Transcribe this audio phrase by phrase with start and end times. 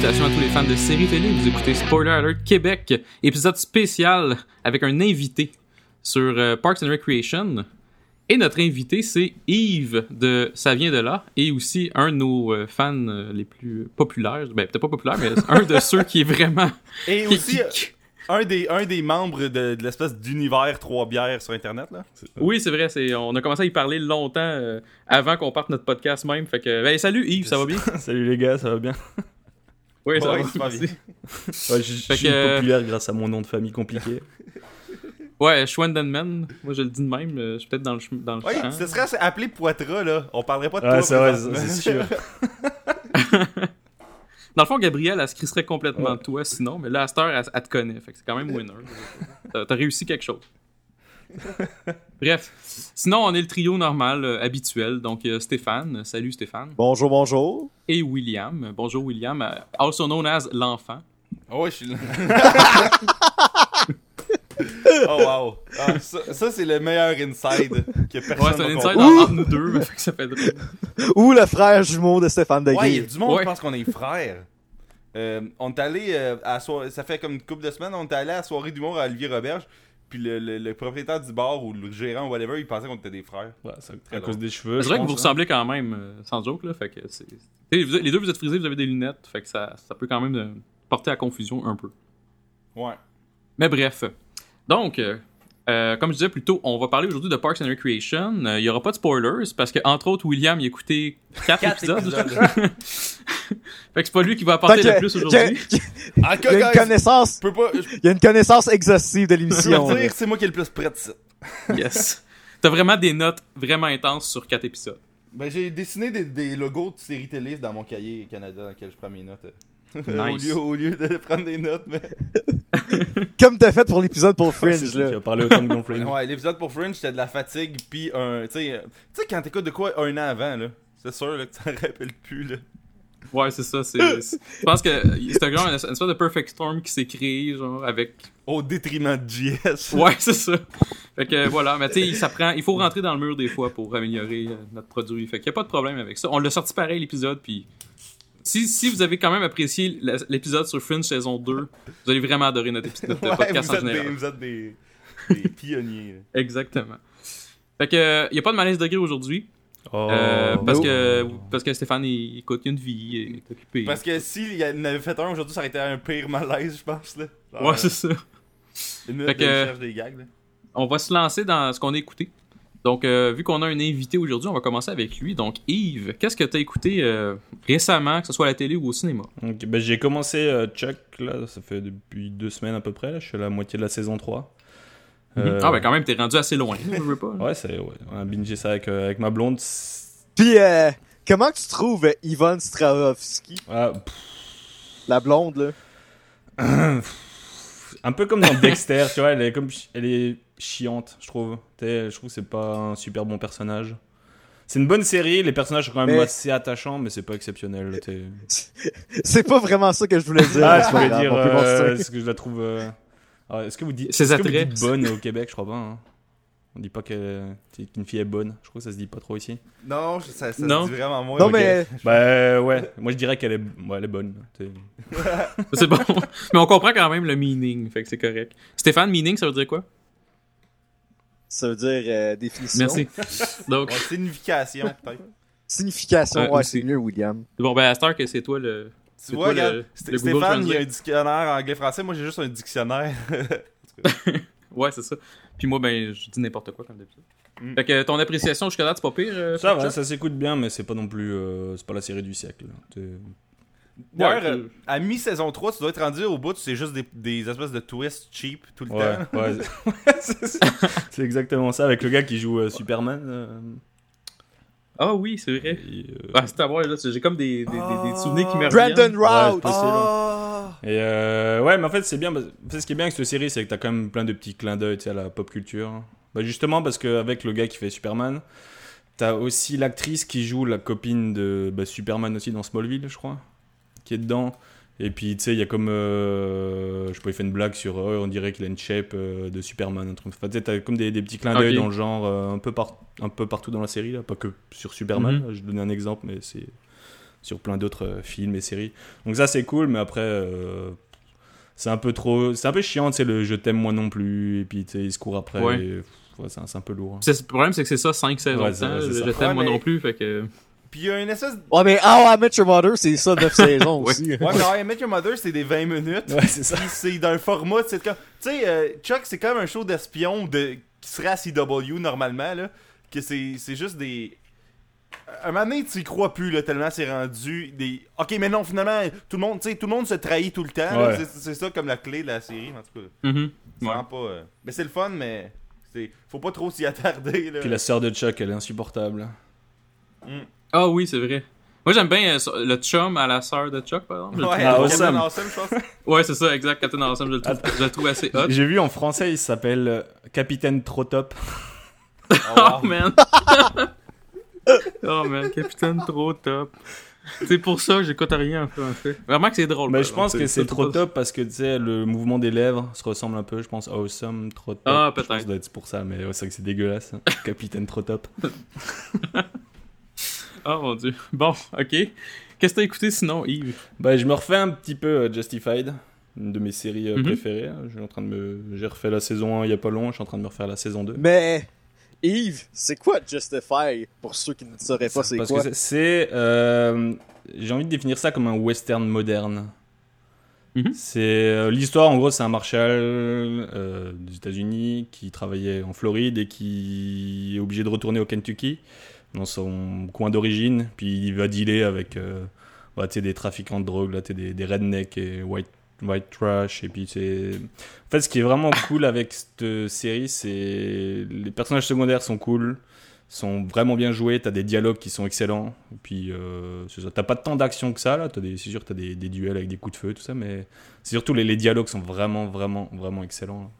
[0.00, 1.28] Salutations à tous les fans de séries télé.
[1.30, 5.52] Vous écoutez Spoiler Alert Québec, épisode spécial avec un invité
[6.02, 7.64] sur euh, Parks and Recreation.
[8.28, 12.52] Et notre invité, c'est Yves de Ça vient de là, et aussi un de nos
[12.54, 14.46] euh, fans euh, les plus populaires.
[14.54, 16.70] Ben, peut-être pas populaire, mais un de ceux qui est vraiment.
[17.08, 17.86] Et qui- aussi, qui-
[18.28, 22.04] un des, un des membres de, de l'espèce d'univers trois bières sur Internet, là.
[22.40, 22.88] Oui, c'est vrai.
[22.88, 23.14] C'est...
[23.14, 26.46] On a commencé à y parler longtemps euh, avant qu'on parte notre podcast même.
[26.46, 27.76] Fait que, ben, salut Yves, ça va bien?
[27.98, 28.92] Salut les gars, ça va bien?
[30.06, 30.68] Oui, ça Ouais, va.
[30.68, 30.70] Ouais,
[31.82, 34.22] je, suis que, populaire grâce à mon nom de famille compliqué.
[35.40, 36.46] Ouais, Schwendenman.
[36.62, 37.38] Moi, je le dis de même.
[37.38, 38.70] euh, Je suis peut-être dans le, dans le Ouais, champ.
[38.70, 40.26] ce serait appelé Poitras, là.
[40.34, 41.34] On parlerait pas de Ouais, toi.
[41.54, 42.04] c'est sûr.
[44.56, 46.16] Dans le fond, Gabrielle, elle se crisserait complètement Ouais.
[46.18, 48.00] de toi sinon, mais là, à cette heure, elle, elle te connaît.
[48.00, 48.72] Fait que c'est quand même winner.
[49.52, 50.42] T'as réussi quelque chose.
[52.20, 52.52] Bref.
[52.94, 55.00] Sinon, on est le trio normal, euh, habituel.
[55.00, 56.04] Donc, euh, Stéphane.
[56.04, 56.70] Salut Stéphane.
[56.76, 57.70] Bonjour, bonjour.
[57.88, 58.72] Et William.
[58.76, 59.40] Bonjour William.
[59.42, 60.98] euh, Also known as l'enfant.
[61.50, 61.96] Oh, ouais, je suis là.
[65.08, 65.56] oh, wow.
[65.78, 69.18] Ah, ça, ça, c'est le meilleur inside que personne Ouais, c'est un n'a inside compris.
[69.22, 70.52] entre nous deux, mais fait que ça fait drôle.
[71.16, 73.38] Ou le frère jumeau de Stéphane Ouais, il y a du monde Ouais.
[73.40, 74.44] qui pense qu'on est frères.
[75.16, 77.94] Euh, on est allé euh, à la soirée, ça fait comme une couple de semaines,
[77.94, 79.64] on est allé à la soirée d'humour à Olivier Roberge,
[80.10, 82.96] puis le, le- le propriétaire du bar ou le gérant ou whatever, il pensait qu'on
[82.96, 83.52] était des frères.
[83.64, 84.82] Ouais, c'est Très à cause des cheveux.
[84.82, 85.14] C'est vrai que vous hein.
[85.14, 86.74] ressemblez quand même, euh, sans joke, là.
[86.74, 87.26] Fait que c'est.
[87.72, 89.26] Les deux, vous êtes frisés, vous avez des lunettes.
[89.30, 90.48] Fait que ça, ça peut quand même euh,
[90.88, 91.90] porter à confusion un peu.
[92.76, 92.94] Ouais.
[93.58, 94.04] Mais bref.
[94.68, 95.00] Donc,
[95.68, 98.44] euh, euh, comme je disais plus tôt, on va parler aujourd'hui de Parks and Recreation.
[98.46, 101.18] Euh, Il y aura pas de spoilers parce que, entre autres, William y a écouté
[101.46, 101.98] 4 Quatre épisodes.
[101.98, 102.30] épisodes.
[103.94, 105.58] fait que c'est pas lui qui va apporter le plus y aujourd'hui.
[105.68, 109.88] qu'il y Ah, a une connaissance, il y a une connaissance exhaustive de l'émission.
[109.88, 110.00] te là.
[110.00, 111.12] dire, c'est moi qui ai le plus prêt de ça.
[111.76, 112.24] yes.
[112.60, 114.98] T'as vraiment des notes vraiment intenses sur 4 épisodes.
[115.32, 118.90] Ben, j'ai dessiné des, des logos de séries télé dans mon cahier Canada dans lequel
[118.90, 119.40] je prends mes notes.
[119.94, 120.44] Au, Nice.
[120.44, 122.00] lieu, au lieu de prendre des notes, mais.
[123.40, 125.10] Comme t'as fait pour l'épisode pour Ouais, Fringe, là.
[125.10, 126.08] Tu as parlé autant de Gonflame.
[126.08, 128.46] Ouais, l'épisode pour Fringe, c'était de la fatigue, puis un.
[128.46, 130.68] Tu sais, euh, tu sais, quand t'écoutes de quoi un an avant, là.
[131.02, 132.56] C'est sûr là, que t'en rappelles plus, là.
[133.32, 133.84] Ouais, c'est ça.
[133.84, 137.54] c'est Je pense que c'est genre une, une espèce de perfect storm qui s'est créé,
[137.54, 138.14] genre, avec
[138.46, 139.92] Au détriment de JS.
[139.94, 140.54] Ouais, c'est ça.
[141.16, 143.48] Fait que voilà, mais tu sais, ça prend, il faut rentrer dans le mur des
[143.48, 145.26] fois pour améliorer euh, notre produit.
[145.26, 146.28] Fait qu'il y a pas de problème avec ça.
[146.30, 147.66] On l'a sorti pareil l'épisode, puis
[148.42, 151.52] si, si vous avez quand même apprécié l'épisode sur Fringe saison 2,
[152.04, 154.12] vous allez vraiment adorer notre, épisode, notre Ouais, podcast vous, en êtes des, général.
[154.14, 154.76] vous êtes des,
[155.30, 156.12] des pionniers.
[156.14, 156.40] là.
[156.40, 156.96] Exactement.
[157.78, 159.46] Fait que euh, il y a pas de malaise degré aujourd'hui
[159.92, 160.84] Oh, euh, parce no.
[160.84, 163.84] que parce que Stéphane il, écoute, il a une vie, il est occupé.
[163.84, 166.76] Parce que s'il y en avait fait un aujourd'hui, ça aurait été un pire malaise,
[166.78, 167.24] je pense, là.
[167.50, 168.08] Genre, Ouais, c'est ça.
[169.08, 170.24] Une minute Fait de que- des gags, là.
[170.74, 172.30] On va se lancer dans ce qu'on a écouté.
[172.82, 175.34] Donc, euh, vu qu'on a un invité aujourd'hui, on va commencer avec lui.
[175.34, 177.34] Donc, Yves, qu'est-ce que tu as écouté euh,
[177.66, 179.24] récemment, que ce soit à la télé ou au cinéma?
[179.42, 183.12] Ok, ben, j'ai commencé euh, Chuck, là, ça fait depuis deux semaines à peu près.
[183.12, 183.18] Là.
[183.18, 184.54] Je suis à la moitié de la saison 3.
[185.38, 187.28] Euh, Ah, ben quand même, t'es rendu assez loin, je veux pas.
[187.38, 189.60] Ouais, c'est, ouais, on a bingé ça avec, euh, avec ma blonde.
[190.34, 190.90] Puis, euh,
[191.28, 193.92] comment tu trouves Yvonne Strahovski, Ah,
[195.06, 195.70] la blonde, là?
[198.02, 201.56] un peu comme dans Dexter, tu vois, elle est, comme, elle est chiante, je trouve.
[201.80, 203.96] Je trouve que c'est pas un super bon personnage.
[204.66, 207.34] C'est une bonne série, les personnages sont quand même Mais- assez attachants, mais c'est pas
[207.34, 207.98] exceptionnel.
[209.24, 210.64] C'est pas vraiment ça que je voulais dire.
[210.64, 212.60] Ah, je c'est pas voulais dire, on peut euh, est-ce que je la trouve.
[212.60, 212.88] euh,
[213.48, 215.72] ah, est-ce que vous dites, est-ce que vous dites bonne au Québec Je crois pas.
[215.74, 215.98] hein.
[216.76, 217.56] On dit pas qu'une
[218.06, 218.54] fille est bonne.
[218.62, 219.58] Je crois que ça se dit pas trop ici.
[219.88, 220.84] Non, je- ça, ça Non.
[220.86, 221.40] se dit vraiment moins.
[221.40, 223.56] Non, mais Bah ouais, moi je dirais qu'elle est,
[223.88, 224.34] ouais, elle est bonne.
[225.72, 225.98] C'est bon.
[226.52, 228.52] Mais on comprend quand même le meaning, fait que c'est correct.
[228.76, 229.82] Stéphane, meaning, ça veut dire quoi?
[231.50, 232.86] Ça veut dire euh, définition.
[232.86, 233.08] Merci.
[233.68, 235.20] Donc, Ouais, signification, peut-être.
[235.66, 237.44] Signification, Ouais, ouais, c'est mieux, William.
[237.58, 238.90] bon, ben, à cette heure que c'est toi le.
[239.18, 242.24] Tu C'est vois, toi le- le Stéphane, il y a un dictionnaire anglais-français, moi j'ai
[242.24, 243.14] juste un dictionnaire.
[244.70, 245.16] Ouais, c'est ça.
[245.58, 247.24] Puis moi, ben, je dis n'importe quoi comme d'habitude.
[247.60, 247.74] Mm.
[247.74, 250.54] Fait que ton appréciation jusqu'à là, c'est pas pire euh, Ça va, ça s'écoute bien,
[250.54, 252.66] mais c'est pas non plus, euh, c'est pas la série du siècle.
[254.12, 257.04] D'ailleurs, Ouais, euh, à mi-saison 3, tu dois être rendu au bout, c'est juste des,
[257.12, 259.38] des espèces de twists cheap tout le Ouais, temps.
[259.38, 259.58] ouais,
[260.20, 260.66] c'est ça.
[261.10, 263.20] c'est exactement ça avec le gars qui joue euh, Superman.
[263.24, 263.60] euh,
[264.98, 265.78] Ah oui, c'est vrai.
[265.90, 266.94] et, euh, Ah, c'est à voir, là.
[267.02, 269.16] J'ai comme des, des, des- des souvenirs qui me Brandon reviennent.
[269.16, 269.64] Routh!
[269.64, 269.70] Ouais.
[269.72, 270.78] Ah!
[270.82, 272.32] Et euh, ouais, mais en fait, c'est bien.
[272.34, 274.54] ce qui est bien avec cette série, c'est que t'as quand même plein de petits
[274.54, 276.02] clins d'œil à la pop culture.
[276.34, 278.40] Bah, justement, parce qu'avec le gars qui fait Superman,
[279.16, 283.38] t'as aussi l'actrice qui joue la copine de bah, Superman aussi dans Smallville, je crois,
[284.10, 284.52] qui est dedans.
[284.98, 285.88] Et puis, tu sais, il y a comme.
[285.88, 287.98] euh, je sais pas, il fait une blague sur.
[287.98, 290.08] euh, on dirait qu'il a une shape euh, de Superman.
[290.08, 290.34] Un truc.
[290.36, 291.82] Enfin, tu sais, t'as comme des, des petits clins d'œil Ok.
[291.82, 294.22] dans le genre, euh, un, peu par- un peu partout dans la série, là.
[294.22, 295.42] Pas que sur Superman.
[295.46, 295.54] Mhm.
[295.54, 296.66] Je donnais un exemple, mais c'est.
[297.42, 298.92] sur plein d'autres euh, films et séries.
[299.24, 300.90] Donc ça c'est cool, mais après euh,
[301.76, 304.60] c'est un peu trop, c'est un peu chiant, c'est le je t'aime moi non plus,
[304.60, 305.62] et puis tu sais, il se court après.
[305.62, 306.02] Ouais.
[306.48, 307.14] c'est un, peu lourd.
[307.14, 307.20] hein.
[307.22, 309.00] C'est- Le problème, c'est que c'est ça, 5 saisons Ouais, Je ça.
[309.00, 310.44] je t'aime Ouais, moi mais- non plus, fait que.
[310.90, 311.54] Puis il y a une espèce.
[311.70, 314.30] Ouais, mais How I Met Your Mother, c'est ça, 9 saisons aussi.
[314.32, 316.24] Ouais, mais How I Met Your Mother, c'est des 20 minutes.
[316.30, 316.76] Ouais, c'est ça.
[316.76, 318.14] Puis c'est d'un format de sitcom.
[318.42, 320.78] Tu sais, euh, Chuck, c'est comme un show d'espion de...
[321.00, 322.70] qui serait à CW normalement, là.
[323.10, 324.36] Que c'est c'est juste des.
[325.44, 328.06] Un moment donné, tu y crois plus, là, tellement c'est rendu des.
[328.18, 330.62] Ok, mais non, finalement, tout le monde, tu sais, tout le monde se trahit tout
[330.64, 331.06] le temps.
[331.06, 331.16] Ouais.
[331.16, 333.28] C'est- C'est ça comme la clé de la série, en tout cas.
[333.28, 333.36] Mhm.
[333.44, 333.50] Ouais.
[333.88, 334.16] vraiment pas.
[334.16, 335.52] euh, Mais c'est le fun, mais.
[335.92, 337.60] c'est- Faut pas trop s'y attarder, là.
[337.60, 339.28] Puis la sœur de Chuck, elle est insupportable.
[340.72, 341.44] Ah oui, c'est vrai.
[341.86, 344.44] Moi, j'aime bien euh, le chum à la sœur de Chuck, par exemple.
[344.44, 344.98] Ouais, Ah, awesome.
[344.98, 345.82] Captain Awesome, je pense.
[346.06, 346.80] Ouais, c'est ça, exact.
[346.80, 348.46] Captain Awesome, je le trouve, je le trouve assez hot.
[348.48, 350.02] J'ai vu en français, il s'appelle euh,
[350.32, 351.34] Capitaine Trop Top.
[352.30, 352.86] Oh, Oh wow.
[352.86, 353.12] man.
[355.02, 356.76] oh man, capitaine trop top.
[357.46, 359.16] C'est pour ça que j'écoute rien en français.
[359.26, 359.90] Vraiment que c'est drôle.
[359.90, 362.88] Mais je pense que c'est trop top parce que tu sais, le mouvement des lèvres
[362.94, 363.62] se ressemble un peu.
[363.62, 364.82] Je pense awesome, trop top.
[364.86, 365.40] Ah, Je pense que peut-être.
[365.40, 367.14] ça doit être pour ça, mais c'est vrai que c'est dégueulasse.
[367.14, 367.20] hein.
[367.44, 368.28] Capitaine Trop Top.
[370.64, 371.14] Oh mon dieu.
[371.32, 371.88] Bon, ok.
[371.88, 373.74] Qu'est-ce que t'as écouté sinon, Yves?
[373.98, 375.94] Bah, je me refais un petit peu euh, Justified,
[376.38, 377.22] une de mes séries euh, Mhm.
[377.24, 377.70] préférées.
[377.86, 378.60] Je suis en train de me...
[378.76, 380.42] J'ai refait la saison 1 il y a pas long, je suis en train de
[380.42, 381.14] me refaire la saison 2.
[381.18, 381.66] Mais,
[382.22, 385.62] Yves, c'est quoi Justify pour ceux qui ne sauraient pas c'est Parce quoi?
[385.64, 387.14] que c'est- euh,
[387.56, 389.68] J'ai envie de définir ça comme un western moderne.
[390.76, 390.92] Mhm.
[390.94, 396.38] C'est euh, l'histoire, en gros, c'est un marshal euh, des États-Unis qui travaillait en Floride
[396.38, 398.78] et qui est obligé de retourner au Kentucky
[399.34, 400.88] dans son coin d'origine.
[400.96, 402.44] Puis il va dealer avec euh,
[402.96, 405.68] bah, des trafiquants de drogue, là, des, des rednecks et white,
[406.02, 406.84] white trash.
[406.84, 407.52] Et puis c'est.
[407.56, 412.38] En fait, ce qui est vraiment cool avec cette série, c'est les personnages secondaires sont
[412.38, 412.78] cool
[413.30, 416.84] sont vraiment bien joués, t'as des dialogues qui sont excellents, et puis euh,
[417.14, 419.56] t'as pas tant d'action que ça, là, T'as des, c'est sûr t'as des, des duels
[419.56, 420.66] avec des coups de feu, tout ça, mais
[421.04, 423.62] c'est surtout les, les dialogues sont vraiment, vraiment, vraiment excellents.
[423.62, 423.70] là.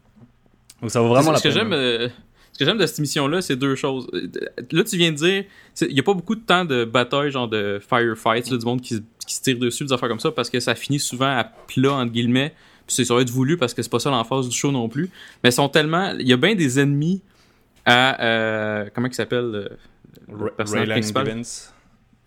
[0.81, 1.57] Donc ça vaut vraiment la ce que peine.
[1.57, 2.13] j'aime euh, ce
[2.61, 4.07] que j'aime de cette émission-là, c'est deux choses.
[4.13, 4.27] Euh,
[4.71, 5.43] Là, tu viens de dire,
[5.81, 8.81] il n'y a pas beaucoup de temps de bataille, genre de firefights, là, du monde
[8.81, 11.35] qui, se- qui se tire dessus, des affaires comme ça, parce que ça finit souvent
[11.37, 12.53] à plat, entre guillemets.
[12.87, 14.87] Puis c'est- ça va être voulu parce que c'est pas ça l'emphase du show non
[14.89, 15.09] plus.
[15.43, 16.13] Mais ils sont tellement.
[16.19, 17.21] Il y a bien des ennemis
[17.85, 18.23] à.
[18.23, 19.69] euh, comment il s'appelle
[20.27, 21.25] le personnage principal?
[21.25, 21.73] Givens.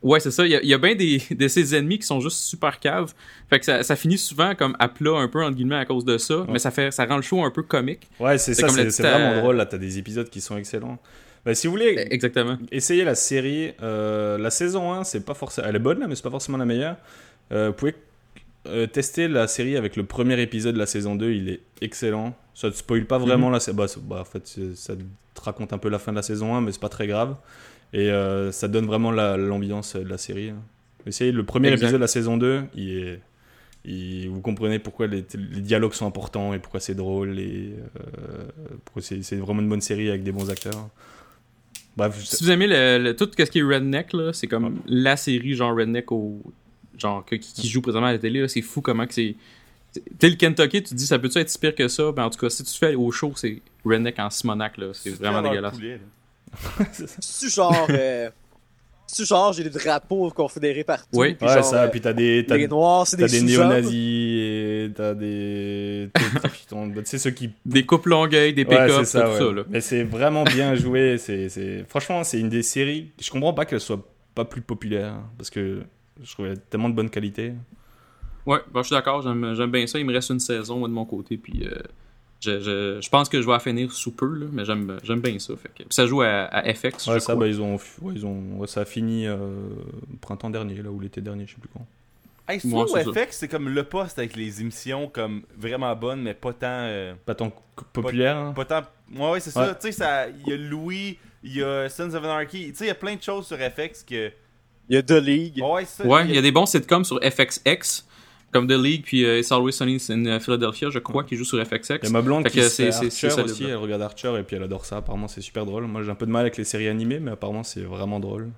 [0.04, 0.44] Ouais, c'est ça.
[0.44, 2.78] Il y a, il y a bien des, de ces ennemis qui sont juste super
[2.78, 3.12] caves.
[3.50, 6.04] Fait que ça, ça finit souvent comme à plat un peu, entre guillemets, à cause
[6.04, 6.44] de ça.
[6.48, 8.06] Mais ça, fait, ça rend le show un peu comique.
[8.20, 10.98] Ouais, c'est ça, c'est vraiment euh, drôle, là, t'as des épisodes qui sont excellents.
[11.44, 12.56] Bah, si vous voulez Exactement.
[12.70, 15.66] essayer la série, euh, la saison 1, c'est pas forcément...
[15.68, 16.96] Elle est bonne, là, mais c'est pas forcément la meilleure.
[17.52, 17.94] Euh, vous pouvez
[18.66, 22.34] euh, tester la série avec le premier épisode de la saison 2, il est excellent.
[22.54, 23.76] Ça te spoil pas vraiment la série.
[23.76, 24.94] Bah, c'est- bah, en fait, ça
[25.34, 27.37] te raconte un peu la fin de la saison 1, mais c'est pas très grave.
[27.94, 30.52] Et euh, ça donne vraiment la- l'ambiance de la série.
[31.06, 31.84] Essayez le premier Exact.
[31.84, 33.20] épisode de la saison 2, il est.
[33.86, 38.44] il- vous comprenez pourquoi les, les dialogues sont importants et pourquoi c'est drôle et euh,
[38.84, 40.88] pourquoi c'est c'est vraiment une bonne série avec des bons acteurs.
[41.96, 44.80] Bref, je- Si vous aimez le, le- tout ce qui est redneck, là, c'est comme
[44.86, 46.42] la série genre redneck au
[46.98, 48.46] genre que- qui, qui joue présentement à la télé.
[48.48, 49.36] C'est fou comment que c'est.
[50.18, 52.10] T'es le Kentucky, tu te dis ça peut-tu être pire que ça?
[52.10, 54.88] Ben en tout cas, si tu fais au show, c'est redneck en Simonac, là.
[54.92, 55.74] C'est vraiment dégueulasse.
[55.74, 55.98] poulet, là.
[57.20, 58.30] C'est genre, euh,
[59.06, 61.08] c'est genre, j'ai des drapeaux confédérés partout.
[61.12, 61.34] Oui.
[61.34, 63.46] puis ouais, genre, ça, euh, puis t'as des, t'as, les noirs, c'est t'as des, des
[63.46, 63.92] néo-nazis
[64.40, 66.11] et t'as des.
[66.14, 69.38] Tu sais, ceux qui Des coupes longueuil, des Ouais, pick-ups, ça, tout ouais.
[69.38, 69.62] ça, là.
[69.68, 71.18] Mais c'est vraiment bien joué.
[71.18, 71.84] C'est, c'est...
[71.88, 73.11] Franchement, c'est une des séries.
[73.20, 74.02] Je comprends pas qu'elle soit
[74.34, 75.12] pas plus populaire.
[75.12, 75.82] hein, Parce que
[76.23, 77.52] je trouvais tellement de bonne qualité.
[78.46, 79.99] Ouais, ben, je suis d'accord, j'aime j'aime bien ça.
[79.99, 81.78] Il me reste une saison, moi, de mon côté, puis euh,
[82.44, 85.38] je, je, je pense que je vais finir sous peu, là, mais j'aime j'aime bien
[85.38, 85.54] ça.
[85.56, 87.34] Fait que, puis ça joue à, à FX, Ouais, je ça, crois.
[87.36, 89.36] bah, ils ont, ouais, ils ont, ouais, ça a fini euh,
[90.20, 91.86] printemps dernier, là, ou l'été dernier, je sais plus quand.
[92.46, 92.68] Hey, c'est.
[92.68, 96.66] FX, c'est comme le poste avec les émissions comme vraiment bonnes, mais pas tant.
[96.68, 97.50] euh, Pas tant
[97.92, 98.36] populaire.
[98.36, 98.52] hein.
[98.54, 98.82] pas tant.
[99.16, 99.74] Ouais, ouais, c'est ça.
[99.74, 102.68] Tu sais, ça- il y a Louis, il y a Sons of Anarchy.
[102.72, 104.30] Tu sais, il y a plein de choses sur FX que.
[104.90, 105.62] Il y a The League.
[105.64, 106.06] Ouais, c'est ça.
[106.08, 108.04] Ouais, il y a des bons sitcoms sur FXX,
[108.54, 111.58] comme The League, puis euh, It's Always Sunny in Philadelphia, je crois, qui joue sur
[111.62, 111.99] FXX.
[112.02, 114.62] Il y a ma blonde Fait qui c'est- aussi, elle regarde Archer et puis elle
[114.62, 114.99] adore ça.
[114.99, 115.84] Apparemment, c'est super drôle.
[115.87, 118.50] Moi, j'ai un peu de mal avec les séries animées, mais apparemment, c'est vraiment drôle.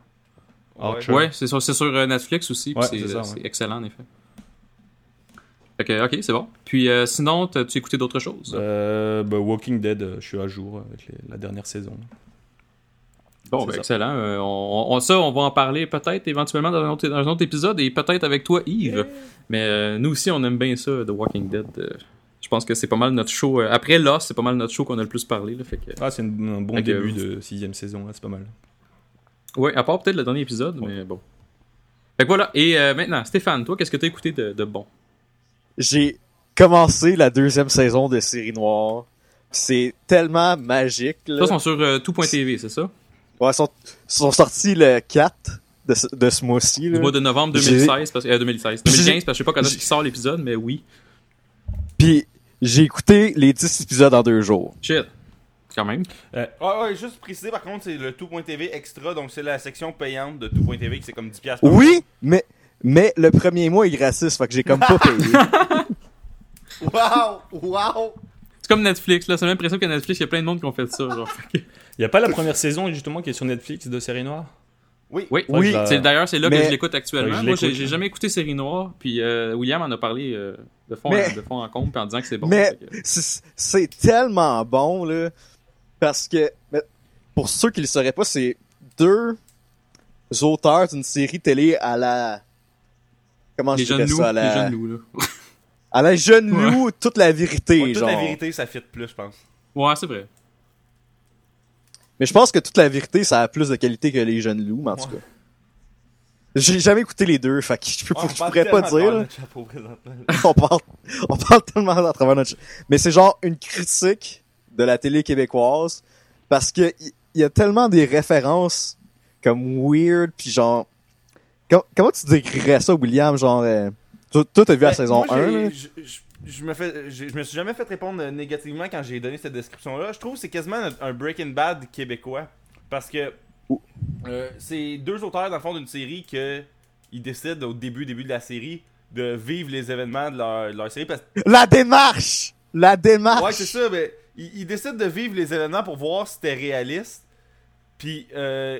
[0.78, 1.12] Archer.
[1.12, 3.40] Ouais, c'est sur, c'est sur euh, Netflix aussi, Ouais, c'est euh, ouais.
[3.44, 4.04] excellent en effet.
[5.78, 6.46] Fait que, ok, c'est bon.
[6.64, 8.54] Puis euh, sinon, t'as-tu écouté d'autres choses?
[8.58, 11.96] Euh, bah, Walking Dead, euh, je suis à jour avec les- la dernière saison.
[13.50, 13.78] Bon, c'est ben, ça.
[13.78, 14.10] excellent.
[14.10, 17.26] Euh, on, on- ça, on va en parler peut-être éventuellement dans un autre, dans un
[17.26, 19.06] autre épisode et peut-être avec toi, Yves.
[19.48, 21.66] Mais euh, nous aussi, on aime bien ça, The Walking Dead.
[21.78, 21.88] Euh,
[22.40, 23.60] je pense que c'est pas mal notre show.
[23.60, 25.54] euh, après Lost, c'est pas mal notre show qu'on a le plus parlé.
[25.54, 26.26] Là, fait que, Ah, c'est un
[26.60, 28.46] bon que- début de sixième saison, là, c'est pas mal.
[29.56, 31.18] ouais, à part peut-être le dernier épisode, mais bon.
[32.18, 32.50] Fait que voilà.
[32.54, 34.86] Et euh, maintenant, Stéphane, toi, qu'est-ce que t'as écouté de, de bon?
[35.78, 36.16] J'ai
[36.56, 39.04] commencé la deuxième saison de Série Noire.
[39.50, 41.38] C'est tellement magique, là.
[41.38, 42.90] Ça, ils sont sur euh, tout.tv, c'est ça?
[43.40, 43.68] Ouais, ils sont,
[44.06, 46.90] sont sortis le 4 de ce, de ce mois-ci.
[46.90, 48.82] Du mois de novembre J'ai- 2016, parce que, euh, 2016.
[48.84, 50.82] 2015, parce que je sais pas quand est-ce qu'il sort l'épisode, mais oui.
[51.98, 52.26] Puis
[52.62, 54.74] j'ai écouté les 10 épisodes en deux jours.
[54.82, 55.04] Shit.
[55.74, 56.04] Quand même.
[56.32, 60.38] Ouais, ouais, juste préciser par contre, c'est le tout.tv extra, donc c'est la section payante
[60.38, 62.44] de tout.tv qui c'est comme 10$ piastres par Oui, mais,
[62.82, 65.14] mais le premier mois est gratis, fait que j'ai comme pas payé.
[66.80, 67.40] Wow!
[67.52, 68.12] Wow!
[68.60, 69.36] C'est comme Netflix, là.
[69.36, 71.08] C'est même l'impression que Netflix, il y a plein de monde qui ont fait ça,
[71.08, 71.28] genre.
[71.98, 74.44] Il y a pas la première saison justement qui est sur Netflix de série noire?
[75.08, 75.26] Oui.
[75.30, 75.44] Oui.
[75.48, 75.72] Oui.
[75.72, 77.36] la- d'ailleurs c'est là que je l'écoute actuellement.
[77.36, 80.56] Ouais, je Moi j'ai jamais écouté série noire puis euh, William en a parlé euh,
[80.90, 82.48] de fond Mais- de fond en comble puis en disant que c'est bon.
[82.48, 82.86] Mais- que-
[83.56, 85.30] C'est tellement bon, là.
[86.00, 86.82] Parce que, mais
[87.34, 88.56] pour ceux qui le sauraient pas, c'est
[88.98, 89.36] deux
[90.42, 92.42] auteurs d'une série télé à la.
[93.56, 94.28] Comment les je dirais loups, ça?
[94.28, 94.98] À la, les jeunes loups là.
[95.92, 96.70] à la jeune Ouais.
[96.70, 98.10] loup, toute la vérité, Ouais, toute genre.
[98.10, 99.34] la vérité, ça fit plus, je pense.
[99.74, 100.26] Ouais, c'est vrai.
[102.20, 104.66] Mais je pense que toute la vérité, ça a plus de qualité que les jeunes
[104.66, 105.18] loups, mais en tout cas.
[106.54, 108.80] J'ai jamais écouté les deux, fait que je, peux, Ouais, on je parle pourrais pas
[108.82, 109.12] dire.
[109.12, 109.26] là.
[109.28, 109.68] chapeau
[110.44, 110.80] on parle,
[111.28, 112.54] on parle tellement à travers notre...
[112.88, 114.42] Mais c'est genre une critique
[114.74, 116.02] de la télé québécoise
[116.48, 118.96] parce que il y, y a tellement des références
[119.44, 120.86] comme weird puis genre...
[121.70, 123.36] Com- comment tu décrirais ça, William?
[123.36, 123.60] Genre...
[123.62, 123.90] euh,
[124.30, 125.70] toi, t'as vu la Ben, saison moi, 1, j'ai- là?
[125.70, 129.18] je- je- Je me, fais, je, je me suis jamais fait répondre négativement quand j'ai
[129.18, 130.12] donné cette description-là.
[130.12, 132.48] Je trouve que c'est quasiment un, un Breaking Bad québécois.
[132.88, 133.32] Parce que
[134.28, 136.62] euh, c'est deux auteurs, dans le fond, d'une série que
[137.12, 140.76] ils décident au début, début de la série de vivre les événements de leur, de
[140.76, 141.06] leur série.
[141.06, 142.54] Parce La démarche!
[142.72, 143.42] La démarche!
[143.42, 146.54] Ouais, c'est ça, mais ils, ils décident de vivre les événements pour voir si c'était
[146.54, 147.24] réaliste.
[147.98, 148.78] Puis euh,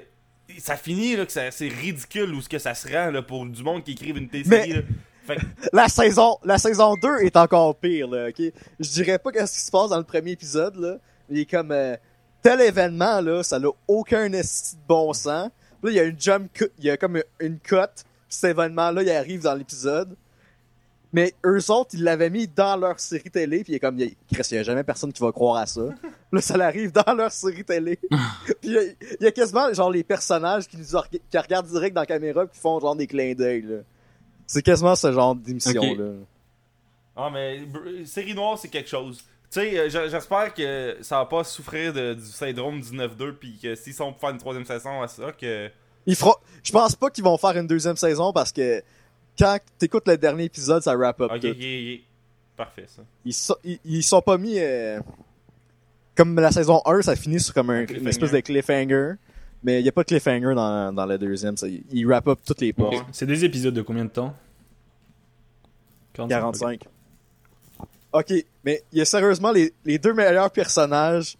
[0.59, 3.63] ça finit là, que c'est ridicule où ce que ça se rend là, pour du
[3.63, 4.85] monde qui écrive une télésérie.
[5.27, 5.39] Fait
[5.73, 8.41] La saison, la saison 2 est encore pire, là, ok?
[8.81, 10.97] Je dirais pas qu'est-ce qui se passe dans le premier épisode, là.
[11.29, 11.97] Il est comme, euh,
[12.43, 15.51] tel événement, là, ça n'a aucun esti de bon sens.
[15.83, 18.05] Puis Là, il y a une jump cut, il y a comme une cote.
[18.29, 20.17] Cet événement-là, il arrive dans l'épisode.
[21.13, 24.05] Mais eux autres, ils l'avaient mis dans leur série télé, puis il est comme, il
[24.05, 25.81] y a- Chris, il y a jamais personne qui va croire à ça.
[26.33, 27.97] là, ça l'arrive dans leur série télé.
[28.45, 31.21] puis il y, a, il y a quasiment, genre, les personnages qui nous or- qui
[31.39, 33.77] regardent direct dans la caméra, qui font, genre, des clins d'œil, là.
[34.47, 36.13] C'est quasiment ce genre d'émission-là.
[37.17, 37.61] Ah, mais
[38.05, 39.19] série noire, c'est quelque chose.
[39.51, 43.59] Tu sais, euh, j'espère que ça va pas souffrir de- du syndrome du 9-2, puis
[43.63, 45.71] que s'ils sont pour faire une troisième saison à ça, que.
[46.05, 46.35] Ils feront...
[46.63, 48.83] Je pense pas qu'ils vont faire une deuxième saison parce que
[49.39, 51.49] quand t'écoutes le dernier épisode, ça wrap up Ok, tout.
[51.49, 52.01] ok, ok.
[52.57, 53.03] Parfait, ça.
[53.25, 53.57] Ils, sont...
[53.65, 53.79] ils...
[53.85, 54.59] ils sont pas mis...
[54.59, 55.01] euh,
[56.15, 57.87] Comme la saison 1, ça finit sur comme un...
[57.87, 59.13] une espèce de cliffhanger.
[59.63, 61.57] Mais il y a pas de cliffhanger dans, dans le deuxième.
[61.57, 61.67] Ça...
[61.69, 62.95] Ils wrap up toutes les portes.
[63.13, 64.35] C'est des épisodes de combien de temps?
[66.15, 66.85] 45.
[68.13, 68.33] Ok,
[68.65, 71.37] mais il y a sérieusement les, les deux meilleurs personnages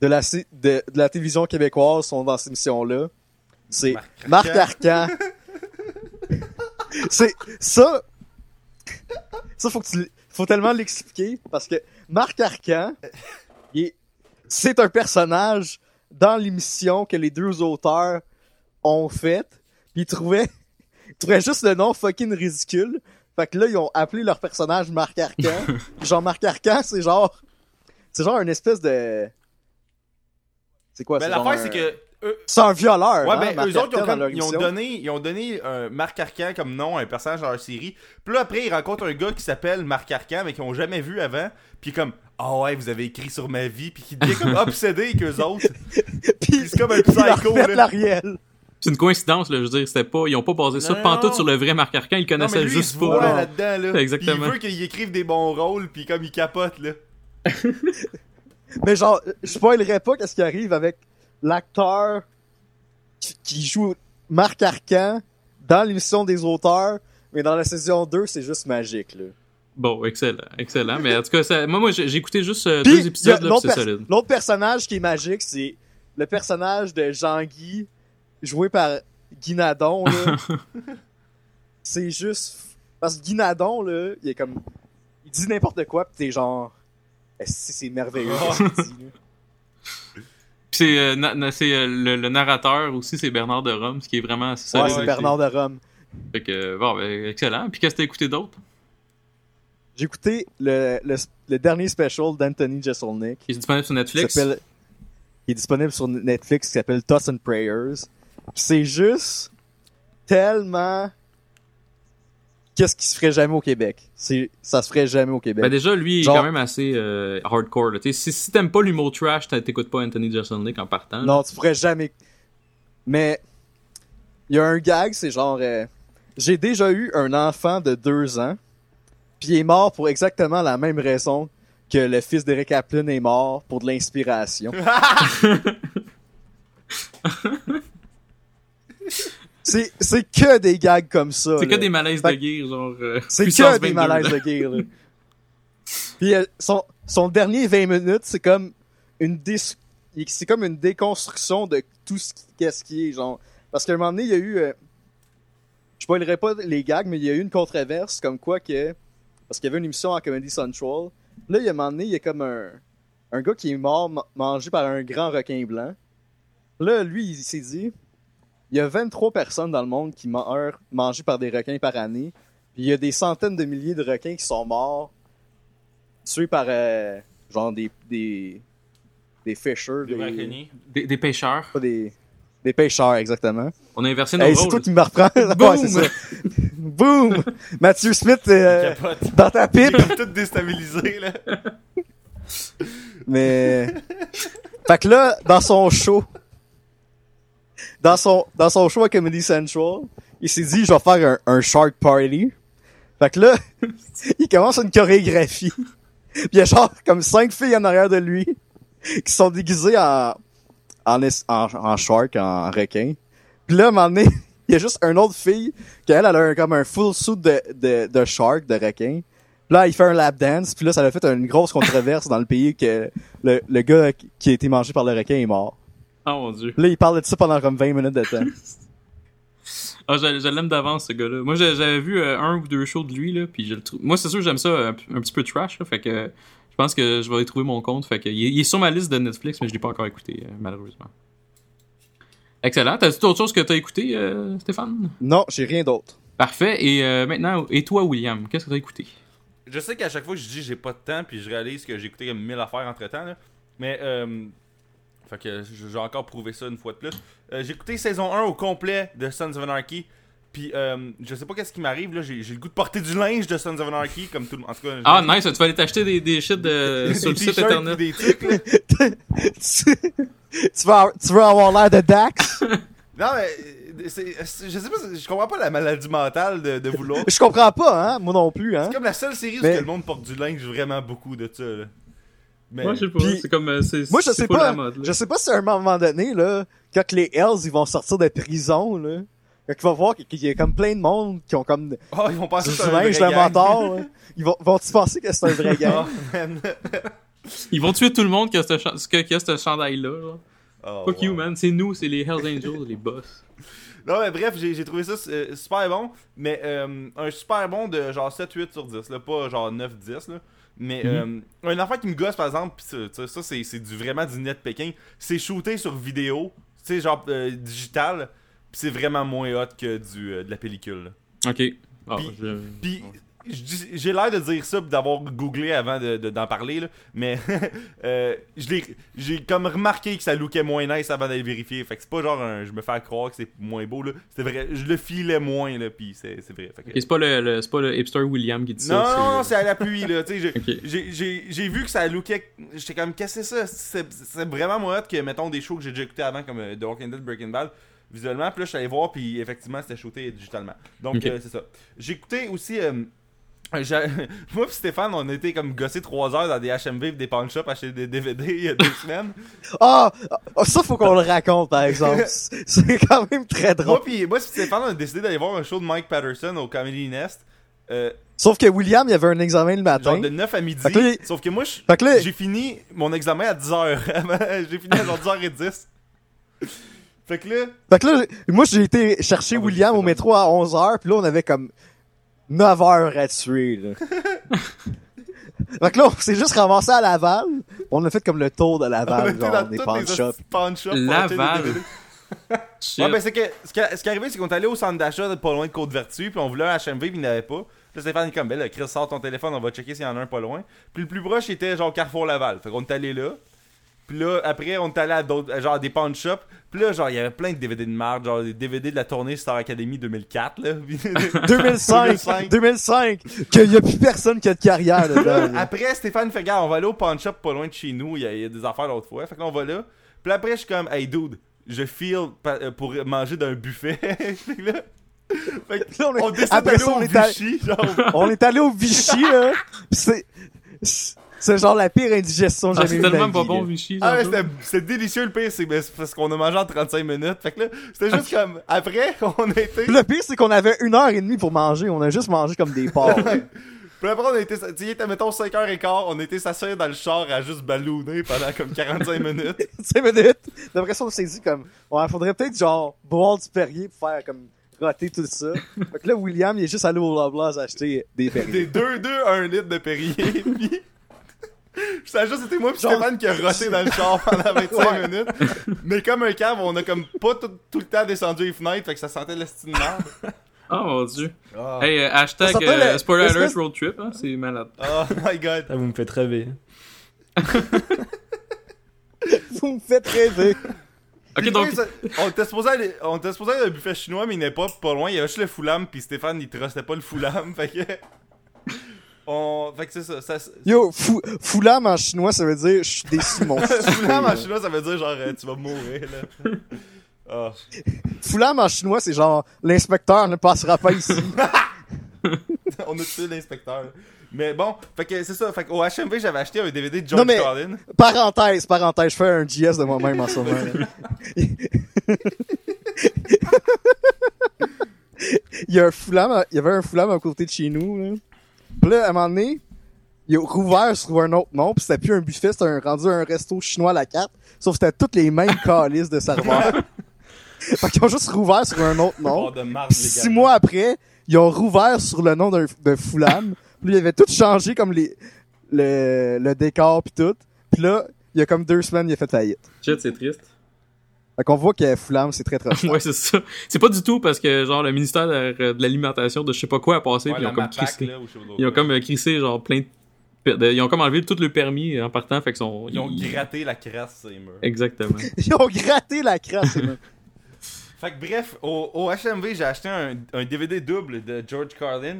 [0.00, 3.08] de la, de, de la télévision québécoise sont dans cette émission-là.
[3.70, 3.94] C'est
[4.28, 5.08] Marc Arcan.
[7.10, 8.02] C'est ça.
[9.56, 11.76] Ça faut que tu, faut tellement l'expliquer parce que
[12.08, 12.94] Marc Arcan,
[13.74, 13.94] il est-
[14.48, 15.80] c'est un personnage
[16.12, 18.20] dans l'émission que les deux auteurs
[18.84, 19.48] ont fait.
[19.92, 20.48] Puis ils trouvaient,
[21.08, 23.00] ils trouvaient juste le nom fucking ridicule.
[23.36, 25.50] Fait que là ils ont appelé leur personnage Marc Arcan.
[26.02, 27.40] Genre Marc Arcan, c'est genre,
[28.12, 29.28] c'est genre une espèce de,
[30.94, 31.94] c'est quoi Ben, genre l'affaire, un- c'est que.
[32.22, 33.26] Eux- c'est un violeur.
[33.26, 36.18] Ouais, hein, ben, eux autres, ils ont, comme- ils donné, ils ont donné un Marc
[36.20, 37.96] Arcan comme nom à un personnage dans leur série.
[38.24, 41.00] Puis là, après, ils rencontrent un gars qui s'appelle Marc Arcan, mais qu'ils ont jamais
[41.00, 41.50] vu avant.
[41.80, 43.90] Puis comme, ah ouais, vous avez écrit sur ma vie.
[43.90, 45.66] Puis qui devient comme obsédé avec eux autres.
[46.40, 47.88] Puis c'est comme un psycho, là.
[48.84, 51.02] C'est une coïncidence là, je veux dire, c'était pas ils ont pas basé ça Non,
[51.02, 51.36] pantoute non.
[51.36, 53.06] sur le vrai Marc Arcan, ils Non, mais connaissaient lui, il juste se pas.
[53.06, 53.36] voit là.
[53.36, 54.00] là-dedans, là.
[54.00, 54.32] Exactement.
[54.32, 56.90] Puis il veut qu'ils écrivent des bons rôles, puis comme il capote, là.
[58.86, 60.96] Mais genre, je spoilerais pas qu'est-ce qui arrive avec
[61.42, 62.22] l'acteur
[63.20, 63.94] qui, qui joue
[64.28, 65.20] Marc Arcan
[65.68, 66.98] dans l'émission des auteurs,
[67.32, 69.24] mais dans la saison 2, c'est juste magique, là.
[69.76, 70.98] Bon, excellent, excellent.
[70.98, 73.42] Mais en tout cas, ça- moi, moi j'ai écouté juste euh, Puis, deux a épisodes
[73.42, 74.04] là, c'est solide.
[74.08, 75.76] L'autre personnage qui est magique, c'est
[76.16, 77.86] le personnage de Jean-Guy,
[78.42, 78.98] joué par
[79.40, 80.36] Guy Nadon, là.
[81.82, 82.58] c'est juste...
[83.00, 84.56] Parce que Guy Nadon, là, il est comme...
[85.24, 86.72] Il dit n'importe quoi, pis t'es genre...
[87.38, 89.10] Que c'est merveilleux ce qu'il dit, là?
[90.72, 94.16] Puis c'est euh, c'est, euh, le, le narrateur aussi, c'est Bernard de Rome, ce qui
[94.18, 95.78] est vraiment c'est Ouais, c'est Bernard de Rome.
[96.32, 97.68] Fait que bon, ben, excellent.
[97.70, 98.58] Puis qu'est-ce que t'as écouté d'autre?
[99.96, 101.16] J'ai écouté le, le,
[101.48, 103.38] le dernier special d'Anthony Jeselnik.
[103.40, 104.34] Qui est disponible sur qui Netflix.
[104.34, 104.58] s'appelle-
[105.44, 108.06] qui est disponible sur Netflix, qui s'appelle Thoughts and Prayers.
[108.46, 109.52] Puis C'est juste
[110.26, 111.10] tellement
[112.82, 114.10] qu'est-ce qui se ferait jamais au Québec?
[114.16, 115.62] C'est ça se ferait jamais au Québec.
[115.62, 117.90] Ben déjà, lui, il est Genre- quand même assez euh, hardcore.
[117.92, 118.00] là.
[118.00, 121.18] T'sais, si si t'aimes pas l'humour trash, t'écoutes pas Anthony Jeselnik en partant.
[121.18, 121.24] là.
[121.24, 122.12] Non, tu pourrais jamais.
[123.06, 123.38] Mais
[124.50, 125.86] il y a un gag, c'est genre euh,
[126.36, 128.56] j'ai déjà eu un enfant de deux ans,
[129.38, 131.48] puis il est mort pour exactement la même raison
[131.88, 134.72] que le fils d'Eric Kaplan est mort pour de l'inspiration.
[139.62, 141.56] c'est c'est que des gags comme ça.
[141.58, 142.94] C'est que des malaises de gear, genre.
[143.00, 144.38] euh, C'est que des 22, malaises là.
[144.40, 144.70] de gear.
[144.72, 144.82] là.
[146.18, 148.72] Puis euh, son, son dernier 20 minutes, c'est comme
[149.20, 149.38] une
[150.26, 153.40] c'est comme une déconstruction de tout ce qui, qu'est-ce qui est genre
[153.70, 154.72] parce qu'à un moment donné, il y a eu euh,
[155.98, 158.94] je spoilerai pas les gags, mais il y a eu une controverse comme quoi que
[159.48, 161.08] parce qu'il y avait une émission à Comedy Central.
[161.48, 162.70] Là, il y a un moment donné, il y a comme un
[163.34, 165.94] un gars qui est mort ma- mangé par un grand requin blanc.
[166.80, 167.92] Là, lui, il s'est dit
[168.72, 171.94] il y a 23 personnes dans le monde qui meurent mangées par des requins par
[171.96, 172.32] année.
[172.74, 175.12] Puis il y a des centaines de milliers de requins qui sont morts,
[176.24, 177.20] tués par euh,
[177.52, 178.62] genre des des
[179.44, 180.68] des fishers, Des des.
[180.94, 181.66] Des, des pêcheurs.
[181.72, 182.12] pas des
[182.64, 183.70] des pêcheurs exactement.
[183.96, 184.70] On a inversé nos Hey, c'est rôles.
[184.70, 185.28] toi qui me reprends.
[185.36, 185.76] Ouais, Boom!
[185.76, 186.00] c'est ça.
[186.76, 187.42] Boom.
[187.80, 188.94] Mathieu Smith euh,
[189.36, 191.32] dans ta pipe, Comme tout déstabilisé, là.
[193.26, 193.88] mais
[194.86, 196.24] fait que là dans son show
[198.02, 200.00] dans son dans son show à Comedy Central,
[200.40, 202.52] il s'est dit je vais faire un, un shark party.
[203.18, 203.54] Fait que là,
[204.38, 205.72] il commence une chorégraphie.
[206.34, 208.46] Puis il y a genre comme cinq filles en arrière de lui
[209.24, 210.34] qui sont déguisées en
[211.04, 213.14] en, en, shark, en requin.
[213.66, 214.24] Puis là, à un moment donné,
[214.68, 215.72] il y a juste une autre fille
[216.06, 219.20] qui elle, elle a un- comme un full suit de, de, de shark, de requin.
[219.70, 220.74] Là, il fait un lap dance.
[220.74, 223.10] Puis là, ça a fait une grosse controverse dans le pays que
[223.42, 225.76] le, le gars qui a été mangé par le requin est mort.
[226.26, 226.74] Oh mon dieu.
[226.76, 228.44] Là, il parle de ça pendant comme 20 minutes de temps.
[230.08, 231.42] Ah, je, je l'aime d'avance, ce gars-là.
[231.44, 234.00] Moi, j'avais vu euh, un ou deux shows de lui, là, puis je le trouve.
[234.02, 236.32] Moi, c'est sûr, j'aime ça un, un petit peu trash, là, fait que
[236.72, 238.06] je pense que je vais y trouver mon compte.
[238.06, 239.88] Fait que il est, il est sur ma liste de Netflix, mais je l'ai pas
[239.88, 241.06] encore écouté, euh, malheureusement.
[242.62, 242.96] Excellent.
[242.96, 245.10] T'as-tu d'autres choses que t'as écouté, euh, Stéphane?
[245.20, 246.18] Non, j'ai rien d'autre.
[246.38, 246.84] Parfait.
[246.84, 249.06] Et euh, maintenant, et toi, William, qu'est-ce que t'as écouté?
[249.66, 251.84] Je sais qu'à chaque fois que je dis j'ai pas de temps, puis je réalise
[251.84, 253.36] que j'ai écouté comme 1000 affaires entre temps, là.
[253.78, 254.46] Mais, euh.
[255.32, 257.10] Fait que je- j'ai encore prouvé ça une fois de plus.
[257.52, 260.04] Euh, j'ai écouté saison 1 au complet de Sons of Anarchy.
[260.52, 262.20] Puis, euh, je sais pas qu'est-ce qui m'arrive, là.
[262.20, 264.70] J'ai le goût de porter du linge de Sons of Anarchy, comme tout le monde.
[264.70, 265.44] En tout cas, Ah, nice.
[265.44, 267.96] Tu vas aller t'acheter des, des shit de, des sur le site internet.
[267.96, 268.58] puis des trucs, là.
[269.38, 269.96] tu,
[270.50, 272.62] tu veux, avoir- tu veux avoir l'air de Dax?
[273.18, 274.04] Non, mais.
[274.04, 274.34] euh, c'est-
[274.70, 277.22] je sais pas, je comprends pas la maladie mentale de, de vouloir.
[277.28, 278.18] Je comprends pas, hein?
[278.18, 278.84] Moi non plus, hein?
[278.88, 281.48] C'est comme la seule série où que le monde porte du linge vraiment beaucoup de
[281.52, 281.84] ça, là.
[282.72, 282.82] Mais.
[282.84, 283.18] Moi, je sais pas.
[283.40, 283.68] C'est comme.
[283.68, 284.64] euh, c'est- Moi, je c'est sais pas.
[284.64, 285.02] la mode, là.
[285.04, 288.16] je sais pas si à un moment donné, là, quand les Hells, ils vont sortir
[288.18, 289.20] de prison, là,
[289.68, 292.24] quand tu vas voir qu'il y a comme plein de monde qui ont comme Oh,
[292.30, 293.34] ils vont penser que c'est un vrai gang.
[293.34, 294.00] mentor.
[294.36, 296.06] Ils vont, vont-tu penser que c'est un vrai gars?
[296.34, 297.48] Oh.
[297.72, 299.56] Ils vont tuer tout le monde qui a ce, cha- qui a- qui a ce
[299.56, 300.36] chandail-là.
[300.86, 301.36] Oh, Fuck you, wow.
[301.36, 301.56] man.
[301.56, 303.44] C'est nous, c'est les Hells Angels, les boss.
[304.06, 306.10] Non, mais bref, j'ai j'ai trouvé ça euh, super bon.
[306.36, 309.08] Mais euh, un super bon de genre 7-8 sur 10.
[309.10, 310.40] Là, pas genre 9-10.
[310.78, 314.24] Mais euh, un enfant qui me gosse, par exemple, pis ça, c'est c'est du, vraiment
[314.26, 314.90] du net Pékin.
[315.18, 316.52] C'est shooté sur vidéo.
[316.78, 318.28] Tu sais, genre euh, digital.
[318.72, 321.04] Pis c'est vraiment moins hot que du, euh, de la pellicule.
[321.04, 321.50] là.
[321.50, 321.56] Ok.
[321.56, 323.04] Puis- je- Puis dis-
[323.46, 327.38] j'ai l'air de dire ça d'avoir googlé avant de- de- d'en parler là, mais
[328.04, 328.36] euh,
[329.16, 331.82] j'ai comme remarqué que ça lookait moins nice avant d'aller vérifier.
[331.84, 334.04] Fait que c'est pas genre un, je me fais croire que c'est moins beau.
[334.30, 336.70] C'était vrai, je le filais moins là, puis c'est vrai.
[336.76, 339.16] Que- c'est pas le, pas le hipster William qui dit non, ça.
[339.18, 340.04] non, c'est à l'appui
[340.84, 342.52] j'ai- vu que ça lookait.
[342.74, 344.04] J'étais comme, qu'est-ce que c'est ça?
[344.10, 346.76] C'est vraiment moins hot que mettons des shows que j'ai déjà écouté avant comme euh,
[346.76, 347.70] The Walking Dead, Breaking Bad.
[348.10, 350.74] Visuellement, puis là, je suis allé voir, puis effectivement, c'était shooté digitalement.
[351.00, 351.62] Donc, euh, c'est ça.
[351.96, 352.78] J'ai écouté aussi.
[352.78, 353.04] euh,
[354.54, 357.26] Moi pis Stéphane, on a été comme gossé 3 heures dans des HMV et des
[357.26, 359.32] pawn shops acheter des DVD il y a deux semaines.
[359.80, 360.12] Ah!
[360.56, 362.24] ah, ça, faut qu'on le raconte, par exemple.
[362.26, 363.86] C'est quand même très drôle.
[363.86, 366.56] moi pis moi pis Stéphane, on a décidé d'aller voir un show de Mike Patterson
[366.56, 367.40] au Comedy Nest.
[367.90, 370.12] euh, Sauf que William, il y avait un examen le matin.
[370.12, 370.82] genre de 9 à midi.
[370.82, 374.66] Fait que là, Sauf que moi, j'ai fini mon examen à 10h.
[374.68, 375.86] j'ai fini à genre 10h10.
[377.26, 380.44] Fait que là, fait que là, moi, j'ai été chercher Ah William au métro à
[380.44, 381.70] 11h, puis là, on avait comme
[382.48, 383.94] 9 heures à tuer, là.
[385.80, 387.44] fait que là, on s'est juste ramassé à Laval.
[387.90, 389.78] On a fait comme le tour de on Laval, était genre, dans des
[390.50, 390.94] pawn shops.
[390.94, 391.62] Laval.
[392.98, 394.74] Ouais, ben c'est que ce qui, ce qui est arrivé, c'est qu'on est allé au
[394.74, 397.26] centre d'achat de pas loin de Côte-Vertu, puis on voulait un HMV, puis il n'y
[397.26, 397.62] en avait pas.
[397.92, 400.04] Puis là, Stéphane est comme, ben là, Chris, sort ton téléphone, on va checker s'il
[400.04, 400.62] y en a un pas loin.
[400.92, 402.58] Puis le plus proche, était genre Carrefour Laval.
[402.62, 403.34] Fait qu'on est allé là.
[404.06, 406.40] Puis là, après, on est allé à d'autres, genre à des pawn shops.
[406.72, 408.96] Puis là, genre, il y avait plein de DVD de marde, genre des DVD de
[408.96, 410.72] la tournée Star Academy 2004, là.
[411.46, 416.42] 2005, 2005, qu'il y a plus personne qui a de carrière Là, après, Stéphane fait,
[416.42, 418.16] gars, on va aller au pawn shop pas loin de chez nous.
[418.16, 419.26] Il y a, il y a des affaires l'autre fois.
[419.26, 419.84] Fait que là, on va là.
[420.22, 423.98] Puis après, je suis comme, hey dude, je feel euh, pour manger d'un buffet.
[424.34, 424.72] fait que là,
[425.68, 427.86] fait que Là, on est- on après ça, on est Vichy, genre.
[428.14, 429.52] On est allé au Vichy, là.
[429.90, 430.24] c'est,
[431.42, 433.64] c'est genre la pire indigestion que Ah, j'ai jamais eue de tellement pas bon.
[433.64, 433.98] Vichy.
[434.00, 436.64] Ah ouais, c'était c'était délicieux le pire, c'est ben, c'est parce qu'on a mangé en
[436.64, 437.38] 35 minutes.
[437.40, 439.86] Fait que là, c'était juste comme, après, on a été...
[439.86, 441.90] Le pire, c'est qu'on avait une heure et demie pour manger.
[441.90, 443.16] On a juste mangé comme des porcs.
[444.00, 446.76] Puis après, on a été, tu sais, il était, mettons, 5h15, on a été s'asseoir
[446.76, 449.68] dans le char à juste ballonner pendant comme 45 minutes.
[449.80, 450.38] 5 minutes.
[450.74, 454.24] D'après ça, on s'est dit comme, ouais, faudrait peut-être genre boire du Perrier pour faire
[454.24, 454.46] comme
[454.80, 455.52] roter tout ça.
[455.92, 458.52] Fait que là, William, il est juste allé au Loblaws acheter des Perrier.
[458.52, 460.14] Des 2, 2, 1 litre de Perrier.
[460.14, 460.80] Puis,
[462.04, 464.52] ça a juste été moi pis Genre- Stéphane qui a roté dans le char pendant
[464.60, 465.28] 25 minutes.
[465.84, 468.86] Mais comme un cave, on a comme pas tout, tout le temps descendu les fenêtres,
[468.86, 470.02] fait que ça sentait l'estime de merde.
[470.70, 471.30] Oh mon dieu.
[471.58, 471.78] Oh.
[471.82, 474.68] Hey, euh, hashtag Ça euh, euh, spoiler alert road trip, hein, c'est malade.
[474.80, 475.66] Oh my god.
[475.68, 476.48] Ah, vous me faites rêver.
[479.60, 480.56] Vous me faites rêver.
[481.36, 481.86] Ok, Puis, donc, ça-
[482.18, 484.50] on était supposé aller, on était supposé aller à un buffet chinois, mais il n'est
[484.50, 485.08] pas pas loin.
[485.10, 487.54] Il y avait juste le foulam, puis Stéphane, il trustait pas le foulam.
[487.54, 487.78] Fait que.
[489.26, 489.72] On...
[489.76, 490.20] Fait que c'est ça.
[490.20, 494.36] ça Yo, fou, foulam en chinois, ça veut dire je suis déçu, mon foulam en
[494.36, 496.50] chinois, ça veut dire genre euh, tu vas mourir, là.
[497.30, 497.52] Ah.
[498.20, 501.14] Foulam en chinois, c'est genre l'inspecteur ne passera pas ici.
[502.86, 503.84] on a tué l'inspecteur.
[504.32, 505.52] Mais bon, fait que c'est ça.
[505.52, 507.76] Fait qu'au HMV, j'avais acheté un DVD de George Non, mais- Carlin.
[507.96, 510.50] Parenthèse, parenthèse, je fais un JS de moi-même en ce moment.
[515.68, 517.98] il y a un foulam, il y avait un foulam à côté de chez nous,
[518.02, 518.14] là.
[518.82, 519.60] Puis là, à un moment donné,
[520.28, 523.06] il a rouvert sur un autre nom, pis c'était plus un buffet, c'était un, rendu
[523.06, 526.82] un resto chinois à la carte, sauf que c'était toutes les mêmes calices de serveurs.
[527.58, 529.48] fait qu'ils ont juste rouvert sur un autre nom.
[529.48, 529.52] Oh,
[529.88, 530.96] Puis six mois après,
[531.28, 533.54] ils ont rouvert sur le nom d'un de Foulam.
[533.80, 535.16] puis là, ils avaient tout changé comme les
[535.70, 537.34] le, le décor puis tout.
[537.70, 539.58] Puis là, il y a comme deux semaines, il a fait faillite.
[539.80, 540.40] shit, c'est triste.
[541.42, 543.42] Fait qu'on voit que Foulam, c'est très très ouais, c'est ça.
[543.68, 546.68] C'est pas du tout parce que, genre, le ministère de, de l'alimentation de je sais
[546.68, 548.06] pas quoi a passé, Ouais, puis ils ont comme crissé.
[548.06, 548.18] là,
[548.58, 549.80] Ils ont comme euh, crissé, genre, plein
[550.46, 550.70] de...
[550.72, 552.86] Ils ont comme enlevé tout le permis en partant, fait qu'ils sont...
[552.92, 554.52] Ils ont gratté la crasse, ces murs.
[554.62, 555.16] Exactement.
[555.36, 556.78] Ils ont gratté la crasse.
[558.00, 562.18] Fait que bref, au, au HMV, j'ai acheté un, un DVD double de George Carlin.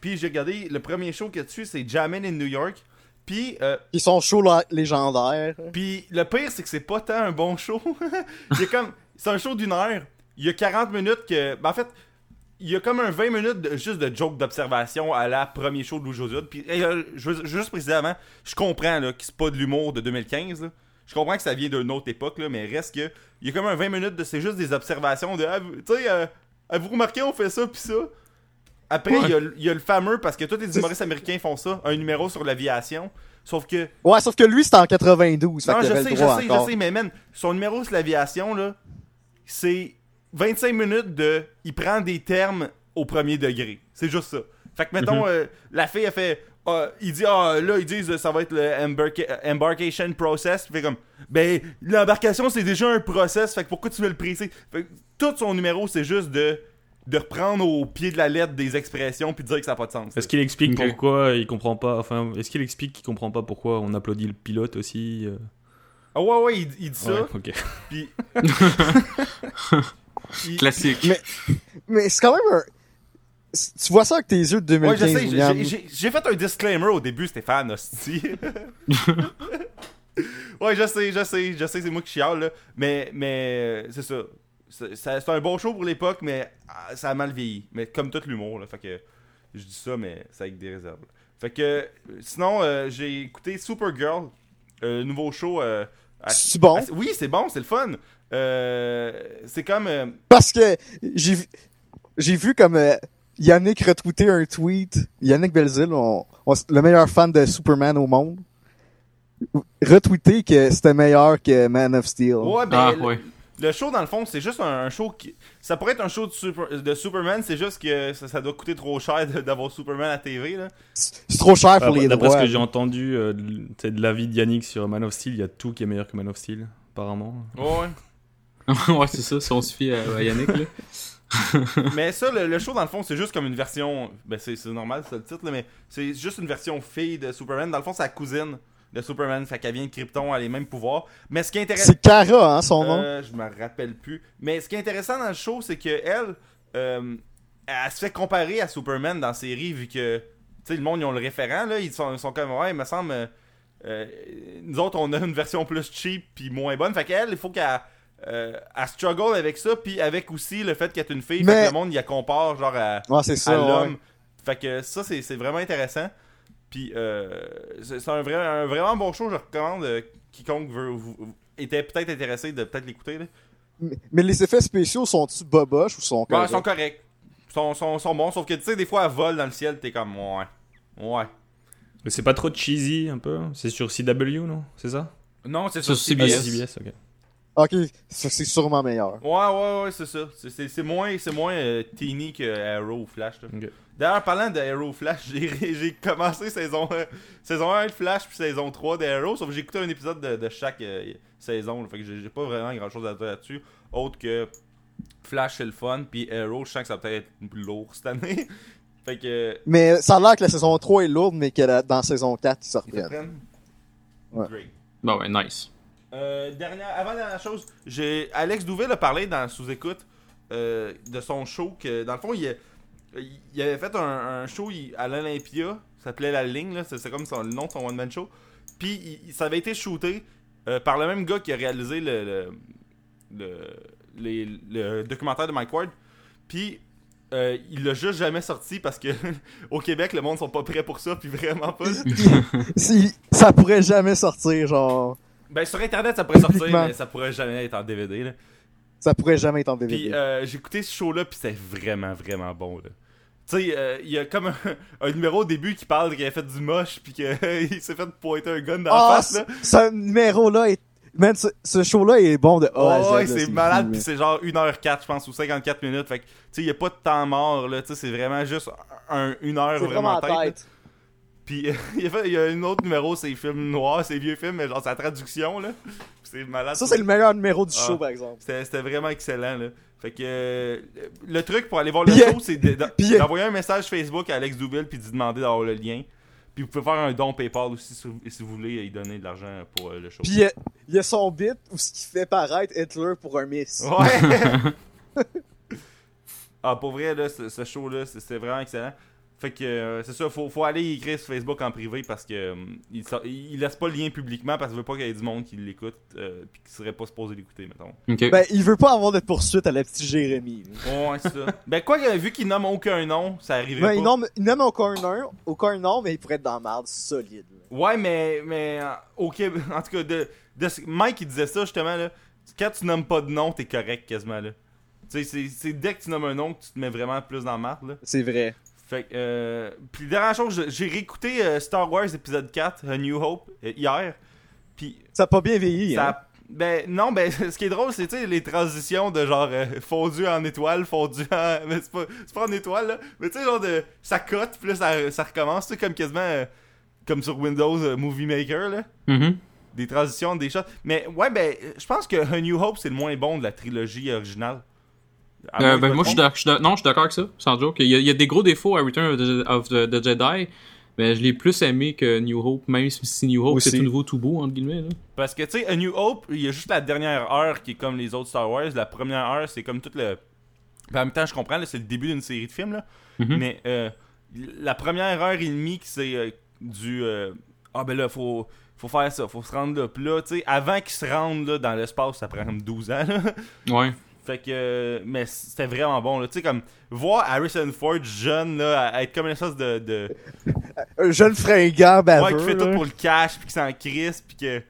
[0.00, 2.76] Puis j'ai regardé le premier show qu'il y a dessus, c'est Jammin' in New York.
[3.26, 5.54] Puis, euh, Ils sont chauds là, légendaires.
[5.72, 7.80] puis le pire, c'est que c'est pas tant un bon show.
[8.50, 10.02] A comme, c'est un show d'une heure.
[10.36, 11.54] Il y a 40 minutes que.
[11.56, 11.86] ben, en fait,
[12.58, 15.82] il y a comme un 20 minutes de- juste de joke d'observation à la premier
[15.84, 16.36] show de Lou José.
[16.48, 19.56] Puis hey, euh, je veux juste préciser avant, je comprends là, que c'est pas de
[19.56, 20.62] l'humour de 2015.
[20.62, 20.70] là.
[21.06, 23.10] Je comprends que ça vient d'une autre époque, là, mais reste que.
[23.40, 24.24] Il y a comme un 20 minutes de.
[24.24, 25.44] C'est juste des observations de.
[25.44, 26.26] ah, vous- tu sais, euh,
[26.68, 27.94] avez-vous remarqué, on fait ça, puis ça?
[28.92, 31.02] Après, il y a le- il y, a le fameux, parce que tous les humoristes
[31.02, 33.10] américains font ça, un numéro sur l'aviation.
[33.44, 33.88] Sauf que.
[34.04, 35.64] Ouais, sauf que lui, c'était en 92.
[35.64, 36.66] Fait Non, je sais, le je sais, encore.
[36.66, 38.76] je sais, mais man, son numéro sur l'aviation, là,
[39.46, 39.94] c'est
[40.32, 41.44] 25 minutes de.
[41.64, 43.80] Il prend des termes au premier degré.
[43.92, 44.38] C'est juste ça.
[44.76, 46.44] Fait que, mettons, euh, la fille, elle fait.
[46.66, 50.64] ah, il dit, ah, là, ils disent, ça va être le embarca- embarkation process.
[50.66, 50.96] Puis fait comme,
[51.28, 53.54] ben, l'embarcation, c'est déjà un process.
[53.54, 54.50] Fait que pourquoi tu veux le presser?
[54.70, 56.60] Fait que tout son numéro, c'est juste de.
[57.06, 59.76] De reprendre au pied de la lettre des expressions puis de dire que ça n'a
[59.76, 60.16] pas de sens.
[60.16, 63.80] Est-ce qu'il explique pourquoi il comprend pas Enfin, est-ce qu'il explique qu'il comprend pas pourquoi
[63.80, 65.36] on applaudit le pilote aussi euh?
[66.14, 67.22] Ah ouais, ouais, il, il dit ça.
[67.22, 67.42] Ouais.
[67.88, 68.08] Puis.
[70.48, 71.08] il- Classique.
[71.88, 72.62] Mais c'est quand même un...
[73.54, 75.56] Tu vois ça avec tes yeux de Ouais, 2015, je sais, j'ai- William.
[75.58, 78.22] j'ai- j'ai j'ai fait un disclaimer au début, Stéphane, hostie.
[80.60, 82.50] ouais, je sais, je sais, je sais, c'est moi qui chiale, là.
[82.76, 84.22] Mais, mais, c'est ça.
[84.94, 87.66] C'est un bon show pour l'époque, mais ah, ça a mal vieilli.
[87.72, 88.66] Mais comme tout l'humour, là.
[88.66, 89.00] Fait que,
[89.54, 90.98] je dis ça, mais c'est avec des réserves.
[91.38, 91.84] Fait que, euh,
[92.20, 94.28] sinon, euh, j'ai écouté Supergirl,
[94.82, 95.60] euh, nouveau show.
[95.60, 95.84] euh,
[96.22, 96.76] à- C'est bon?
[96.76, 97.92] à- oui, c'est bon, c'est le fun.
[98.32, 99.12] Euh,
[99.46, 99.86] c'est comme.
[99.88, 100.76] euh, Parce que
[101.14, 101.44] j'ai vu,
[102.16, 102.94] j'ai vu comme euh,
[103.38, 104.98] Yannick retweeter un tweet.
[105.20, 108.38] Yannick Belzil, on- on- le meilleur fan de Superman au monde,
[109.84, 112.36] retweeter que c'était meilleur que Man of Steel.
[112.36, 113.20] Ouais, ben, Ah, ouais.
[113.62, 115.34] Le show, dans le fond, c'est juste un, un show qui.
[115.60, 118.52] Ça pourrait être un show de, Super- de Superman, c'est juste que ça, ça doit
[118.52, 120.68] coûter trop cher d'avoir Superman à TV, là.
[120.94, 124.34] C'est trop cher pour Après, les D'après ce que j'ai entendu, euh, de- l'avis de
[124.34, 126.36] Yannick sur Man of Steel, il y a tout qui est meilleur que Man of
[126.36, 127.46] Steel, apparemment.
[127.56, 127.88] Ouais.
[128.94, 130.64] ouais, c'est ça, si on se fie à, à Yannick, là.
[131.94, 134.10] mais ça, le, le show, dans le fond, c'est juste comme une version.
[134.26, 137.32] Ben, c'est c'est normal, c'est le titre, là, mais c'est juste une version fille de
[137.32, 137.70] Superman.
[137.70, 138.58] Dans le fond, c'est la cousine
[138.92, 139.44] de Superman.
[139.46, 141.06] Fait qu'elle vient de Krypton, elle a les mêmes pouvoirs.
[141.30, 141.92] Mais ce qui est intéressant.
[141.92, 143.00] C'est Kara, hein, son nom.
[143.02, 144.22] Euh, je me rappelle plus.
[144.40, 146.34] Mais ce qui est intéressant dans le show, c'est que elle,
[146.76, 147.16] euh,
[147.66, 150.24] elle se fait comparer à Superman dans la série, vu que tu
[150.64, 151.78] sais, le monde, ils ont le référent, là.
[151.80, 153.12] Ils sont, ils sont comme, ouais, il me semble.
[153.12, 153.26] euh,
[153.84, 154.06] euh,
[154.62, 156.94] nous autres, on a une version plus cheap puis moins bonne.
[156.94, 157.80] Fait qu'elle, il faut qu'elle.
[158.28, 161.52] euh, elle struggle avec ça, puis avec aussi le fait qu'elle est une fille, Mais-
[161.52, 163.56] fait que le monde, il la compare, genre, à, Ouais, à ouais.
[163.68, 163.96] l'homme.
[164.44, 166.08] Fait que ça, c'est c'est vraiment intéressant.
[166.72, 167.30] Puis euh,
[167.82, 169.84] c'est un, vrai, un vraiment bon show, je recommande.
[169.84, 170.00] euh,
[170.32, 173.18] quiconque veut, vous- vous- était peut-être intéressé de peut-être l'écouter.
[173.18, 173.26] là.
[173.78, 176.48] Mais, mais les effets spéciaux sont-tu boboches ou sont corrects?
[176.48, 177.00] ils sont corrects?
[177.48, 179.50] Ils sont, sont, sont bons, sauf que tu sais, des fois, elle vole dans le
[179.52, 180.44] ciel, t'es comme, ouais.
[180.98, 181.24] Ouais.
[182.04, 183.38] Mais c'est pas trop cheesy un peu?
[183.52, 184.64] C'est sur CW, non?
[184.76, 185.14] C'est ça?
[185.44, 186.42] Non, c'est Sur sur Ah, CBS.
[186.42, 186.78] CBS,
[187.56, 187.70] ok.
[188.08, 189.14] C'est sûrement meilleur.
[189.24, 190.28] Ouais, ouais, ouais, c'est ça.
[190.36, 193.36] C'est- moins, c'est moins euh, teeny que Arrow ou Flash.
[193.98, 197.04] D'ailleurs, parlant de Arrow ou Flash, j'ai commencé saison, euh,
[197.42, 200.20] saison 1 de Flash puis saison 3 de Arrow, sauf que j'ai écouté un épisode
[200.20, 201.82] de, de chaque euh, saison.
[201.82, 201.88] là.
[201.88, 203.62] fait que j'ai pas vraiment grand chose à dire là-dessus.
[203.92, 204.48] Autre que
[205.22, 207.88] Flash, c'est le fun, puis Arrow, je sens que ça va peut-être être plus lourd
[207.92, 208.48] cette année.
[209.04, 209.58] fait que.
[209.66, 212.02] Mais ça a l'air que la saison 3 est lourde, mais que la- dans la
[212.02, 213.08] saison 4, ils se Ils se reprennent.
[213.08, 213.40] prennent.
[214.32, 214.46] Ouais.
[214.48, 214.66] Great.
[215.02, 215.70] Bon, ouais, nice.
[216.12, 220.06] Euh, dernière, avant dernière chose, j'ai Alex Douville a parlé dans sous-écoute
[220.52, 222.54] euh, de son show que dans le fond il,
[223.54, 227.48] il avait fait un, show il- à l'Olympia, s'appelait La Ligne, c'est comme son, le
[227.50, 228.28] nom de son one man show.
[228.78, 230.22] Puis ça avait été shooté
[230.68, 232.50] euh, par le même gars qui a réalisé le
[233.34, 233.56] le,
[234.18, 235.88] le, documentaire de Mike Ward.
[236.48, 236.78] Puis
[237.32, 239.08] il l'a juste jamais sorti parce que
[239.70, 241.86] au Québec le monde sont pas prêts pour ça, puis vraiment pas.
[242.76, 245.16] Si- ça pourrait jamais sortir, genre.
[245.52, 248.30] Ben sur internet ça pourrait sortir, mais ça pourrait jamais être en DVD là.
[249.00, 249.96] Ça pourrait jamais être en DVD.
[250.04, 252.78] Puis euh, j'ai écouté ce show-là, puis c'était vraiment, vraiment bon.
[252.78, 252.90] là.
[253.50, 254.54] Tu sais, euh, il y a comme un,
[255.00, 257.26] un numéro au début qui parle qu'il a fait du moche, puis qu'il
[257.80, 259.34] s'est fait pointer un gun dans la Ah, face.
[259.34, 259.46] Là.
[259.62, 260.80] ce numéro-là est.
[261.14, 262.70] Man, ce, ce show-là est bon de.
[262.74, 266.08] Oh, ouais, c'est malade, puis c'est genre 1h04, je pense, ou 54 minutes.
[266.08, 267.82] Fait que, tu sais, il n'y a pas de temps mort, là.
[267.82, 268.70] Tu sais, c'est vraiment juste
[269.10, 270.30] un, une heure vraiment, vraiment tête.
[270.30, 270.44] là.
[270.44, 270.66] tête.
[271.52, 274.18] Puis il, y a fait- il y a un autre numéro, c'est films noirs, c'est
[274.18, 275.72] vieux films, mais genre, la traduction, là.
[276.22, 276.76] C'est malade.
[276.76, 277.86] Ça, c'est le meilleur numéro du Ah.
[277.86, 278.36] show, par exemple.
[278.40, 279.68] C'était vraiment excellent, là.
[280.00, 280.80] Fait que euh,
[281.28, 282.56] le truc pour aller voir le show, c'est
[282.96, 286.02] puis, d'envoyer un message Facebook à Alex Douville puis d'y demander d'avoir le lien.
[286.54, 289.62] Puis vous pouvez faire un don PayPal aussi si, vous voulez y donner de l'argent
[289.76, 290.22] pour euh, le show.
[290.22, 290.52] Puis il y a-
[290.88, 293.84] il y, a son bit où ce qui fait paraître Hitler pour un miss.
[293.86, 295.24] Ouais!
[296.62, 298.92] ah, pour vrai, là, ce, ce show-là, c'est vraiment excellent.
[299.42, 302.24] Fait que euh, c'est ça, faut, faut aller y écrire sur Facebook en privé parce
[302.24, 302.54] que euh,
[302.92, 305.10] il, sort- il, il laisse pas le lien publiquement parce qu'il veut pas qu'il y
[305.10, 307.92] ait du monde qui l'écoute euh, puis qui serait pas supposé l'écouter, mettons.
[308.08, 308.30] Ok.
[308.30, 310.62] Ben, il veut pas avoir de poursuite à la petite Jérémy.
[310.86, 311.46] Ouais, c'est ça.
[311.66, 313.94] ben, quoi que, vu qu'il nomme aucun nom, ça arriverait Ben, pas.
[313.96, 316.86] il nomme, il nomme aucun nom, aucun nom, mais il pourrait être dans la merde
[316.86, 317.44] solide.
[317.50, 317.76] là.
[317.76, 321.62] Ouais, mais, mais euh, au Québec, en tout cas, de, de, Mike il disait ça
[321.62, 322.12] justement là.
[322.56, 324.50] Quand tu nommes pas de nom, t'es correct quasiment là.
[325.10, 327.20] Tu sais, c'est- c'est dès que tu nommes un nom que tu te mets vraiment
[327.20, 327.94] plus dans le marde là.
[328.04, 328.54] C'est vrai.
[328.92, 333.16] Fait que, euh, puis dernière chose, j'ai réécouté euh, Star Wars épisode 4, A New
[333.16, 334.12] Hope, euh, hier.
[334.76, 336.14] Puis Ça a pas bien vieilli, hein?
[336.50, 339.64] Ben non, ben ce qui est drôle, c'est tu sais, les transitions de genre euh,
[339.80, 341.58] fondu en étoile, fondu en.
[341.66, 342.98] Mais c'est pas, c'est pas en étoile là.
[343.18, 343.82] Mais tu sais, genre de.
[344.02, 346.20] Ça cote, puis là ça, ça recommence, tu sais, comme quasiment.
[346.20, 346.44] euh,
[347.06, 348.82] comme sur Windows euh, Movie Maker là.
[349.06, 349.38] Mhm.
[349.74, 350.60] Des transitions, des shots.
[350.84, 353.52] Mais ouais, ben je pense que A New Hope c'est le moins bon de la
[353.52, 354.60] trilogie originale.
[355.60, 356.16] Euh, ben, moi, je suis
[356.84, 357.76] d'accord avec ça, sans joke.
[357.80, 359.90] Il y, a, il y a des gros défauts à Return of the, of the-
[359.90, 360.48] the Jedi,
[360.98, 364.02] mais je l'ai plus aimé que New Hope, même si New Hope c'est tout nouveau,
[364.04, 364.82] tout beau, entre guillemets.
[364.82, 364.88] Là.
[365.16, 367.72] Parce que, tu sais, A New Hope, il y a juste la dernière heure qui
[367.72, 368.70] est comme les autres Star Wars.
[368.74, 370.16] La première heure, c'est comme tout le.
[370.92, 372.84] Ben, en même temps, je comprends, c'est le début d'une série de films, là.
[373.18, 373.36] Mhm.
[373.36, 373.90] Mais euh,
[374.60, 377.02] la première heure et demie, que c'est euh, du.
[377.02, 377.32] euh,
[377.74, 378.46] ah, ben là, faut.
[378.76, 379.86] Faut faire ça, faut se rendre là.
[379.86, 382.90] Puis là, tu sais, avant qu'ils se rendent là, dans l'espace, ça prend comme 12
[382.90, 383.04] ans.
[383.06, 383.22] Là.
[383.70, 383.92] Ouais.
[384.24, 385.02] Fait que.
[385.04, 386.28] mais c'était vraiment bon, là.
[386.28, 386.62] Tu sais, comme.
[386.90, 389.78] Voir Harrison Ford jeune, là, à, être comme une espèce de.
[389.78, 390.14] de
[390.98, 392.24] Un jeune fringant baveux.
[392.24, 392.66] ouais, qui fait là.
[392.66, 394.62] tout pour le cash, puis qui s'en crisse, puis que.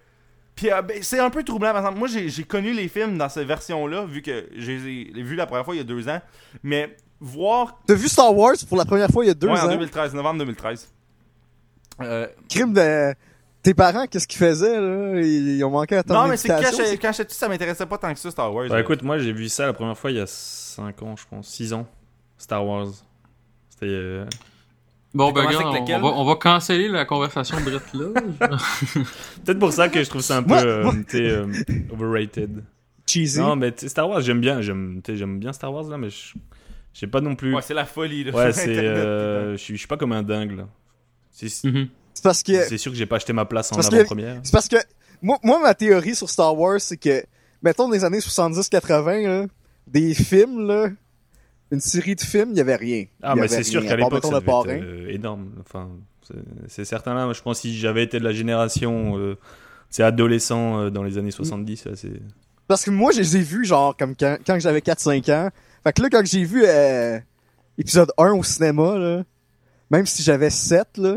[0.54, 1.98] Puis euh, ben, c'est un peu troublant, par exemple.
[1.98, 5.74] Moi, j'ai connu les films dans cette version-là, vu que j'ai vu la première fois
[5.74, 6.20] il y a deux ans.
[6.62, 7.80] Mais voir.
[7.86, 9.72] T'as vu Star Wars pour la première fois il y a deux ouais, en ans?
[9.72, 10.88] 2013, novembre 2013.
[12.00, 13.14] Euh, Crime de...
[13.62, 15.20] Tes parents, qu'est-ce qu'ils faisaient, là?
[15.20, 17.87] Ils, ils ont manqué à ton non, mais c'est que quand j'étais- petit, ça m'intéressait
[17.87, 18.68] pas tant que ça, Star Wars.
[18.68, 18.81] Bah là.
[18.81, 21.46] écoute, moi j'ai vu ça la première fois il y a 5 ans, je pense,
[21.48, 21.87] 6 ans.
[22.38, 22.88] Star Wars.
[23.70, 23.87] C'était.
[23.87, 24.25] euh,
[25.14, 28.48] Bon, ben, gars, on, va, on va canceller la conversation de Brett là.
[29.44, 31.46] Peut-être pour ça que je trouve ça un peu euh, sais, euh,
[31.92, 32.64] overrated.
[33.07, 33.38] Cheesy.
[33.38, 36.09] Non, mais tu sais, Star Wars, j'aime bien, j'aime sais, bien Star Wars là, mais
[36.09, 36.35] je-
[36.94, 37.55] j'ai pas non plus.
[37.55, 38.33] Ouais, c'est la folie, là.
[38.33, 38.77] Ouais, c'est.
[38.79, 40.66] Euh, Je suis je suis pas comme un dingue là.
[41.31, 41.88] C'est- Mhm.
[42.22, 44.40] C'est parce que C'est sûr que j'ai pas acheté ma place en avant-première.
[44.44, 44.76] C'est parce que
[45.20, 47.24] moi, moi, ma théorie sur Star Wars, c'est que,
[47.62, 49.46] mettons, dans les années 70-80, là,
[49.88, 50.88] des films, là,
[51.72, 53.06] une série de films, il y avait rien.
[53.22, 55.50] Ah, mais c'est sûr qu'à l'époque, être euh, énorme.
[55.61, 55.90] Enfin,
[56.28, 56.35] c'est-
[56.68, 57.24] c'est certain là.
[57.24, 59.37] Moi, je pense que si j'avais été de la génération, euh,
[59.90, 62.12] c'est adolescent euh, dans les années 70, là, c'est.
[62.68, 65.50] Parce que moi, je les ai vus, genre, comme quand, quand j'avais 4-5 ans.
[65.82, 67.18] Fait que là, quand j'ai vu euh,
[67.78, 69.24] épisode 1 au cinéma, là,
[69.90, 71.16] même si j'avais 7, là,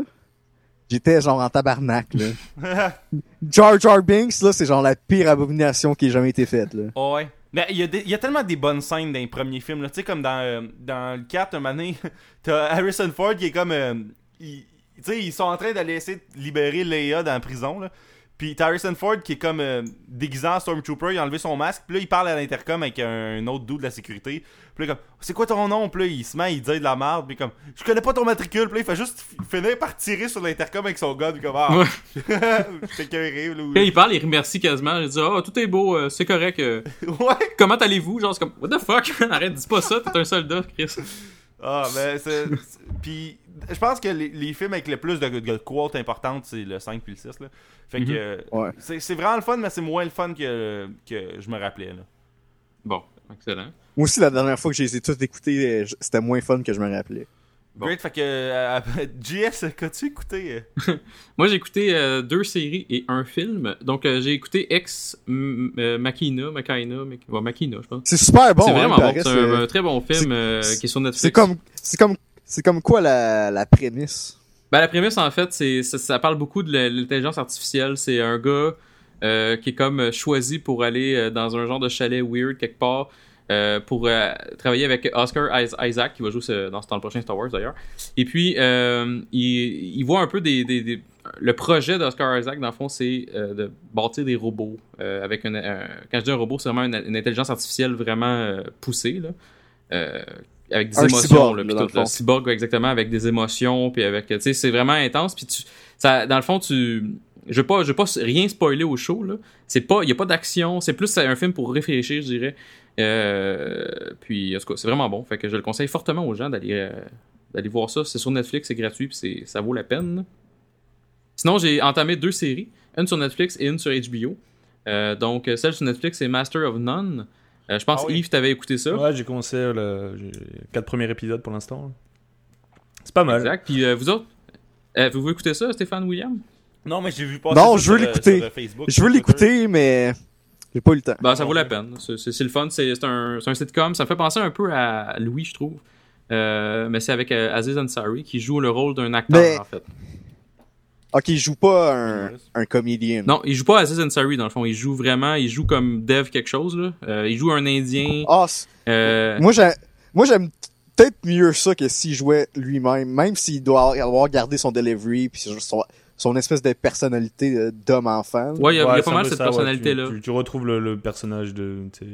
[0.90, 2.92] j'étais genre en tabarnak, là.
[3.50, 6.84] Jar Jar Binks, là, c'est genre la pire abomination qui ait jamais été faite, là.
[6.94, 7.28] Oh, ouais.
[7.52, 9.60] Mais il y, a des- il y a tellement des bonnes scènes dans les premiers
[9.60, 9.82] films.
[9.82, 9.88] là.
[9.88, 11.96] Tu sais, comme dans, euh, dans le 4, un moment donné,
[12.42, 13.72] t'as Harrison Ford qui est comme.
[13.72, 13.94] euh,
[14.38, 14.64] tu
[15.02, 17.80] sais, ils sont en train d'aller essayer de libérer Leia dans la prison.
[17.80, 17.90] Là.
[18.38, 21.84] Puis Harrison Ford qui est comme euh, déguisé en Stormtrooper, il a enlevé son masque.
[21.86, 24.44] Puis là, il parle à l'intercom avec un, autre dude de la sécurité.
[24.74, 25.88] Puis là, comme, c'est quoi ton nom?
[25.88, 27.26] Puis là, il se met, il dit de la merde.
[27.26, 28.68] Puis comme, je connais pas ton matricule.
[28.68, 31.32] Puis là, il fait juste finir par tirer sur l'intercom avec son gun.
[31.32, 33.54] Puis comme, ah, j'étais carré.
[33.74, 34.98] Là, il parle, il remercie quasiment.
[34.98, 36.58] Il dit Ah, tout est beau, euh, c'est correct.
[36.58, 37.54] euh, ouais.
[37.58, 38.20] comment allez-vous?
[38.20, 39.10] Genre, c'est comme What the fuck?
[39.30, 40.94] Arrête, dis pas ça, t'es un soldat, Chris.
[41.62, 42.44] Ah, ben, c'est.
[42.48, 43.38] c'est- Puis,
[43.70, 46.78] je pense que les, les films avec le plus de, de quotes importantes, c'est le
[46.78, 47.40] 5 puis le 6.
[47.40, 47.48] Là.
[47.88, 48.04] Fait que.
[48.10, 48.16] Mhm.
[48.16, 48.70] euh, Ouais.
[48.78, 51.88] c'est c'est vraiment le fun, mais c'est moins le fun que, que je me rappelais.
[51.94, 52.02] Là.
[52.84, 53.72] Bon, excellent.
[53.96, 56.62] Moi aussi, la dernière fois que je les ai tous écoutés, euh, c'était moins fun
[56.62, 57.26] que je me rappelais.
[57.74, 57.86] Bon.
[57.86, 58.20] Great, fait que.
[58.22, 58.80] euh,
[59.22, 60.96] JS, qu'as-tu écouté euh?
[61.36, 63.76] Moi, j'ai écouté euh, deux séries et un film.
[63.82, 68.02] Donc, euh, j'ai écouté Ex Machina, Machina, Machina, je pense.
[68.04, 69.12] C'est super bon, c'est hein, vraiment bon.
[69.14, 71.20] C'est un, un très bon film c'est- euh, qui est sur Netflix.
[71.22, 72.16] C'est comme, c'est comme,
[72.46, 74.38] c'est comme quoi la, la prémisse?
[74.72, 77.96] Ben, la prémisse, en fait, c'est ça, parle beaucoup de l'intelligence artificielle.
[77.96, 78.74] C'est un gars
[79.24, 82.56] euh, qui est comme euh, choisi pour aller euh, dans un genre de chalet weird
[82.56, 83.10] quelque part
[83.86, 84.08] pour
[84.58, 87.76] travailler avec Oscar Is- Isaac, qui va jouer ce- dans, le prochain Star Wars d'ailleurs.
[88.16, 90.64] Et puis, il, voit un peu des...
[90.64, 91.00] des-
[91.40, 94.76] le projet d'Oscar Isaac, dans le fond, c'est de bâtir des robots.
[94.98, 99.20] avec quand je dis un robot, c'est vraiment une, une intelligence artificielle vraiment poussée.
[99.22, 99.30] Là.
[100.70, 102.06] Avec des Un émotions, cyborg, là, puis tout, le là.
[102.06, 105.62] cyborg exactement avec des émotions, puis avec, tu sais, c'est vraiment intense, puis tu,
[105.96, 107.04] ça, dans le fond, tu,
[107.48, 109.36] je veux pas, je veux pas rien spoiler au show là.
[109.66, 112.56] C'est pas, y a pas d'action, c'est plus un film pour réfléchir, je dirais.
[112.98, 113.86] Euh,
[114.20, 116.50] puis en tout cas, c'est vraiment bon, fait que je le conseille fortement aux gens
[116.50, 116.90] d'aller, euh,
[117.54, 118.04] d'aller voir ça.
[118.04, 120.24] C'est sur Netflix, c'est gratuit, puis c'est, ça vaut la peine.
[121.36, 124.36] Sinon, j'ai entamé deux séries, une sur Netflix et une sur HBO.
[124.88, 127.26] Euh, donc, celle sur Netflix, c'est Master of None.
[127.70, 128.18] Euh, je pense Ah oui.
[128.18, 128.94] Yves, t'avais écouté ça?
[128.96, 130.30] Ouais, j'ai commencé le j'ai
[130.72, 131.92] quatre premiers épisodes pour l'instant.
[133.04, 133.40] C'est pas mal.
[133.40, 133.64] Exact.
[133.66, 134.26] Puis euh, vous autres,
[134.98, 136.38] euh, vous écouter ça, Stéphane William?
[136.84, 138.42] Non, mais j'ai vu passer Non, je veux euh, l'écouter.
[138.42, 140.12] euh, Je veux l'écouter, mais
[140.72, 141.16] j'ai pas eu le temps.
[141.20, 141.94] Ben, ça vaut la peine.
[141.98, 142.68] C'est, le fun.
[142.70, 143.94] C'est, un, c'est un sitcom.
[143.96, 145.78] Ça me fait penser un peu à Louis, je trouve.
[146.32, 149.64] Euh, mais c'est avec euh, Aziz Ansari qui joue le rôle d'un acteur, Mais- en
[149.64, 149.82] fait.
[151.16, 153.22] Ok, il joue pas un, un comédien.
[153.26, 154.64] Non, il joue pas Aziz Ansari, dans le fond.
[154.64, 156.92] Il joue vraiment, il joue comme Dev quelque chose, là.
[157.08, 158.24] Euh, il joue un Indien.
[158.28, 158.46] Ah,
[158.88, 159.72] Euh, moi, j'ai-
[160.12, 160.50] moi, j'aime
[160.94, 165.40] peut-être mieux ça que s'il jouait lui-même, même s'il doit avoir gardé son delivery puis
[165.40, 165.82] son,
[166.18, 168.52] son espèce de personnalité euh, d'homme-enfant.
[168.56, 169.50] ouais, il y a, il y a Ouais, pas mal cette ça, ouais.
[169.50, 170.08] personnalité-là.
[170.08, 171.84] Tu, tu- tu retrouves le, le personnage de.
[171.92, 172.10] tu sais,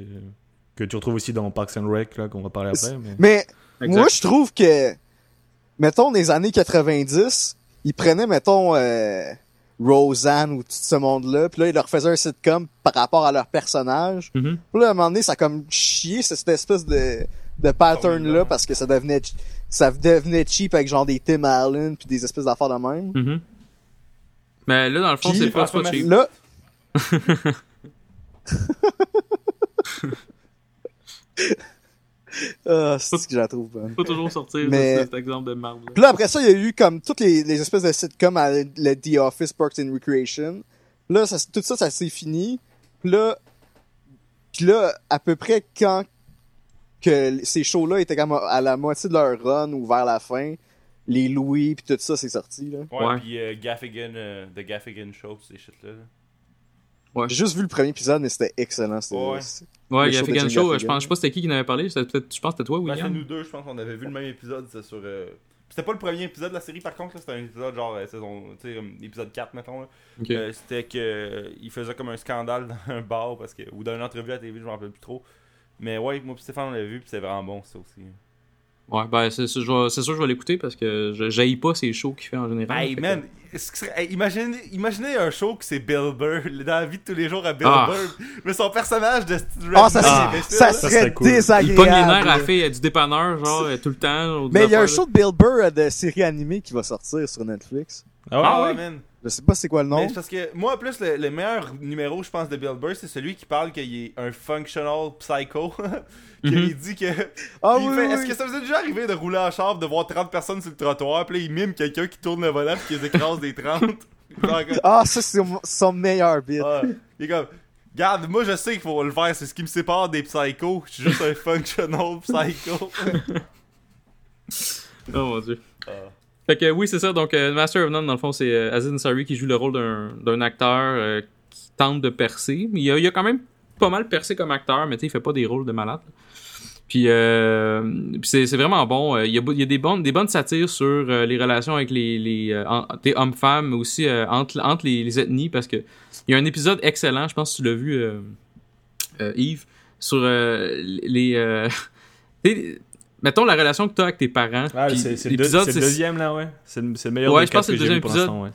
[0.76, 2.96] Que tu retrouves aussi dans Parks and Rec, là, qu'on va parler après.
[3.18, 3.44] Mais...
[3.80, 4.92] Mais moi, je trouve que,
[5.78, 9.32] mettons, des années 90, ils prenaient, mettons, euh,
[9.80, 13.32] Roseanne ou tout ce monde-là, puis là, ils leur faisaient un sitcom par rapport à
[13.32, 14.30] leur personnage.
[14.34, 14.58] Mhm.
[14.72, 17.26] Puis là, à un moment donné, ça a comme chié cette espèce de,
[17.58, 19.22] de pattern-là parce que ça devenait,
[19.68, 23.12] ça devenait cheap avec genre des Tim Allen puis des espèces d'affaires de même.
[23.14, 23.40] Mhm.
[24.68, 26.08] Mais là, dans le fond, c'est pas, François cheap.
[26.08, 26.28] Là.
[32.66, 33.94] Ah, c'est ce que je la trouve bonne.
[33.94, 35.84] Faut toujours sortir Mais- de cet exemple de marbre.
[35.92, 38.36] Puis là, après ça, il y a eu comme toutes les, les espèces de sitcoms
[38.36, 40.62] à le The Office, Parks and Recreation.
[41.10, 42.58] Là, ça, tout ça, ça s'est fini.
[43.00, 43.36] Puis là,
[44.56, 46.04] puis là, à peu près quand
[47.00, 50.54] que ces shows-là étaient comme à la moitié de leur run ou vers la fin,
[51.08, 52.78] les Louis puis tout ça, c'est sorti, là.
[52.92, 53.18] Ouais, Ouais.
[53.20, 55.90] puis euh, Gaffigan, euh, The Gaffigan Show, ces shit-là.
[55.90, 55.96] là.
[57.28, 59.00] J'ai juste vu le premier épisode, mais c'était excellent.
[59.00, 59.38] C'était, Ouais.
[59.90, 61.50] Ouais, il y a Jim Show, je pense, je sais pas c'était qui qui en
[61.50, 63.12] avait parlé, c'était je pense que c'était toi, Ben, William.
[63.12, 65.00] nous deux, je pense qu'on avait vu le même épisode, c'est sur...
[65.04, 65.28] euh,
[65.68, 67.94] C'était pas le premier épisode de la série, par contre, là, c'était un épisode genre,
[67.96, 69.88] euh, saison, tu sais, épisode 4, mettons, là.
[70.22, 70.30] Ok.
[70.30, 73.84] Euh, c'était que euh, il faisait comme un scandale dans un bar, parce que, ou
[73.84, 75.22] dans une entrevue à la TV, je m'en rappelle plus trop.
[75.80, 78.00] Mais ouais, moi pis Stéphane, on l'a vu, pis c'est vraiment bon, ça aussi.
[78.92, 82.28] Ouais, ben c'est sûr que je vais l'écouter parce que je pas ces shows qu'il
[82.28, 82.78] fait en général.
[82.84, 83.22] Hey man,
[83.52, 86.98] est-ce que serait- hey, imaginez, imaginez un show que c'est Bill Burr, dans la vie
[86.98, 87.88] de tous les jours à Bill Ah.
[87.90, 91.26] Burr, mais son personnage de Steve Ah, ça, imbécile, ça serait serait cool.
[91.26, 91.72] désagréable.
[91.72, 92.36] Il pogne les nerfs à là.
[92.36, 94.48] la fille du dépanneur, genre, tout le temps.
[94.52, 96.82] Mais il y a un show de Bill Burr euh, de série animée qui va
[96.82, 98.04] sortir sur Netflix.
[98.30, 98.74] Ah ouais?
[98.74, 99.00] man.
[99.24, 100.08] Je sais pas c'est quoi le Mais nom.
[100.08, 102.96] c'est parce que moi, en plus, le, le meilleur numéro, je pense, de Bill Burr,
[102.96, 105.72] c'est celui qui parle qu'il est un functional psycho.
[106.44, 106.72] qu'il Mhm.
[106.74, 107.06] dit que.
[107.62, 109.76] Ah oui, fait- oui, Est-ce que ça vous est déjà arrivé de rouler en char,
[109.78, 112.48] de voir 30 personnes sur le trottoir, puis là, il mime quelqu'un qui tourne le
[112.48, 113.82] volant, puis qui les écrase des 30
[114.42, 116.62] Genre comme- Ah, ça, c'est son meilleur bit.
[116.64, 116.82] Ah,
[117.18, 117.46] il est comme.
[117.94, 120.82] Regarde, moi je sais qu'il faut le faire, c'est ce qui me sépare des psychos.
[120.86, 122.90] Je suis juste un functional psycho.
[125.14, 125.60] Oh mon dieu.
[125.86, 125.90] Ah.
[126.46, 127.12] Fait que oui, c'est ça.
[127.12, 129.56] Donc, euh, Master of None, dans le fond, c'est euh, Aziz Ansari qui joue le
[129.56, 129.72] rôle
[130.24, 131.20] d'un acteur euh,
[131.50, 132.68] qui tente de percer.
[132.72, 133.40] Il a, il a quand même
[133.78, 136.00] pas mal percé comme acteur, mais tu sais, il fait pas des rôles de malade.
[136.88, 137.82] Puis, euh,
[138.22, 139.16] c'est vraiment bon.
[139.18, 141.90] Il y a, il y a des, bonnes, des bonnes satires sur les relations avec
[141.90, 142.64] les, les
[143.16, 145.76] hommes-femmes, mais aussi entre, entre les, ethnies, parce que
[146.28, 148.04] il y a un épisode excellent, je pense que tu l'as vu,
[149.36, 149.64] Yves,
[149.98, 151.68] sur les...
[153.22, 154.66] tu mettons la relation que tu as avec tes parents.
[154.74, 156.48] Ah, c'est le, le deuxième là, ouais.
[156.64, 158.00] C'est le, c'est le meilleur Ouais, des je pense que c'est le j'ai vu deuxième
[158.00, 158.50] pour l'instant, ouais.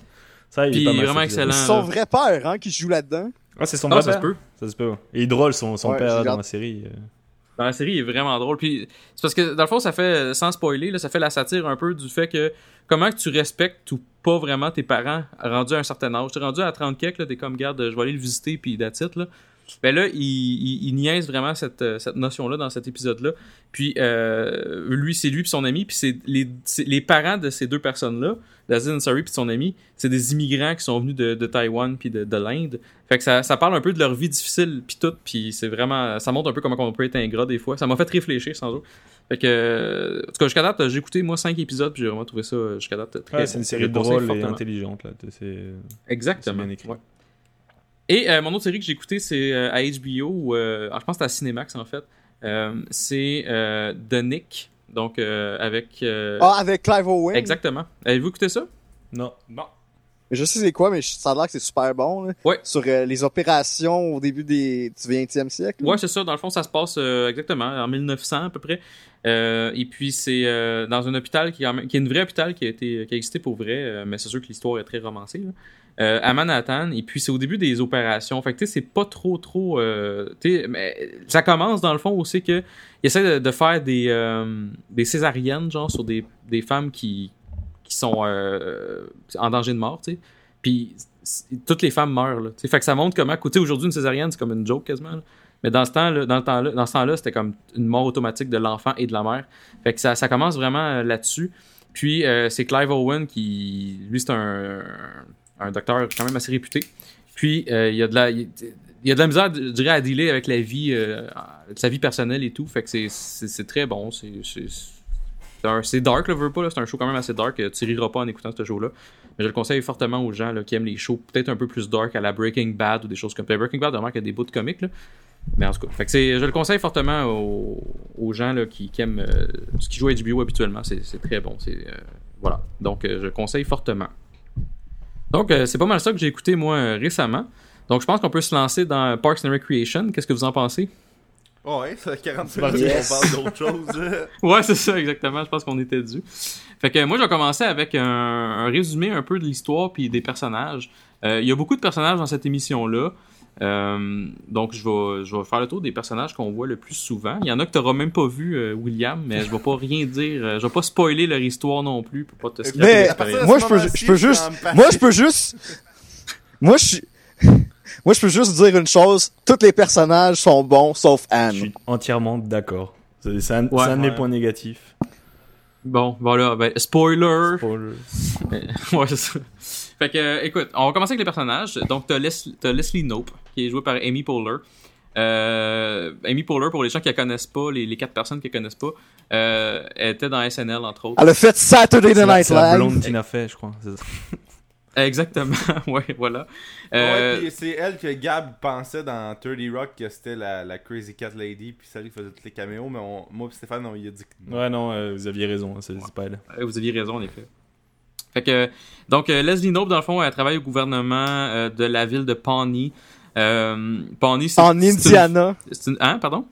[0.49, 1.39] Ça, il Puis est pas mal, vraiment épisode.
[1.49, 1.61] excellent.
[1.61, 3.31] C'est son vrai père, hein, qui joue là-dedans.
[3.59, 4.21] Ah, c'est son Ah, vrai ça se père?
[4.21, 4.35] peut.
[4.59, 4.93] Ça se peut.
[5.13, 6.83] Il est drôle, son, son Ouais, père dans la série.
[6.85, 6.89] euh.
[7.57, 8.57] Dans la série, il est vraiment drôle.
[8.57, 11.29] Puis c'est parce que dans le fond, ça fait, sans spoiler, là, ça fait la
[11.31, 12.53] satire un peu du fait que
[12.85, 16.31] comment que tu respectes ou pas vraiment tes parents rendus à un certain âge.
[16.31, 18.77] T'es rendu à 30 quelques, là, t'es comme, garde, je vais aller le visiter, puis
[18.77, 19.25] that's it, là.
[19.83, 23.31] Ben là, il, il, il niaise vraiment cette, euh, cette notion-là dans cet épisode-là.
[23.71, 26.47] Puis euh, lui, c'est lui puis son ami, puis c'est les,
[26.85, 28.35] les parents de ces deux personnes-là,
[28.69, 31.97] d'Aziz Ansari puis de son ami, c'est des immigrants qui sont venus de, de Taïwan
[31.97, 32.79] puis de, de l'Inde.
[33.07, 35.67] Fait que ça, ça parle un peu de leur vie difficile puis tout, puis c'est
[35.67, 37.77] vraiment, ça montre un peu comment on peut être ingrat des fois.
[37.77, 38.83] Ça m'a fait réfléchir sans doute.
[39.29, 42.07] Fait que, euh, en tout cas, jusqu'à date, j'ai écouté moi cinq épisodes puis j'ai
[42.07, 45.11] vraiment trouvé ça jusqu'à date très Ouais, c'est une série drôle et intelligente là.
[46.07, 46.63] Exactement.
[46.63, 46.87] bien écrit.
[46.87, 46.97] Ouais.
[48.09, 50.99] Et euh, mon autre série que j'ai écouté, c'est euh, à HBO, ou euh, alors,
[51.01, 52.03] je pense que c'est à Cinemax en fait.
[52.43, 56.01] Euh, c'est euh, The Nick, donc euh, avec.
[56.03, 57.35] euh, Ah, avec Clive Owen?
[57.35, 57.85] Exactement.
[58.05, 58.65] Avez-vous écouté ça?
[59.11, 59.33] Non.
[59.49, 59.63] Non.
[60.29, 62.23] Je sais c'est quoi, mais ça a l'air que c'est super bon.
[62.23, 62.33] Là.
[62.43, 62.59] Ouais.
[62.61, 65.83] Sur euh, les opérations au début des, du 20e siècle.
[65.85, 65.91] là.
[65.91, 66.23] Ouais, c'est ça.
[66.25, 68.81] Dans le fond, ça se passe euh, exactement en 1900 à peu près.
[69.25, 72.09] Euh, et puis c'est euh, dans un hôpital qui est, quand même- qui est une
[72.09, 74.47] vraie hôpital qui a été qui a existé pour vrai, euh, mais c'est sûr que
[74.47, 75.37] l'histoire est très romancée.
[75.39, 75.51] là.
[75.99, 76.91] Euh, à Manhattan.
[76.91, 78.39] Et puis c'est au début des opérations.
[78.43, 79.79] Fait que tu sais, c'est pas trop trop.
[79.79, 80.29] euh,
[80.69, 82.59] mais ça commence dans le fond aussi que
[83.01, 87.31] il essaie de, faire des euh, des césariennes genre sur des des femmes qui
[87.83, 89.07] qui sont euh,
[89.39, 90.19] en danger de mort, tu sais.
[90.61, 90.95] Puis
[91.65, 92.49] toutes les femmes meurent là.
[92.55, 93.35] Fait que ça montre comment.
[93.35, 95.13] Tu sais, aujourd'hui une césarienne c'est comme une joke quasiment.
[95.13, 95.23] là.
[95.63, 98.49] Mais dans ce temps-là, dans le temps-là, dans ce temps-là, c'était comme une mort automatique
[98.49, 99.45] de l'enfant et de la mère.
[99.83, 101.51] Fait que ça, ça commence vraiment euh, là-dessus.
[101.93, 104.83] Puis euh, c'est Clive Owen qui, lui, c'est un,
[105.59, 106.81] un docteur quand même assez réputé.
[107.35, 108.49] Puis euh, il y a de la, il
[109.03, 111.27] y a de la misère, je dirais, à dealer avec la vie, euh,
[111.75, 112.65] sa vie personnelle et tout.
[112.65, 114.11] Fait que c'est, très bon.
[114.11, 114.31] C'est,
[115.83, 116.69] c'est, dark, là, veux pas.
[116.69, 117.61] C'est un show quand même assez dark.
[117.71, 118.89] Tu riras pas en écoutant ce show-là.
[119.37, 121.89] Mais je le conseille fortement aux gens qui aiment les shows peut-être un peu plus
[121.89, 123.55] dark à la Breaking Bad ou des choses comme ça.
[123.55, 124.89] Breaking Bad, vraiment, qu'il y a des bouts de comiques, là.
[125.55, 129.47] Mais en tout cas, fait que je le conseille fortement aux, gens qui, aiment euh,
[129.79, 130.83] ce qui joue à HBO habituellement.
[130.83, 131.55] C'est, très bon.
[132.41, 132.61] Voilà.
[132.81, 134.09] Donc, je le conseille fortement.
[135.31, 137.45] Donc, euh, c'est pas mal ça que j'ai écouté, moi, euh, récemment.
[137.89, 140.11] Donc, je pense qu'on peut se lancer dans Parks and Recreation.
[140.11, 140.89] Qu'est-ce que vous en pensez?
[141.63, 142.77] Oh, ouais, ça fait 40 parti.
[142.77, 143.09] minutes Yes.
[143.09, 144.01] qu'on parle d'autre chose.
[144.43, 145.43] Ouais, c'est ça, exactement.
[145.43, 146.21] Je pense qu'on était dû.
[146.79, 150.09] Fait que moi, je vais commencer avec un, un résumé un peu de l'histoire puis
[150.09, 150.89] des personnages.
[151.25, 153.11] Euh, Il y a beaucoup de personnages dans cette émission-là.
[153.61, 156.93] Euh, donc, je vais, je vais faire le tour des personnages qu'on voit le plus
[156.93, 157.39] souvent.
[157.41, 159.59] Il y en a que tu n'auras même pas vu, euh, William, mais je vais
[159.59, 160.43] pas rien dire.
[160.43, 163.57] euh, Je vais pas spoiler leur histoire non plus pour pas te scraper Mais- Moi,
[163.59, 165.55] je peux- je juste- Moi, je peux juste.
[166.61, 166.97] Moi, je.
[168.05, 169.31] Moi, je peux juste dire une chose.
[169.45, 171.51] Tous les personnages sont bons, sauf Je Anne.
[171.55, 172.93] suis entièrement d'accord.
[173.21, 174.15] C'est c'est un, Ouais, un de mes ouais.
[174.15, 174.95] points négatifs.
[175.83, 176.55] Bon, voilà.
[176.55, 177.57] Ben, spoiler.
[177.57, 177.93] Spoiler.
[178.93, 179.39] ouais, c'est ça.
[179.99, 181.75] Fait que, euh, écoute, on va commencer avec les personnages.
[181.89, 182.29] Donc, t'as Les-
[182.59, 184.57] t'as Leslie Knope, qui est jouée par Amy Poehler.
[185.17, 188.47] Euh, Amy Poehler, pour les gens qui la connaissent pas, les, les quatre personnes qui
[188.47, 188.91] la connaissent pas,
[189.33, 191.21] euh, elle était dans SNL, entre autres.
[191.21, 192.77] Elle a fait Saturday C'est Night la, c'est la Live.
[192.87, 193.71] blonde Tina Fey, je crois.
[193.81, 194.05] C'est ça.
[194.95, 195.53] Exactement,
[195.87, 196.47] ouais, voilà.
[196.93, 200.79] Euh, Ouais, puis c'est elle que Gab pensait dans 30 Rock que c'était la, la
[200.79, 203.85] Crazy Cat Lady, puis celle qui faisait tous les caméos, mais on- moi et Stéphane,
[203.85, 204.57] on lui a dit que non.
[204.57, 205.79] Ouais, non, euh, vous aviez raison.
[205.81, 206.39] C'est c'est pas elle.
[206.59, 207.45] Euh, Vous aviez raison, en effet.
[208.37, 208.69] Fait que,
[209.09, 212.23] donc, euh, Leslie Knope, dans le fond, elle travaille au gouvernement euh, de la ville
[212.25, 212.93] de Pawnee.
[213.37, 215.55] Euh, Pawnee, c'est En une- Indiana.
[215.71, 216.45] c'est une- Hein, pardon?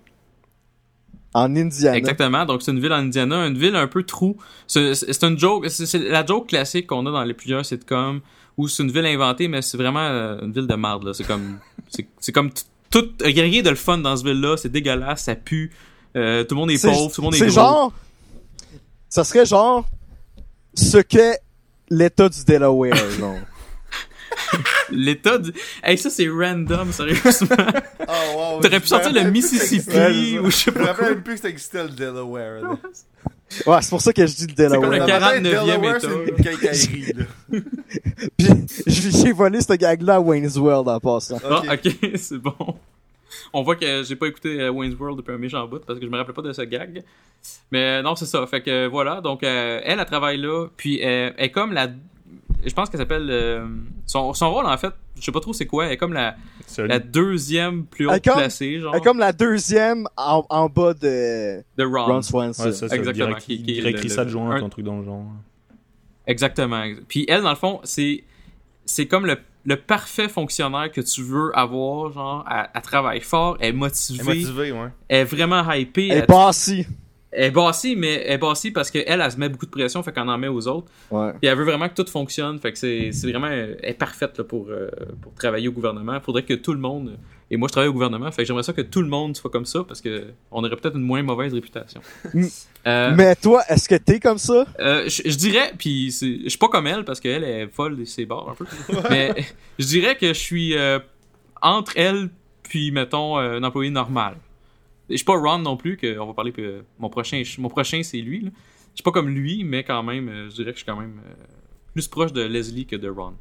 [1.33, 1.95] En Indiana.
[1.97, 2.45] Exactement.
[2.45, 4.37] Donc, c'est une ville en Indiana, une ville un peu trou.
[4.67, 8.21] C'est une joke, c'est la joke classique qu'on a dans les plusieurs sitcoms
[8.57, 9.99] où c'est une ville inventée, mais c'est vraiment
[10.41, 11.13] une ville de marde, là.
[11.13, 11.59] C'est comme,
[12.19, 12.49] c'est comme
[12.89, 14.55] tout, il y a rien de le fun dans ce ville-là.
[14.57, 15.71] C'est dégueulasse, ça pue.
[16.15, 17.91] Euh, tout le monde est pauvre, tout le monde est C'est genre.
[19.09, 19.85] Ça serait genre.
[20.73, 21.33] Ce que
[21.89, 23.37] l'état du Delaware, genre.
[24.91, 25.51] L'état du...
[25.83, 27.55] Hey, ça, c'est random, sérieusement.
[28.07, 28.11] Oh,
[28.55, 28.61] wow.
[28.61, 31.49] T'aurais pu sortir le Mississippi ou je sais Je me pas rappelle plus que ça
[31.49, 32.61] existait le Delaware.
[32.61, 32.69] là.
[33.67, 34.91] Ouais, c'est pour ça que je dis le comme Delaware.
[34.91, 36.07] le Dans ma tête, 49e Delaware, état.
[36.09, 37.25] c'est une quincaillerie, là.
[38.37, 41.39] Puis j'ai volé ce gag-là à Wayne's World en passant.
[41.43, 41.79] Ah, Ok.
[42.03, 42.55] ok, c'est bon.
[43.53, 46.05] On voit que j'ai pas écouté euh, Wayne's World depuis un méchant bout parce que
[46.05, 47.03] je me rappelais pas de ce gag.
[47.71, 48.45] Mais euh, non, c'est ça.
[48.47, 51.71] Fait que euh, voilà, donc euh, elle, elle travaille là, puis euh, elle est comme
[51.73, 51.89] la.
[52.65, 53.27] Je pense qu'elle s'appelle.
[53.29, 53.65] euh,
[54.07, 56.35] son, son rôle, en fait, je sais pas trop c'est quoi, elle est comme la,
[56.77, 60.93] la deuxième plus haute comme- placée, genre, Elle est comme la deuxième en, en bas
[60.93, 62.05] de de Ron.
[62.05, 62.63] Ron Swanson.
[62.65, 65.25] Ouais, ça, c'est Exactement, direct- qui- qui directrice le- un truc dans le genre.
[66.27, 66.83] Exactement.
[67.07, 68.23] Puis elle, dans le fond, c'est
[68.85, 73.57] c'est comme le, le parfait fonctionnaire que tu veux avoir, genre, elle, elle travaille fort,
[73.59, 73.77] elle est
[74.21, 74.89] Elle est motivée, ouais.
[75.09, 76.87] elle est vraiment hypée, Elle est elle, bassée.
[77.35, 80.01] Elle est bassée, mais elle est bassée parce qu'elle, elle se met beaucoup de pression,
[80.03, 80.87] fait qu'on en met aux autres.
[81.11, 81.31] Ouais.
[81.41, 84.37] Puis elle veut vraiment que tout fonctionne, fait que c'est c'est vraiment, elle est parfaite
[84.37, 84.89] là, pour, euh,
[85.21, 86.19] pour travailler au gouvernement.
[86.21, 87.17] Faudrait que tout le monde,
[87.51, 89.51] et moi je travaille au gouvernement, fait que j'aimerais ça que tout le monde soit
[89.51, 92.01] comme ça parce que on aurait peut-être une moins mauvaise réputation.
[92.87, 94.63] Euh, Mais toi, est-ce que t'es comme ça?
[94.79, 97.97] euh, je, je dirais, puis c'est- je suis pas comme elle parce qu'elle est folle
[97.97, 98.65] de ses bords un peu.
[99.09, 99.33] mais
[99.79, 100.75] je dirais que je suis
[101.63, 102.29] entre elle
[102.63, 104.35] puis mettons un employé normal.
[105.09, 108.01] Je suis pas Ron non plus que on va parler que mon prochain mon prochain
[108.03, 108.41] c'est lui.
[108.45, 108.49] là.
[108.93, 110.99] Je suis pas comme lui, mais quand même, euh, je dirais que je suis quand
[110.99, 111.33] même euh,
[111.93, 113.33] plus proche de Leslie que de Ron.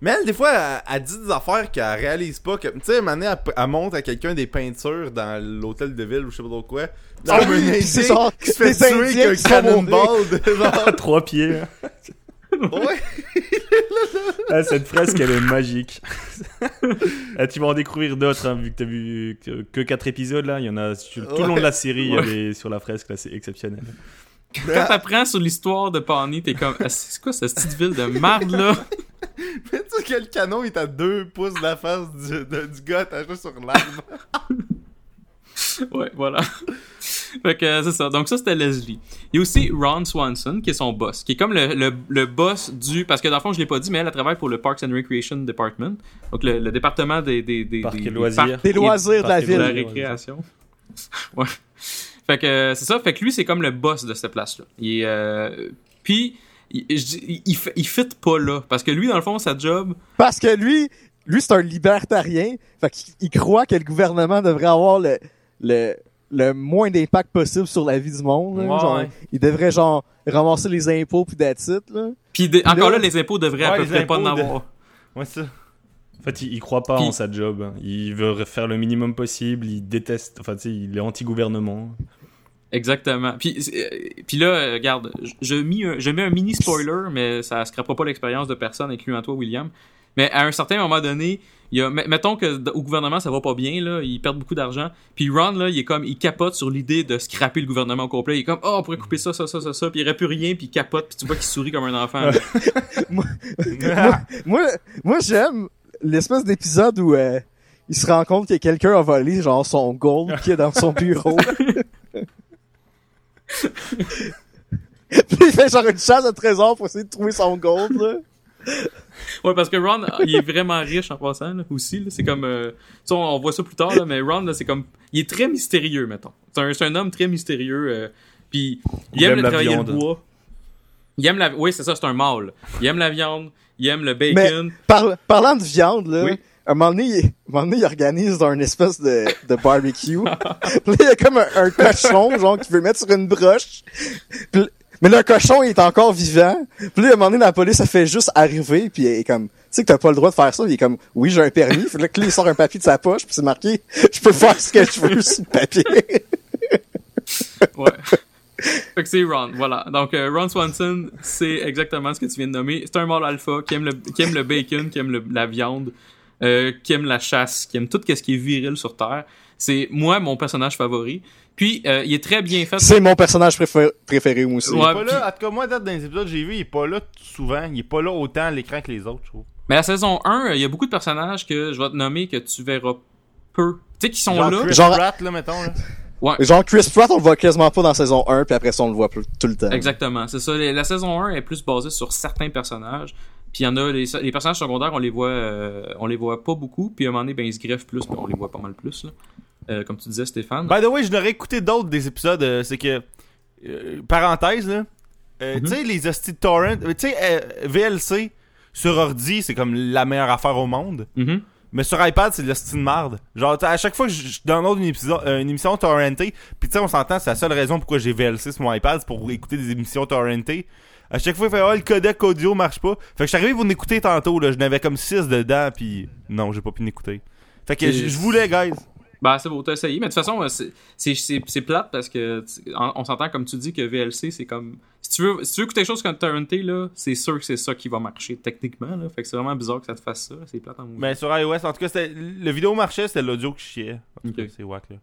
[0.00, 2.58] Mais elle, des fois, elle, elle dit des affaires qu'elle réalise pas.
[2.58, 6.04] que- Tu sais, une année, elle, elle montre à quelqu'un des peintures dans l'hôtel de
[6.04, 6.86] ville ou je sais pas trop quoi.
[7.28, 10.96] Ah oui, c'est genre qui se fait des tuer avec un cannonball de genre.
[10.96, 11.60] Trois pieds.
[12.60, 13.00] Ouais.
[14.48, 16.00] Ah, cette fresque, elle est magique.
[17.38, 20.46] Ah, tu vas en découvrir d'autres, hein, vu que t'as vu que, que 4 épisodes
[20.46, 20.60] là.
[20.60, 22.54] Il y en a sur- tout le long de la série, il y a des
[22.54, 23.82] sur la fresque là, c'est exceptionnel.
[24.66, 28.06] Quand t'apprends sur l'histoire de Pawnee, t'es comme Ah, c'est quoi cette petite ville de
[28.18, 28.72] marde là?
[29.72, 32.66] Mais tu sais que le canon est à deux pouces de la face du, de-
[32.66, 34.00] du gars attaché sur l'arme.
[35.92, 36.40] Ouais, voilà.
[37.40, 38.08] Fait que euh, c'est ça.
[38.08, 38.98] Donc ça, c'était Leslie.
[39.32, 41.92] Il y a aussi Ron Swanson, qui est son boss, qui est comme le, le,
[42.08, 43.04] le boss du...
[43.04, 44.60] Parce que dans le fond, je l'ai pas dit, mais elle, elle travaille pour le
[44.60, 45.96] Parks and Recreation Department.
[46.32, 47.42] Donc le, le département des...
[47.42, 47.80] des, des,
[48.10, 48.46] loisirs.
[48.46, 49.86] parcs Des loisirs de la et de la ville.
[49.86, 50.38] récréation.
[51.36, 51.46] ouais.
[52.26, 52.98] Fait que euh, c'est ça.
[53.00, 54.64] Fait que lui, c'est comme le boss de cette place-là.
[54.78, 55.68] Il euh,
[56.02, 56.36] Puis...
[56.68, 58.60] Il, il, il, fit pas là.
[58.68, 59.94] Parce que lui, dans le fond, sa job...
[60.16, 60.88] Parce que lui,
[61.24, 62.56] lui c'est un libertarien.
[62.80, 65.16] Fait qu'il il croit que le gouvernement devrait avoir le,
[65.60, 65.94] le,
[66.30, 68.58] le moins d'impact possible sur la vie du monde.
[68.58, 68.64] là.
[68.64, 69.08] Ouais, Genre, ouais.
[69.32, 72.10] Il devrait genre ramasser les impôts puis it, là.
[72.32, 74.64] Puis de- encore là- là, les impôts devraient à peu près pas en de- avoir.
[75.16, 75.42] Ouais, ça.
[76.20, 77.72] En fait, il, il croit pas Puis- en sa job.
[77.82, 79.66] Il veut faire le minimum possible.
[79.66, 80.38] Il déteste.
[80.40, 81.90] Enfin, tu sais, il est anti-gouvernement.
[82.72, 83.34] Exactement.
[83.38, 83.88] Puis, euh,
[84.26, 87.64] puis là, euh, regarde, je, je, mis un, je mets un mini spoiler, mais ça
[87.64, 89.70] scrapera pas l'expérience de personne, incluant toi, William.
[90.16, 91.40] Mais à un certain moment donné,
[91.72, 94.38] il y a, met- mettons que au gouvernement ça va pas bien là, ils perdent
[94.38, 94.88] beaucoup d'argent.
[95.14, 98.08] Puis Ron là, il est comme, il capote sur l'idée de scraper le gouvernement au
[98.08, 98.36] complet.
[98.36, 99.90] Il est comme, oh, on pourrait couper ça, ça, ça, ça, ça.
[99.90, 102.02] Puis il aurait plus rien, puis il capote, puis tu vois qu'il sourit comme un
[102.02, 102.30] enfant.
[104.46, 104.66] Moi,
[105.04, 105.68] moi j'aime
[106.02, 107.40] l'espèce d'épisode où euh,
[107.88, 110.92] il se rend compte que quelqu'un a volé genre son gold qui est dans son
[110.92, 111.36] bureau.
[115.08, 118.14] Puis il fait genre une chasse de trésor pour essayer de trouver son gold, là.
[119.44, 122.00] Ouais, parce que Ron, il est vraiment riche en passant là, aussi.
[122.00, 122.06] là.
[122.10, 124.54] C'est comme, euh, tu sais, on, on voit ça plus tard, là, mais Ron, là,
[124.54, 126.32] c'est comme, il est très mystérieux, mettons.
[126.52, 127.88] C'est un, c'est un homme très mystérieux.
[127.90, 128.08] euh,
[128.50, 128.80] puis
[129.14, 129.88] il, Il aime, aime le travailler viande.
[129.88, 130.22] le bois.
[131.18, 132.52] Il aime la, oui, c'est ça, c'est un mâle.
[132.80, 134.70] Il aime la viande, il aime le bacon.
[134.86, 136.38] Par- parlant de viande, là, Oui.
[136.66, 140.18] un moment donné, il, un moment donné, il organise un espèce de, de barbecue.
[140.24, 143.82] Là, il y a comme un, un cochon, genre, qui veut mettre sur une broche.
[144.52, 144.62] Puis
[145.02, 146.66] mais le cochon, il est encore vivant.
[146.78, 149.24] Puis là, à un moment donné, la police, ça fait juste arriver, puis il est
[149.24, 150.64] comme, tu sais que t'as pas le droit de faire ça.
[150.66, 151.84] Il est comme, oui, j'ai un permis.
[151.84, 153.80] Puis là, il sort un papier de sa poche, puis c'est marqué,
[154.12, 155.84] je peux faire ce que je veux sur le papier.
[157.76, 157.90] Ouais.
[158.94, 159.84] fait que c'est Ron, voilà.
[159.92, 162.82] Donc, euh, Ron Swanson, c'est exactement ce que tu viens de nommer.
[162.86, 165.46] C'est un mâle alpha qui aime le, qui aime le bacon, qui aime le- la
[165.46, 165.92] viande,
[166.42, 169.24] euh, qui aime la chasse, qui aime tout ce qui est viril sur Terre.
[169.58, 171.22] C'est moi, mon personnage favori.
[171.54, 172.78] Puis, euh, il est très bien fait.
[172.78, 174.70] c'est mon personnage préfé- préféré, moi aussi.
[174.72, 176.44] Il est Ouais, pas puis- là, en tout cas, moi, dans les épisodes que j'ai
[176.44, 177.64] vu, il est pas là souvent.
[177.72, 179.44] Il est pas là autant à l'écran que les autres, je trouve.
[179.68, 182.28] Mais la saison 1, il y a beaucoup de personnages que je vais te nommer
[182.28, 182.92] que tu verras
[183.54, 183.76] peu.
[183.98, 184.58] Tu sais, qui sont Genre là.
[184.64, 185.62] Chris Genre- Pratt, là, mettons.
[185.62, 185.72] Là.
[186.20, 186.34] Ouais.
[186.40, 188.88] Genre, Chris Pratt, on le voit quasiment pas dans saison 1, puis après ça, on
[188.88, 189.70] le voit plus- tout le temps.
[189.70, 190.54] Exactement, c'est ça.
[190.54, 193.14] La saison 1 est plus basée sur certains personnages.
[193.52, 196.16] Puis il y en a, les, les personnages secondaires, on les voit euh, on les
[196.16, 196.90] voit pas beaucoup.
[196.94, 198.58] Puis à un moment donné, ben, ils se greffent plus, puis on les voit pas
[198.58, 199.04] mal plus.
[199.04, 199.10] Là.
[199.70, 200.68] Euh, comme tu disais, Stéphane.
[200.68, 202.42] By the way, je n'aurais écouté d'autres des épisodes.
[202.42, 203.02] euh, c'est que.
[203.66, 204.84] euh, parenthèse, là.
[205.40, 205.60] Mhm.
[205.62, 206.76] Tu sais, les hosties de torrent.
[206.76, 208.32] Tu sais, VLC
[208.72, 211.06] sur ordi, c'est comme la meilleure affaire au monde.
[211.16, 211.42] Mhm.
[211.72, 213.18] Mais sur iPad, c'est de l'hostie de merde.
[213.34, 214.94] Genre, à chaque fois que je download une,
[215.26, 218.52] une émission torrentée, pis tu sais, on s'entend, c'est la seule raison pourquoi j'ai VLC
[218.52, 220.66] sur mon iPad, c'est pour écouter des émissions torrentées.
[221.10, 222.94] À chaque fois, il fait, oh, le codec audio marche pas.
[223.16, 224.52] Fait que je suis arrivé pour l'écouter tantôt, là.
[224.52, 227.20] Je n'avais comme 6 dedans, puis non, j'ai pas pu l'écouter.
[227.66, 228.72] Fait que je voulais, guys.
[229.22, 229.94] Ben, c'est beau, t'as essayé.
[230.00, 232.44] Mais de toute façon, euh, c'est- c'est- c'est c'est plate parce que
[232.74, 234.78] on, s'entend, comme tu dis, que VLC, c'est comme.
[235.00, 236.16] Si tu veux, si tu veux écouter quelque chose comme
[236.62, 238.96] là, c'est sûr que c'est ça qui va marcher techniquement.
[238.96, 239.08] Là.
[239.08, 240.34] Fait que c'est vraiment bizarre que ça te fasse ça.
[240.46, 240.98] C'est plate en mouvement.
[241.00, 244.00] Mais sur iOS, en tout cas, le vidéo marchait, c'était l'audio qui chiait.
[244.24, 244.50] En tout cas, Ok.
[244.56, 244.96] C'est wack, là.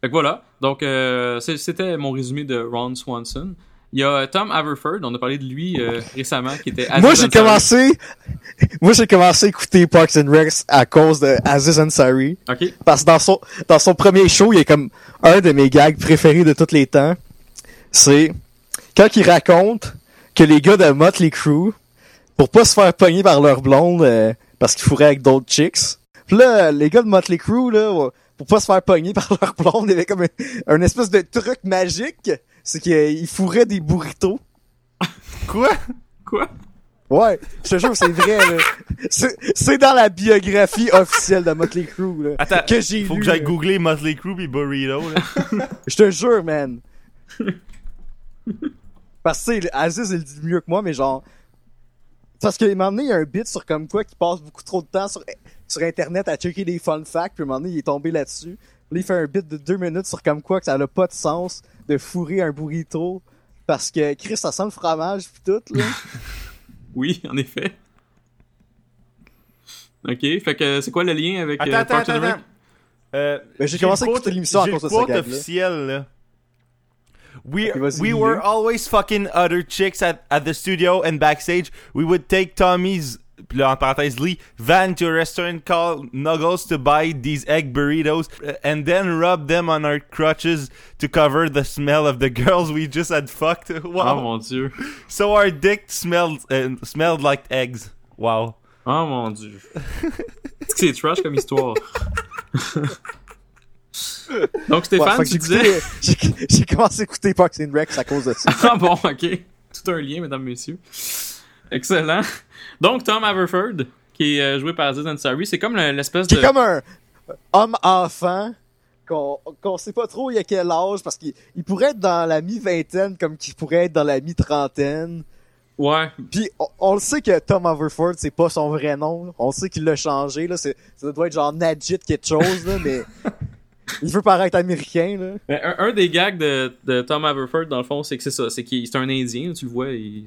[0.00, 0.44] Fait que voilà.
[0.60, 3.54] Donc, euh, c'était mon résumé de Ron Swanson.
[3.92, 7.12] Il y a Tom Haverford, on a parlé de lui euh, récemment, qui était Moi,
[7.12, 7.30] Aziz j'ai Ansari.
[7.30, 7.98] commencé,
[8.82, 12.36] moi, j'ai commencé à écouter Parks and Recs à cause de Aziz Ansari.
[12.84, 14.90] Parce que dans son, dans son premier show, il y a comme
[15.22, 17.14] un de mes gags préférés de tous les temps.
[17.92, 18.32] C'est
[18.96, 19.94] quand il raconte
[20.34, 21.72] que les gars de Motley Crue,
[22.36, 25.78] pour pas se faire pogner par leur blonde, euh, parce qu'ils fourraient avec d'autres chicks.
[26.26, 29.54] Puis là, les gars de Motley Crue, là, pour pas se faire pogner par leur
[29.54, 30.28] blonde, il y avait comme un,
[30.66, 32.30] un espèce de truc magique.
[32.62, 34.40] C'est qu'ils fourraient des burritos.
[35.46, 35.70] Quoi?
[36.24, 36.48] Quoi?
[37.08, 38.62] Ouais, je te jure, c'est vrai, là.
[39.10, 42.30] C'est c'est dans la biographie officielle de Motley Crue, là.
[42.38, 45.68] Attends, que j'ai faut lu, que j'aille googler Motley Crue pis Burrito, là.
[45.86, 46.80] Je te jure, man.
[49.22, 51.22] Parce que, tu sais, Aziz, il le dit mieux que moi, mais genre...
[52.40, 54.40] Parce qu'à un moment donné, il y a un bit sur comme quoi qui passe
[54.40, 55.22] beaucoup trop de temps sur,
[55.68, 58.10] sur Internet à checker des fun facts, puis à un moment donné, il est tombé
[58.10, 58.58] là-dessus.
[58.90, 61.06] Là, il fait un bit de deux minutes sur comme quoi que ça n'a pas
[61.06, 63.22] de sens de fourrer un burrito
[63.66, 65.84] parce que Chris, ça sent le fromage pis tout, là.
[66.94, 67.72] Oui, en effet.
[70.08, 72.22] Ok, fait que c'est quoi le lien avec Attends, euh, attends, attends.
[72.22, 72.40] Attends.
[73.14, 76.06] Euh, Mais j'ai commencé à écouter l'émission à cause de ce officiel, là.
[77.44, 81.70] We, Ok, vas-y, we were always fucking other chicks at, at the studio and backstage.
[81.94, 83.18] We would take Tommy's,
[83.48, 87.72] puis là, en parenthèse, Lee, van to a restaurant called Nuggles to buy these egg
[87.74, 92.30] burritos uh, and then rub them on our crutches to cover the smell of the
[92.30, 93.70] girls we just had fucked.
[93.84, 94.20] Oh Wow.
[94.22, 94.70] mon dieu.
[95.08, 97.90] So our dick smelled, uh, smelled like eggs.
[98.16, 98.56] Wow.
[98.86, 99.60] Oh mon dieu.
[99.74, 101.74] Est-ce que c'est trash comme histoire?
[104.68, 105.80] Donc Ouais, Stéphane, que tu disais...
[106.50, 108.50] j'ai commencé à écouter Parks and Recs à cause de ça.
[108.62, 109.20] ah bon, ok.
[109.20, 110.78] Tout un lien, mesdames, messieurs.
[111.70, 112.20] Excellent.
[112.80, 116.36] Donc Tom Haverford, qui est euh, joué par Aziz Ansari, c'est comme le- l'espèce de...
[116.38, 116.80] est comme un
[117.52, 118.54] homme-enfant
[119.08, 122.26] qu'on qu'on sait pas trop il a quel âge parce qu'il il pourrait être dans
[122.28, 125.22] la mi-vingtaine comme qu'il pourrait être dans la mi-trentaine.
[125.78, 129.26] Ouais, Puis on, on le sait que Tom Haverford c'est pas son vrai nom.
[129.26, 129.32] là.
[129.38, 130.56] On sait qu'il l'a changé là.
[130.56, 133.02] C'est- Ça doit être genre Najit quelque chose là, mais
[134.02, 135.34] il veut paraître américain là.
[135.48, 138.30] Mais un, un des gags de, de Tom Haverford, dans le fond, c'est que c'est
[138.30, 138.50] ça.
[138.50, 140.24] C'est qu'il c'est un Indien, tu le vois, il-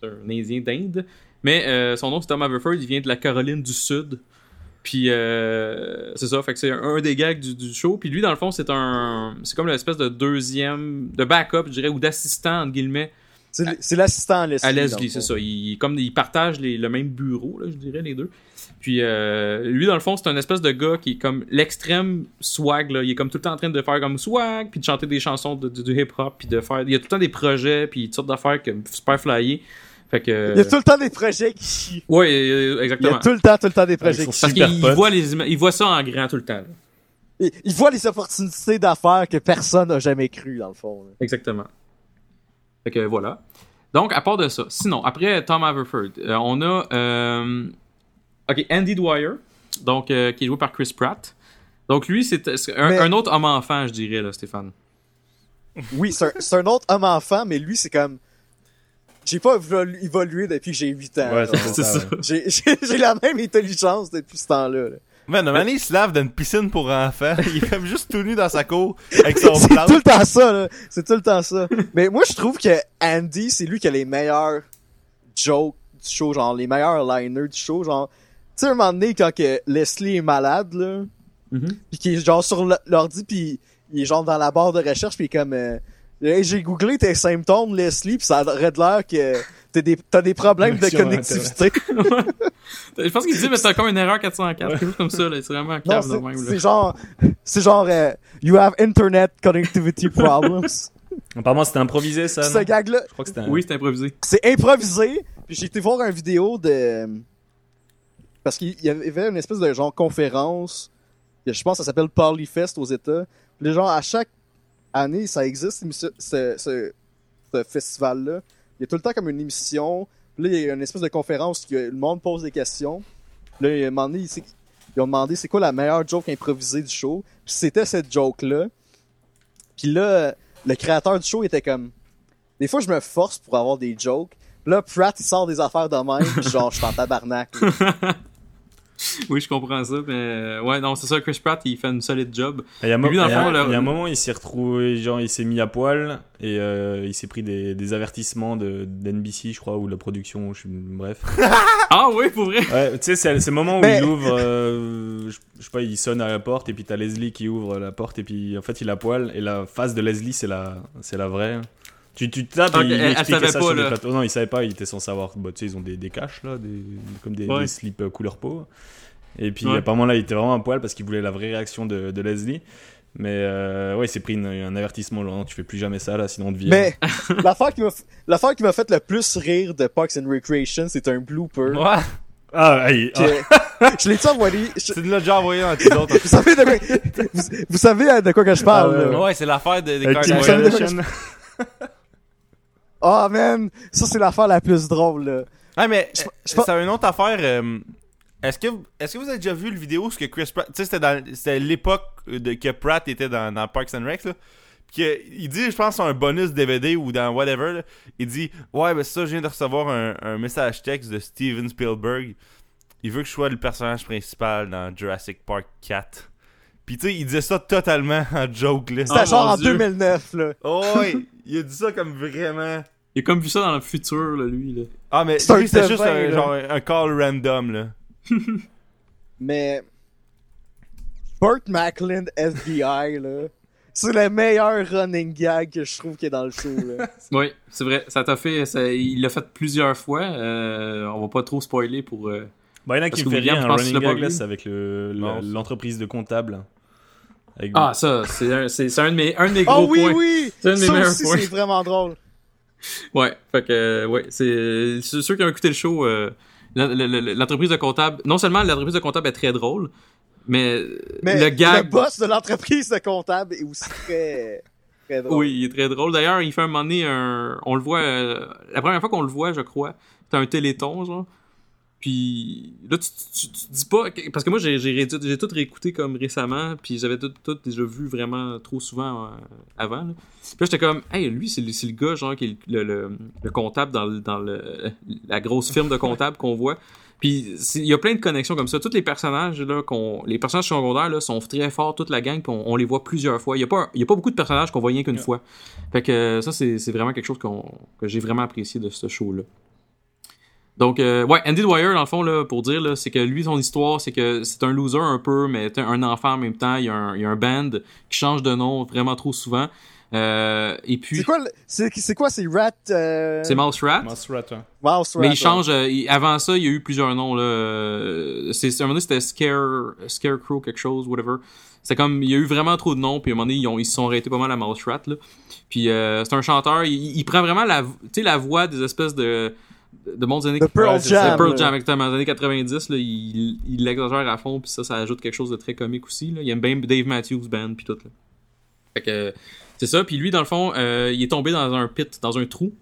[0.00, 1.04] c'est un, Indien d'Inde.
[1.42, 4.18] Mais euh, son nom, c'est Tom Haverford, il vient de la Caroline du Sud.
[4.82, 7.96] Puis euh, c'est ça, fait que c'est un, des gags du, du show.
[7.96, 9.36] Puis lui, dans le fond, c'est un.
[9.42, 11.10] C'est comme l'espèce de deuxième.
[11.16, 13.12] de backup, je dirais, ou d'assistant, entre guillemets,
[13.52, 14.68] C'est l'assistant à Leslie.
[14.68, 15.34] à Leslie, le c'est ça.
[15.38, 18.30] Ils, comme ils partagent les- le même bureau, là, je dirais, les deux.
[18.80, 22.26] Puis euh, lui, dans le fond, c'est un espèce de gars qui est comme l'extrême
[22.40, 22.90] swag.
[22.90, 23.02] Là.
[23.02, 25.06] Il est comme tout le temps en train de faire comme swag, puis de chanter
[25.06, 26.82] des chansons de, de- du hip-hop, puis de faire.
[26.82, 29.62] Il y a tout le temps des projets, puis toutes sortes d'affaires comme super flyées.
[30.10, 30.52] Fait que.
[30.54, 32.04] Il y a tout le temps des projets qui chient.
[32.08, 33.16] Ouais, euh, Il y exactement.
[33.16, 34.40] a tout le temps, tout le temps des projets qui chient.
[34.40, 36.62] Parce qu'il voit, les il voit ça en grand tout le temps.
[37.40, 41.02] Il, il voit les opportunités d'affaires que personne n'a jamais cru dans le fond.
[41.04, 41.10] là.
[41.20, 41.64] Exactement.
[42.84, 43.42] Fait que voilà.
[43.92, 47.64] Donc, à part de ça, sinon, après Tom Haverford, euh, on a euh,
[48.50, 49.30] ok Andy Dwyer,
[49.82, 51.34] donc, euh, qui est joué par Chris Pratt.
[51.88, 54.72] Donc, lui, c'est un, Mais- un autre homme-enfant, je dirais, là, Stéphane.
[55.94, 58.18] Oui, c'est un, autre homme-enfant, mais lui, c'est comme...
[59.24, 61.34] J'ai pas évolu- évolué depuis que j'ai 8 ans.
[61.34, 62.00] Ouais, c'est ça.
[62.82, 64.88] J'ai la même intelligence depuis ce temps-là.
[64.88, 64.96] là.
[65.26, 67.34] Man, un moment donné, il se lave dans une piscine pour enfants.
[67.48, 70.24] Il est comme juste tout nu dans sa cour avec son C'est tout le temps
[70.24, 70.68] ça, là.
[70.88, 71.66] C'est tout le temps ça.
[71.94, 74.62] Mais moi, je trouve que Andy, c'est lui qui a les meilleurs
[75.34, 78.08] jokes du show, genre les meilleurs liners du show, genre...
[78.56, 81.04] Tu sais, un moment donné, quand que Leslie est malade, là,
[81.52, 81.68] Mhm.
[81.90, 83.60] pis qui est genre sur l'ordi, pis
[83.92, 85.52] il est genre dans la barre de recherche, pis il est comme...
[85.52, 85.78] euh,
[86.22, 89.34] Hey, j'ai googlé tes symptômes, Leslie, pis ça aurait de l'air que
[89.70, 91.70] t'as des, t'as des problèmes de connectivité.
[92.98, 95.36] Je pense qu'il dit, mais c'est comme une erreur 404, quelque chose comme ça, là.
[95.42, 96.96] C'est vraiment Non, câble de c'est même, c'est genre,
[97.44, 100.66] c'est genre, euh, you have internet connectivity problems.
[101.36, 102.42] Apparemment, c'était improvisé, ça.
[102.44, 103.48] Ce gag-là, Je crois que c'était un...
[103.48, 104.14] Oui, c'est improvisé.
[104.24, 105.20] c'est improvisé.
[105.46, 107.06] Puis j'ai été voir une vidéo de,
[108.46, 110.92] parce qu'il y avait une espèce de genre conférence.
[111.48, 113.26] Je pense que ça s'appelle Polyfest aux États.
[113.60, 114.28] Puis genre à chaque
[114.92, 115.84] année, ça existe,
[116.16, 116.92] ce,
[117.68, 118.42] festival-là.
[118.78, 120.06] Il y a tout le temps comme une émission.
[120.36, 123.02] Puis là, il y a une espèce de conférence où le monde pose des questions.
[123.60, 127.24] Là, il ils ont demandé c'est quoi la meilleure joke improvisée du show?
[127.44, 128.66] Puis c'était cette joke-là.
[129.76, 131.90] Puis là, le créateur du show était comme...
[132.60, 134.36] Des fois, je me force pour avoir des jokes.
[134.66, 136.32] Là, Pratt, il sort des affaires de même.
[136.32, 137.52] Puis genre, je suis en tabarnak.
[139.28, 142.00] Oui, je comprends ça, mais euh, ouais, non, c'est ça, Chris Pratt, il fait une
[142.00, 142.62] solide job.
[142.82, 143.74] Il y a, un mo- Lui, dans le il y a- fond, là- il y
[143.74, 147.12] a un moment, il s'est retrouvé, genre, il s'est mis à poil et euh, il
[147.14, 151.22] s'est pris des, des avertissements de d'NBC, je crois, ou de la production, je, bref.
[151.90, 152.58] Ah oui, pour vrai?
[152.72, 155.70] Ouais, tu sais, c'est c'est le moment où Mais- il ouvre, euh, je, je sais
[155.70, 158.24] pas, il sonne à la porte et puis t'as Leslie qui ouvre la porte et
[158.24, 161.28] puis en fait il a poil et la face de Leslie c'est la, c'est la
[161.28, 161.60] vraie.
[162.16, 163.88] Tu, tu tapes et il elle- expliquait savait ça pas, sur des là.
[163.88, 164.12] plateaux.
[164.12, 165.30] Non, il savait pas, il était sans savoir.
[165.36, 166.68] Bah, tu sais, ils ont des, des caches là, des,
[167.22, 167.60] comme des, Ouais.
[167.60, 168.66] des slips euh, couleur peau.
[169.38, 169.78] Et puis Ouais.
[169.78, 172.20] apparemment là, il était vraiment à poil parce qu'il voulait la vraie réaction de, de
[172.22, 172.62] Leslie.
[173.18, 175.98] Mais euh, ouais, il s'est pris une- un avertissement genre, non, tu fais plus jamais
[175.98, 176.68] ça là, sinon on te vire.
[176.70, 176.96] Mais
[177.44, 177.74] l'affaire
[178.54, 181.72] qui m'a fait le plus rire de Parks and Recreation, c'est un blooper.
[181.78, 182.02] Ouais.
[182.52, 183.12] Ah, hey,
[183.80, 184.68] ah, je l'ai-tu envoyé?
[184.76, 186.16] je- Tu nous l'as déjà envoyé dans tes autres.
[186.22, 186.74] Vous savez de quoi,
[187.34, 189.20] vous, vous savez de quoi que je parle, Ah, ouais, là?
[189.20, 191.02] Ouais, c'est l'affaire de- des Kim Kardashian.
[193.00, 195.42] Oh man, ça c'est l'affaire la plus drôle là.
[195.76, 197.36] Ah, mais Je- euh, je c'est une autre affaire.
[197.40, 197.78] euh,
[198.42, 198.68] Est-ce que,
[199.00, 200.66] est-ce que vous avez déjà vu le vidéo ce que Chris Pratt.
[200.68, 204.24] Tu sais, c'était dans- c'était l'époque de, que Pratt était dans, dans Parks and Rec,
[204.24, 204.32] là.
[204.92, 207.82] Puis que, il dit, je pense, sur un bonus DVD ou dans whatever, là,
[208.18, 211.68] il dit Ouais, ben ça, je viens de recevoir un, un message texte de Steven
[211.68, 212.34] Spielberg.
[213.02, 216.30] Il veut que je sois le personnage principal dans Jurassic Park 4.
[216.86, 219.04] Puis tu sais, il disait ça totalement en joke, là.
[219.06, 219.72] C'était Oh, genre en Dieu.
[219.76, 220.52] 2009 là.
[220.62, 221.16] Oh, ouais,
[221.46, 222.82] il a dit ça comme vraiment.
[223.14, 224.82] Il a comme vu ça dans le futur, là, lui, là.
[225.10, 226.30] Ah, mais lui, c'était juste un, là.
[226.30, 227.88] genre un call random, là.
[229.40, 229.82] Mais
[231.40, 233.48] Burt Macklin FBI là,
[233.92, 237.08] c'est le meilleur running gag que je trouve qu'il y a dans le show là.
[237.32, 238.04] Oui, c'est vrai.
[238.08, 238.64] Ça t'a fait.
[238.66, 240.22] ça- il l'a fait plusieurs fois.
[240.22, 242.28] Euh, on va pas trop spoiler pour.
[242.28, 242.48] euh,
[242.86, 244.42] Bah, il y en a Parce qui me fait rire, un running gag, là, c'est
[244.42, 246.62] avec le- Non, le- c'est- l'entreprise de comptable.
[247.58, 249.86] Avec- Ah, ça, c'est un, c'est, c'est un, de mes, un de mes Oh gros
[249.88, 250.12] oui points.
[250.14, 251.36] oui, C'est un de mes ça meilleurs aussi points.
[251.38, 252.14] c'est vraiment drôle.
[253.14, 256.30] Ouais, fait que, euh, ouais, c'est, c'est ceux qui ont écouté le show, euh,
[256.74, 259.90] la- la- la- l'entreprise de comptable, non seulement l'entreprise de comptable est très drôle,
[260.46, 260.82] mais,
[261.22, 264.62] Mais le gag, boss de l'entreprise de comptable est aussi très
[265.08, 265.38] très drôle.
[265.38, 266.12] oui, il est très drôle.
[266.12, 269.22] D'ailleurs, il fait un moment donné un, on le voit, euh, la première fois qu'on
[269.22, 269.94] le voit, je crois,
[270.30, 271.26] c'est un téléthon, genre.
[272.06, 274.04] Puis là, tu, tu, tu te dis pas.
[274.32, 277.58] Parce que moi, j'ai, j'ai, réédu- j'ai tout réécouté comme récemment, puis j'avais tout, tout
[277.64, 279.28] déjà vu vraiment trop souvent euh,
[279.76, 280.04] avant.
[280.04, 280.14] Là.
[280.14, 282.84] Puis là, j'étais comme, hey, lui, c'est le, c'est le gars, genre, qui est le,
[282.84, 284.92] le, le comptable dans, le- dans le,
[285.26, 286.78] la grosse firme de comptable qu'on voit.
[287.18, 288.78] Puis il y a plein de connexions comme ça.
[288.78, 292.40] Tous les personnages, là, qu'on, les personnages secondaires, là, sont très forts, toute la gang,
[292.40, 293.56] puis on, on les voit plusieurs fois.
[293.56, 295.40] Il y a pas, y a pas beaucoup de personnages qu'on voit rien qu'une fois.
[295.92, 297.64] Fait que ça, c'est, c'est vraiment quelque chose qu'on,
[297.98, 299.42] que j'ai vraiment apprécié de ce show-là.
[300.78, 303.44] Donc, euh, ouais, Andy Dwyer, dans le fond, là, pour dire, là, c'est que lui,
[303.44, 306.76] son histoire, c'est que c'est un loser un peu, mais un enfant en même temps.
[306.76, 307.70] Il y a un, il y a un band
[308.10, 309.68] qui change de nom vraiment trop souvent.
[310.14, 313.42] Euh, et puis, C'est quoi le- c'est c'est quoi c'est Rat euh...
[313.42, 314.02] c'est Mouse Rat.
[314.02, 314.58] Mouse Rat, ouais.
[314.82, 315.34] Mouse Rat, Mais il ouais.
[315.36, 315.68] change.
[315.68, 317.34] euh, il- avant ça, il y a eu plusieurs noms.
[317.34, 317.42] Là.
[317.42, 321.36] Euh, C'est, c'est- à un moment donné, c'était Scare, Scarecrow, quelque chose, whatever.
[321.82, 323.58] C'est comme, il y a eu vraiment trop de noms, puis à un moment donné,
[323.58, 325.02] ils, ont- ils se sont arrêtés pas mal à Mouse Rat.
[325.06, 325.16] Là.
[325.68, 328.82] Puis euh, c'est un chanteur, il, il prend vraiment la, tu sais, la voix des
[328.82, 329.54] espèces de,
[330.16, 331.56] de mondes des années Pearl Ouais, Jam, Pearl.
[331.56, 332.04] Jam, exactement.
[332.04, 335.34] Dans les années 90, là, il, il l'exagère à fond, puis ça, ça ajoute quelque
[335.34, 336.30] chose de très comique aussi.
[336.30, 336.42] Là.
[336.42, 337.98] Il aime bien Dave Matthews Band, puis tout.
[338.04, 338.10] Là.
[338.94, 339.34] Fait que,
[339.78, 340.04] c'est ça.
[340.04, 342.72] Puis lui, dans le fond, euh, il est tombé dans un pit, dans un trou,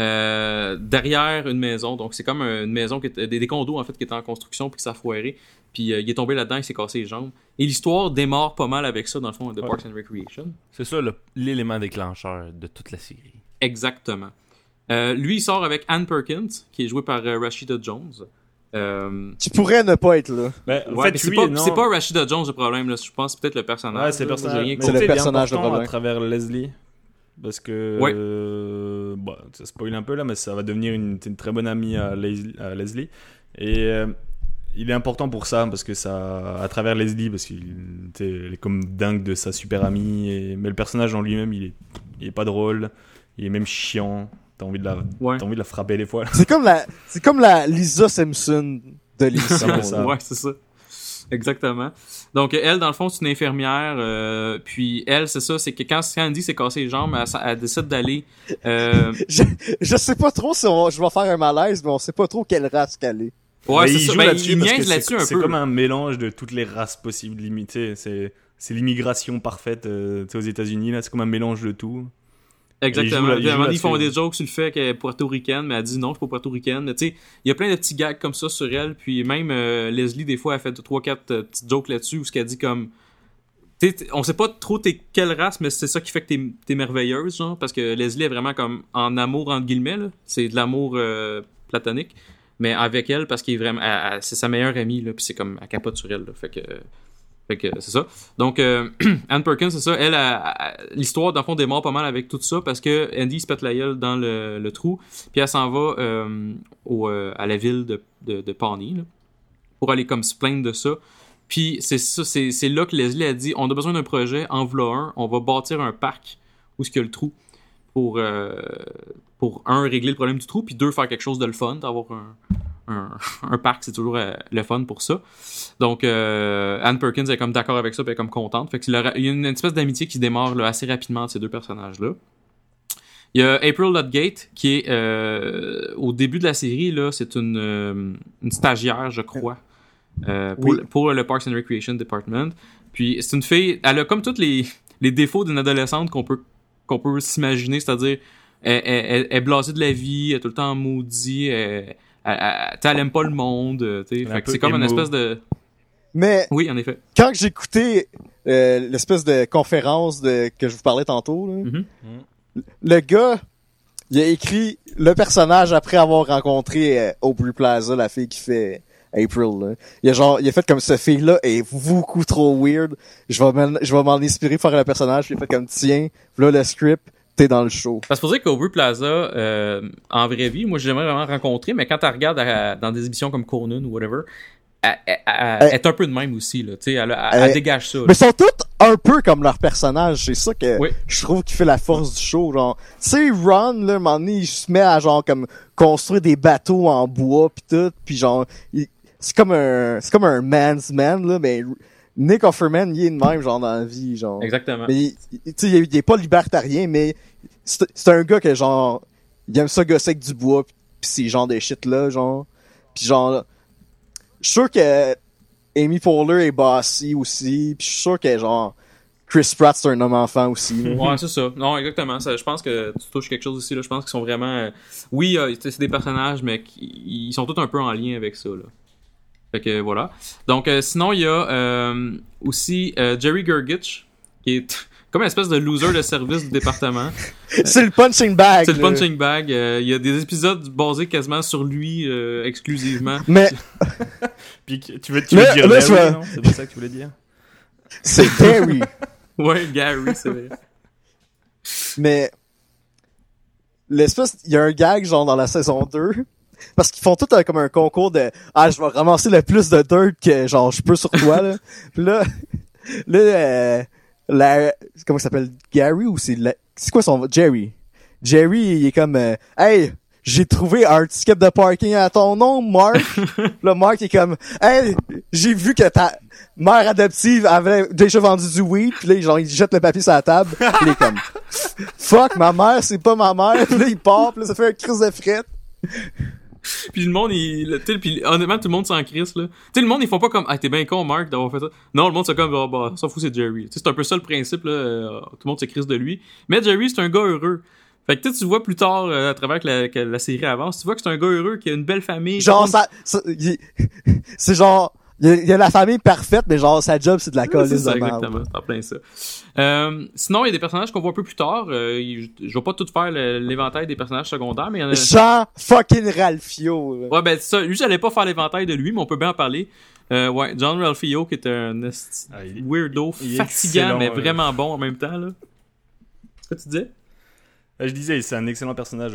[0.00, 1.96] euh, derrière une maison.
[1.96, 4.22] Donc, c'est comme une maison, qui était- des, des condos, en fait, qui étaient en
[4.22, 5.36] construction, puis qui s'est foiré.
[5.72, 7.30] Puis euh, il est tombé là-dedans, il s'est cassé les jambes.
[7.58, 9.68] Et l'histoire démarre pas mal avec ça, dans le fond, de Ouais.
[9.68, 10.52] Parks and Recreation.
[10.70, 10.98] C'est ça
[11.36, 13.34] l'élément déclencheur de toute la série.
[13.60, 14.30] Exactement.
[14.90, 18.12] Euh, lui, il sort avec Anne Perkins, qui est jouée par euh, Rashida Jones.
[18.74, 20.50] Euh, Tu pourrais ne pas être là.
[20.66, 21.90] Ben, en ouais, fait, mais c'est oui pas, non.
[21.90, 22.96] Rashida Jones le problème, là.
[22.96, 24.02] je pense peut-être le personnage.
[24.06, 24.34] Ouais, c'est le là.
[24.36, 24.76] personnage.
[24.80, 25.82] C'est le personnage de important problème.
[25.84, 26.70] à travers Leslie.
[27.42, 27.98] Parce que.
[28.00, 28.12] Ouais.
[28.14, 31.66] euh, bah, ça spoil un peu là, mais ça va devenir une, une très bonne
[31.66, 33.08] amie à, Leslie- à Leslie.
[33.58, 34.06] Et euh,
[34.74, 36.60] il est important pour ça, parce que ça.
[36.62, 37.62] À travers Leslie, parce qu'il
[38.20, 40.30] est comme dingue de sa super amie.
[40.30, 41.72] Et, mais le personnage en lui-même, il est,
[42.20, 42.90] il est pas drôle.
[43.38, 44.30] Il est même chiant.
[44.62, 45.38] T'as envie, de la, Ouais.
[45.38, 46.24] t'as envie de la frapper des fois.
[46.24, 46.30] là.
[46.32, 48.80] C'est comme la c'est comme la Lisa Simpson
[49.18, 49.68] de l'émission.
[49.76, 50.06] C'est ça.
[50.06, 50.50] Ouais, c'est ça.
[51.30, 51.90] Exactement.
[52.34, 53.96] Donc, elle, dans le fond, c'est une infirmière.
[53.98, 57.58] euh, puis, elle, c'est ça, c'est que quand Sandy s'est cassé les jambes, elle, elle
[57.58, 58.24] décide d'aller.
[58.66, 59.42] euh, je,
[59.80, 62.26] je sais pas trop si on- je vais faire un malaise, mais on sait pas
[62.28, 63.32] trop quelle race qu'elle est.
[63.68, 64.12] ouais, Mais c'est il ça.
[64.12, 65.40] joue Ben, là-dessus il niaise c'est- là-dessus un C'est peu.
[65.42, 67.94] comme un mélange de toutes les races possibles limitées.
[67.96, 71.02] C'est c'est l'immigration parfaite euh, tu sais, aux États-Unis là.
[71.02, 72.06] C'est comme un mélange de tout.
[72.82, 73.36] Exactement.
[73.36, 76.08] Ils ils font des jokes sur le fait qu'elle est portoricaine, mais elle dit non,
[76.08, 76.84] je suis pas portoricaine.
[76.84, 77.14] Mais tu sais,
[77.44, 78.94] il y a plein de petits gags comme ça sur elle.
[78.96, 82.44] Puis même euh, Leslie, des fois, elle fait 3-4 petites jokes là-dessus où ce qu'elle
[82.46, 82.90] dit comme.
[83.80, 86.20] Tu sais, t- on sait pas trop t'es quelle race, mais c'est ça qui fait
[86.22, 87.56] que t'es t'es merveilleuse, genre.
[87.56, 89.98] Parce que Leslie est vraiment comme en amour, entre guillemets.
[90.24, 92.14] C'est de l'amour euh, platonique.
[92.58, 93.80] Mais avec elle, parce qu'il est vraiment.
[94.20, 95.12] c'est sa meilleure amie, là.
[95.12, 95.58] Puis c'est comme.
[95.60, 96.32] Elle capote sur elle, là.
[96.34, 96.60] Fait que.
[97.60, 98.06] C'est ça.
[98.38, 98.90] Donc, euh,
[99.28, 99.94] Anne Perkins, c'est ça.
[99.94, 100.16] Elle,
[100.94, 103.62] l'histoire, dans le fond, démarre pas mal avec tout ça parce que Andy se pète
[103.62, 105.00] la gueule dans le, trou.
[105.32, 106.54] Puis elle s'en va euh,
[106.90, 108.02] euh, à la ville de,
[108.40, 109.04] de, Pawnee
[109.78, 110.90] pour aller comme se plaindre de ça.
[111.48, 114.64] Puis c'est ça, c'est, là que Leslie a dit on a besoin d'un projet, en
[114.64, 116.38] un, on va bâtir un parc
[116.78, 117.32] où est-ce qu'il y a le trou
[117.92, 118.18] pour,
[119.38, 121.74] pour un, régler le problème du trou, puis deux, faire quelque chose de le fun,
[121.76, 122.34] d'avoir un,
[122.88, 123.10] un,
[123.50, 125.20] un parc, c'est toujours euh, le fun pour ça.
[125.80, 128.70] Donc, euh, Anne Perkins est comme d'accord avec ça, puis elle est comme contente.
[128.70, 130.86] Fait que il y a il y a une espèce d'amitié qui démarre là, assez
[130.86, 132.12] rapidement entre ces deux personnages-là.
[133.34, 137.34] Il y a April Ludgate, qui est euh, au début de la série, là, c'est
[137.34, 139.56] une, une stagiaire, je crois,
[140.26, 140.26] pour,
[140.58, 140.76] Oui.
[140.76, 142.50] le- pour le Parks and Recreation Department.
[142.92, 144.66] Puis c'est une fille, elle a comme tous les,
[145.00, 146.40] les défauts d'une adolescente qu'on peut,
[146.86, 148.18] qu'on peut s'imaginer, c'est-à-dire
[148.60, 151.48] elle, elle, elle- elle est blasée de la vie, elle est tout le temps maudite,
[151.48, 154.42] elle, elle, elle, aime pas le monde, euh, tu sais.
[154.46, 155.40] C'est comme une espèce de...
[156.14, 156.98] Mais Oui, en effet.
[157.16, 158.08] quand j'écoutais
[158.46, 161.84] euh, l'espèce de conférence de, que je vous parlais tantôt, là, Mhm.
[162.82, 163.40] le gars,
[164.10, 168.82] il a écrit le personnage après avoir rencontré euh, Aubrey Plaza, la fille qui fait
[169.14, 169.58] April.
[169.60, 169.74] Là.
[170.02, 172.94] Il a genre, il a fait comme ce fille-là est beaucoup trop weird.
[173.30, 175.26] Je vais m'en, je vais m'en inspirer pour faire le personnage.
[175.26, 178.00] Puis il a fait comme tiens, là le script, t'es dans le show.
[178.08, 181.86] Parce qu'il faut dire qu'Aubrey Plaza, euh, en vraie vie, moi, j'aimerais vraiment rencontrer, mais
[181.86, 184.22] quand tu regardes à- dans des émissions comme Conan ou whatever,
[184.82, 186.72] elle, elle- elle- elle est un peu de même aussi, là.
[186.72, 187.98] Tu sais, elle, Elle- dégage ça.
[187.98, 188.04] là.
[188.08, 190.24] Mais ils sont tous un peu comme leur personnage.
[190.24, 190.88] C'est ça que Oui.
[191.06, 192.52] je trouve qui fait la force du show.
[192.52, 196.20] Genre, tu sais, Ron, là, un moment donné, il se met à genre comme construire
[196.20, 198.88] des bateaux en bois pis tout, puis genre, il-
[199.20, 201.62] c'est comme un, c'est comme un man's man là, mais
[202.16, 204.42] Nick Offerman, il est de même genre dans la vie, genre.
[204.42, 204.84] Exactement.
[204.88, 207.14] Mais tu sais, il, est- pas libertarien, mais
[207.64, 209.00] c'est un gars que genre,
[209.48, 212.46] il aime ça gosser avec du bois pis, pis ces genres de shit là, genre.
[212.94, 213.44] Pis genre,
[214.40, 215.14] je suis sûr que
[215.76, 218.74] Amy Poehler est bossy aussi, pis je suis sûr que genre
[219.26, 220.82] Chris Pratt c'est un homme enfant aussi.
[220.82, 220.90] là.
[220.94, 221.50] Ouais, c'est ça.
[221.56, 222.20] Non, exactement.
[222.20, 223.74] Ça, je pense que tu touches quelque chose ici.
[223.74, 223.80] Là.
[223.80, 224.44] Je pense qu'ils sont vraiment.
[224.58, 224.70] euh,
[225.10, 228.50] Oui, euh, c'est des personnages, mais ils sont tous un peu en lien avec ça.
[228.50, 228.64] Là.
[229.52, 230.10] Fait que voilà.
[230.48, 234.06] Donc, euh, sinon, il y a euh, aussi euh, Jerry Gergich,
[234.42, 237.10] qui est comme une espèce de loser de service du département.
[237.64, 238.64] c'est le punching bag.
[238.64, 239.52] C'est le punching bag.
[239.52, 243.18] euh, Il y a des épisodes basés quasiment sur lui euh, exclusivement.
[243.28, 243.50] Mais
[244.64, 246.22] Puis tu veux, tu veux dire Larry, non?
[246.32, 247.10] C'est pas ça que tu voulais dire?
[248.02, 248.80] C'est Terry.
[249.36, 250.48] Ouais, Gary, c'est vrai.
[251.98, 252.30] Mais
[253.90, 256.24] l'espèce, il y a un gag genre dans la saison 2
[256.76, 259.68] parce qu'ils font tout un- comme un concours de ah je vais ramasser le plus
[259.70, 261.54] de dirt que genre je peux sur toi là.
[261.94, 262.22] Puis là
[263.06, 263.82] là euh,
[264.28, 264.72] la
[265.06, 265.50] comment il s'appelle?
[265.72, 266.36] Gary ou c'est
[266.76, 267.72] c'est quoi son Jerry?
[268.22, 269.92] Jerry il est comme euh, hey
[270.24, 272.96] j'ai trouvé un ticket de parking à ton nom, Mark.
[273.60, 274.94] là, Mark est comme, hey,
[275.32, 276.12] j'ai vu que ta
[276.56, 278.94] mère adoptive avait déjà vendu du weed.
[279.00, 280.50] Puis là, genre, il jette le papier sur la table.
[280.56, 281.16] Puis il est comme,
[281.98, 283.66] fuck, ma mère, c'est pas ma mère.
[283.66, 284.30] Puis là, il part.
[284.32, 285.46] Puis là, ça fait un crise de frette.
[286.92, 289.46] Puis le monde, il, puis honnêtement, tout le monde s'en crisse, là.
[289.48, 291.58] Tu sais, le monde, ils font pas comme, ah, t'es bien con, Mark, d'avoir fait
[291.60, 291.66] ça.
[291.94, 293.68] Non, le monde, c'est comme, ah, bah, s'en fout, c'est Jerry.
[293.70, 294.70] C'est un peu ça le principe, là.
[294.70, 296.20] euh, tout le monde se crisse de lui.
[296.48, 297.62] Mais Jerry, c'est un gars heureux.
[298.06, 300.78] Fait que tu vois plus tard, euh, à travers que la, que la série avance,
[300.80, 302.40] tu vois que c'est un gars heureux, qui a une belle famille.
[302.40, 303.22] Genre, ça, ça-
[304.38, 304.92] c'est genre,
[305.22, 307.36] il y, a, il y a la famille parfaite, mais genre, sa job, c'est de
[307.36, 308.16] la Ouais, c'est ça, merde.
[308.22, 308.42] exactement.
[308.44, 308.96] C'est en plein ça.
[309.58, 311.66] Euh, sinon, il y a des personnages qu'on voit un peu plus tard.
[311.70, 312.00] Euh,
[312.42, 314.94] je vais pas tout faire l'éventail des personnages secondaires, mais il y en a...
[314.94, 317.00] Jean fucking Ralphio.
[317.02, 317.08] là.
[317.08, 319.34] Ouais, ben ça, lui, j'allais pas faire l'éventail de lui, mais on peut bien en
[319.34, 319.68] parler.
[320.10, 321.80] Euh, ouais, John Ralphio, qui est un
[322.32, 324.14] Ah, il weirdo, il fatigant, mais euh.
[324.14, 325.28] vraiment bon en même temps, là.
[326.40, 326.90] C'est ce que tu disais?
[327.80, 329.12] Je disais, c'est un excellent personnage,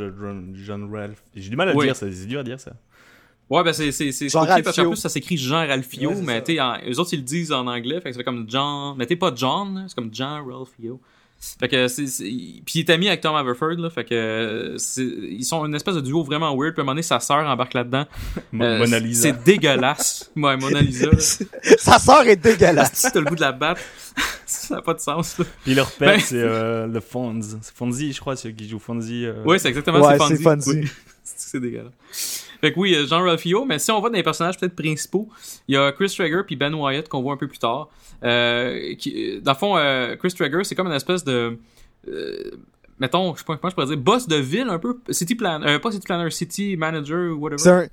[0.66, 1.22] John, Ralph.
[1.36, 1.86] J'ai du mal à le Oui.
[1.86, 2.72] dire, ça, c'est dur à dire ça.
[3.50, 6.54] Ouais, ben c'est c'est c'est parce qu'en plus ça s'écrit Jean Ralphio, Ouais, mais tu
[6.58, 9.16] eux autres ils le disent en anglais, fait que ça fait comme John, mais t'es
[9.16, 11.00] pas John, c'est comme Jean Ralphio.
[11.60, 12.04] Fait que c'est
[12.66, 15.94] puis il est ami avec Tom Haverford là, fait que c'est- ils sont une espèce
[15.96, 18.06] de duo vraiment weird, puis à un moment donné sa sœur embarque là-dedans.
[18.56, 19.22] Euh, Mona Lisa.
[19.30, 20.32] C'est dégueulasse.
[20.36, 21.12] Ouais, Mona Lisa.
[21.78, 23.04] Sa sœur est dégueulasse.
[23.14, 23.80] T'as le goût de la battre,
[24.48, 25.38] ça n'a pas de sens.
[25.38, 25.46] Là.
[25.64, 27.60] Puis leur père, Ben- c'est euh, le Fonz.
[27.62, 29.26] C'est Fonzie, je crois, c'est qui joue Fonzie.
[29.28, 29.44] euh.
[29.44, 30.66] Ouais, c'est exactement Ouais, c'est c'est Fonzie.
[30.72, 30.80] Fonzie.
[30.82, 30.90] Oui.
[31.24, 32.37] c'est dégueulasse.
[32.62, 35.30] Fait que oui, euh, Jean Ralphio, mais si on va dans les personnages peut-être principaux,
[35.68, 37.90] il y a Chris Traeger puis Ben Wyatt qu'on voit un peu plus tard.
[38.24, 41.58] Euh, qui, dans le fond, euh, Chris Traeger, c'est comme une espèce de...
[42.08, 42.52] euh,
[43.00, 45.62] mettons, je sais pas comment je pourrais dire, boss de ville un peu, city plan,
[45.64, 47.60] euh, pas city planner, city manager ou whatever.
[47.62, 47.88] C'est un.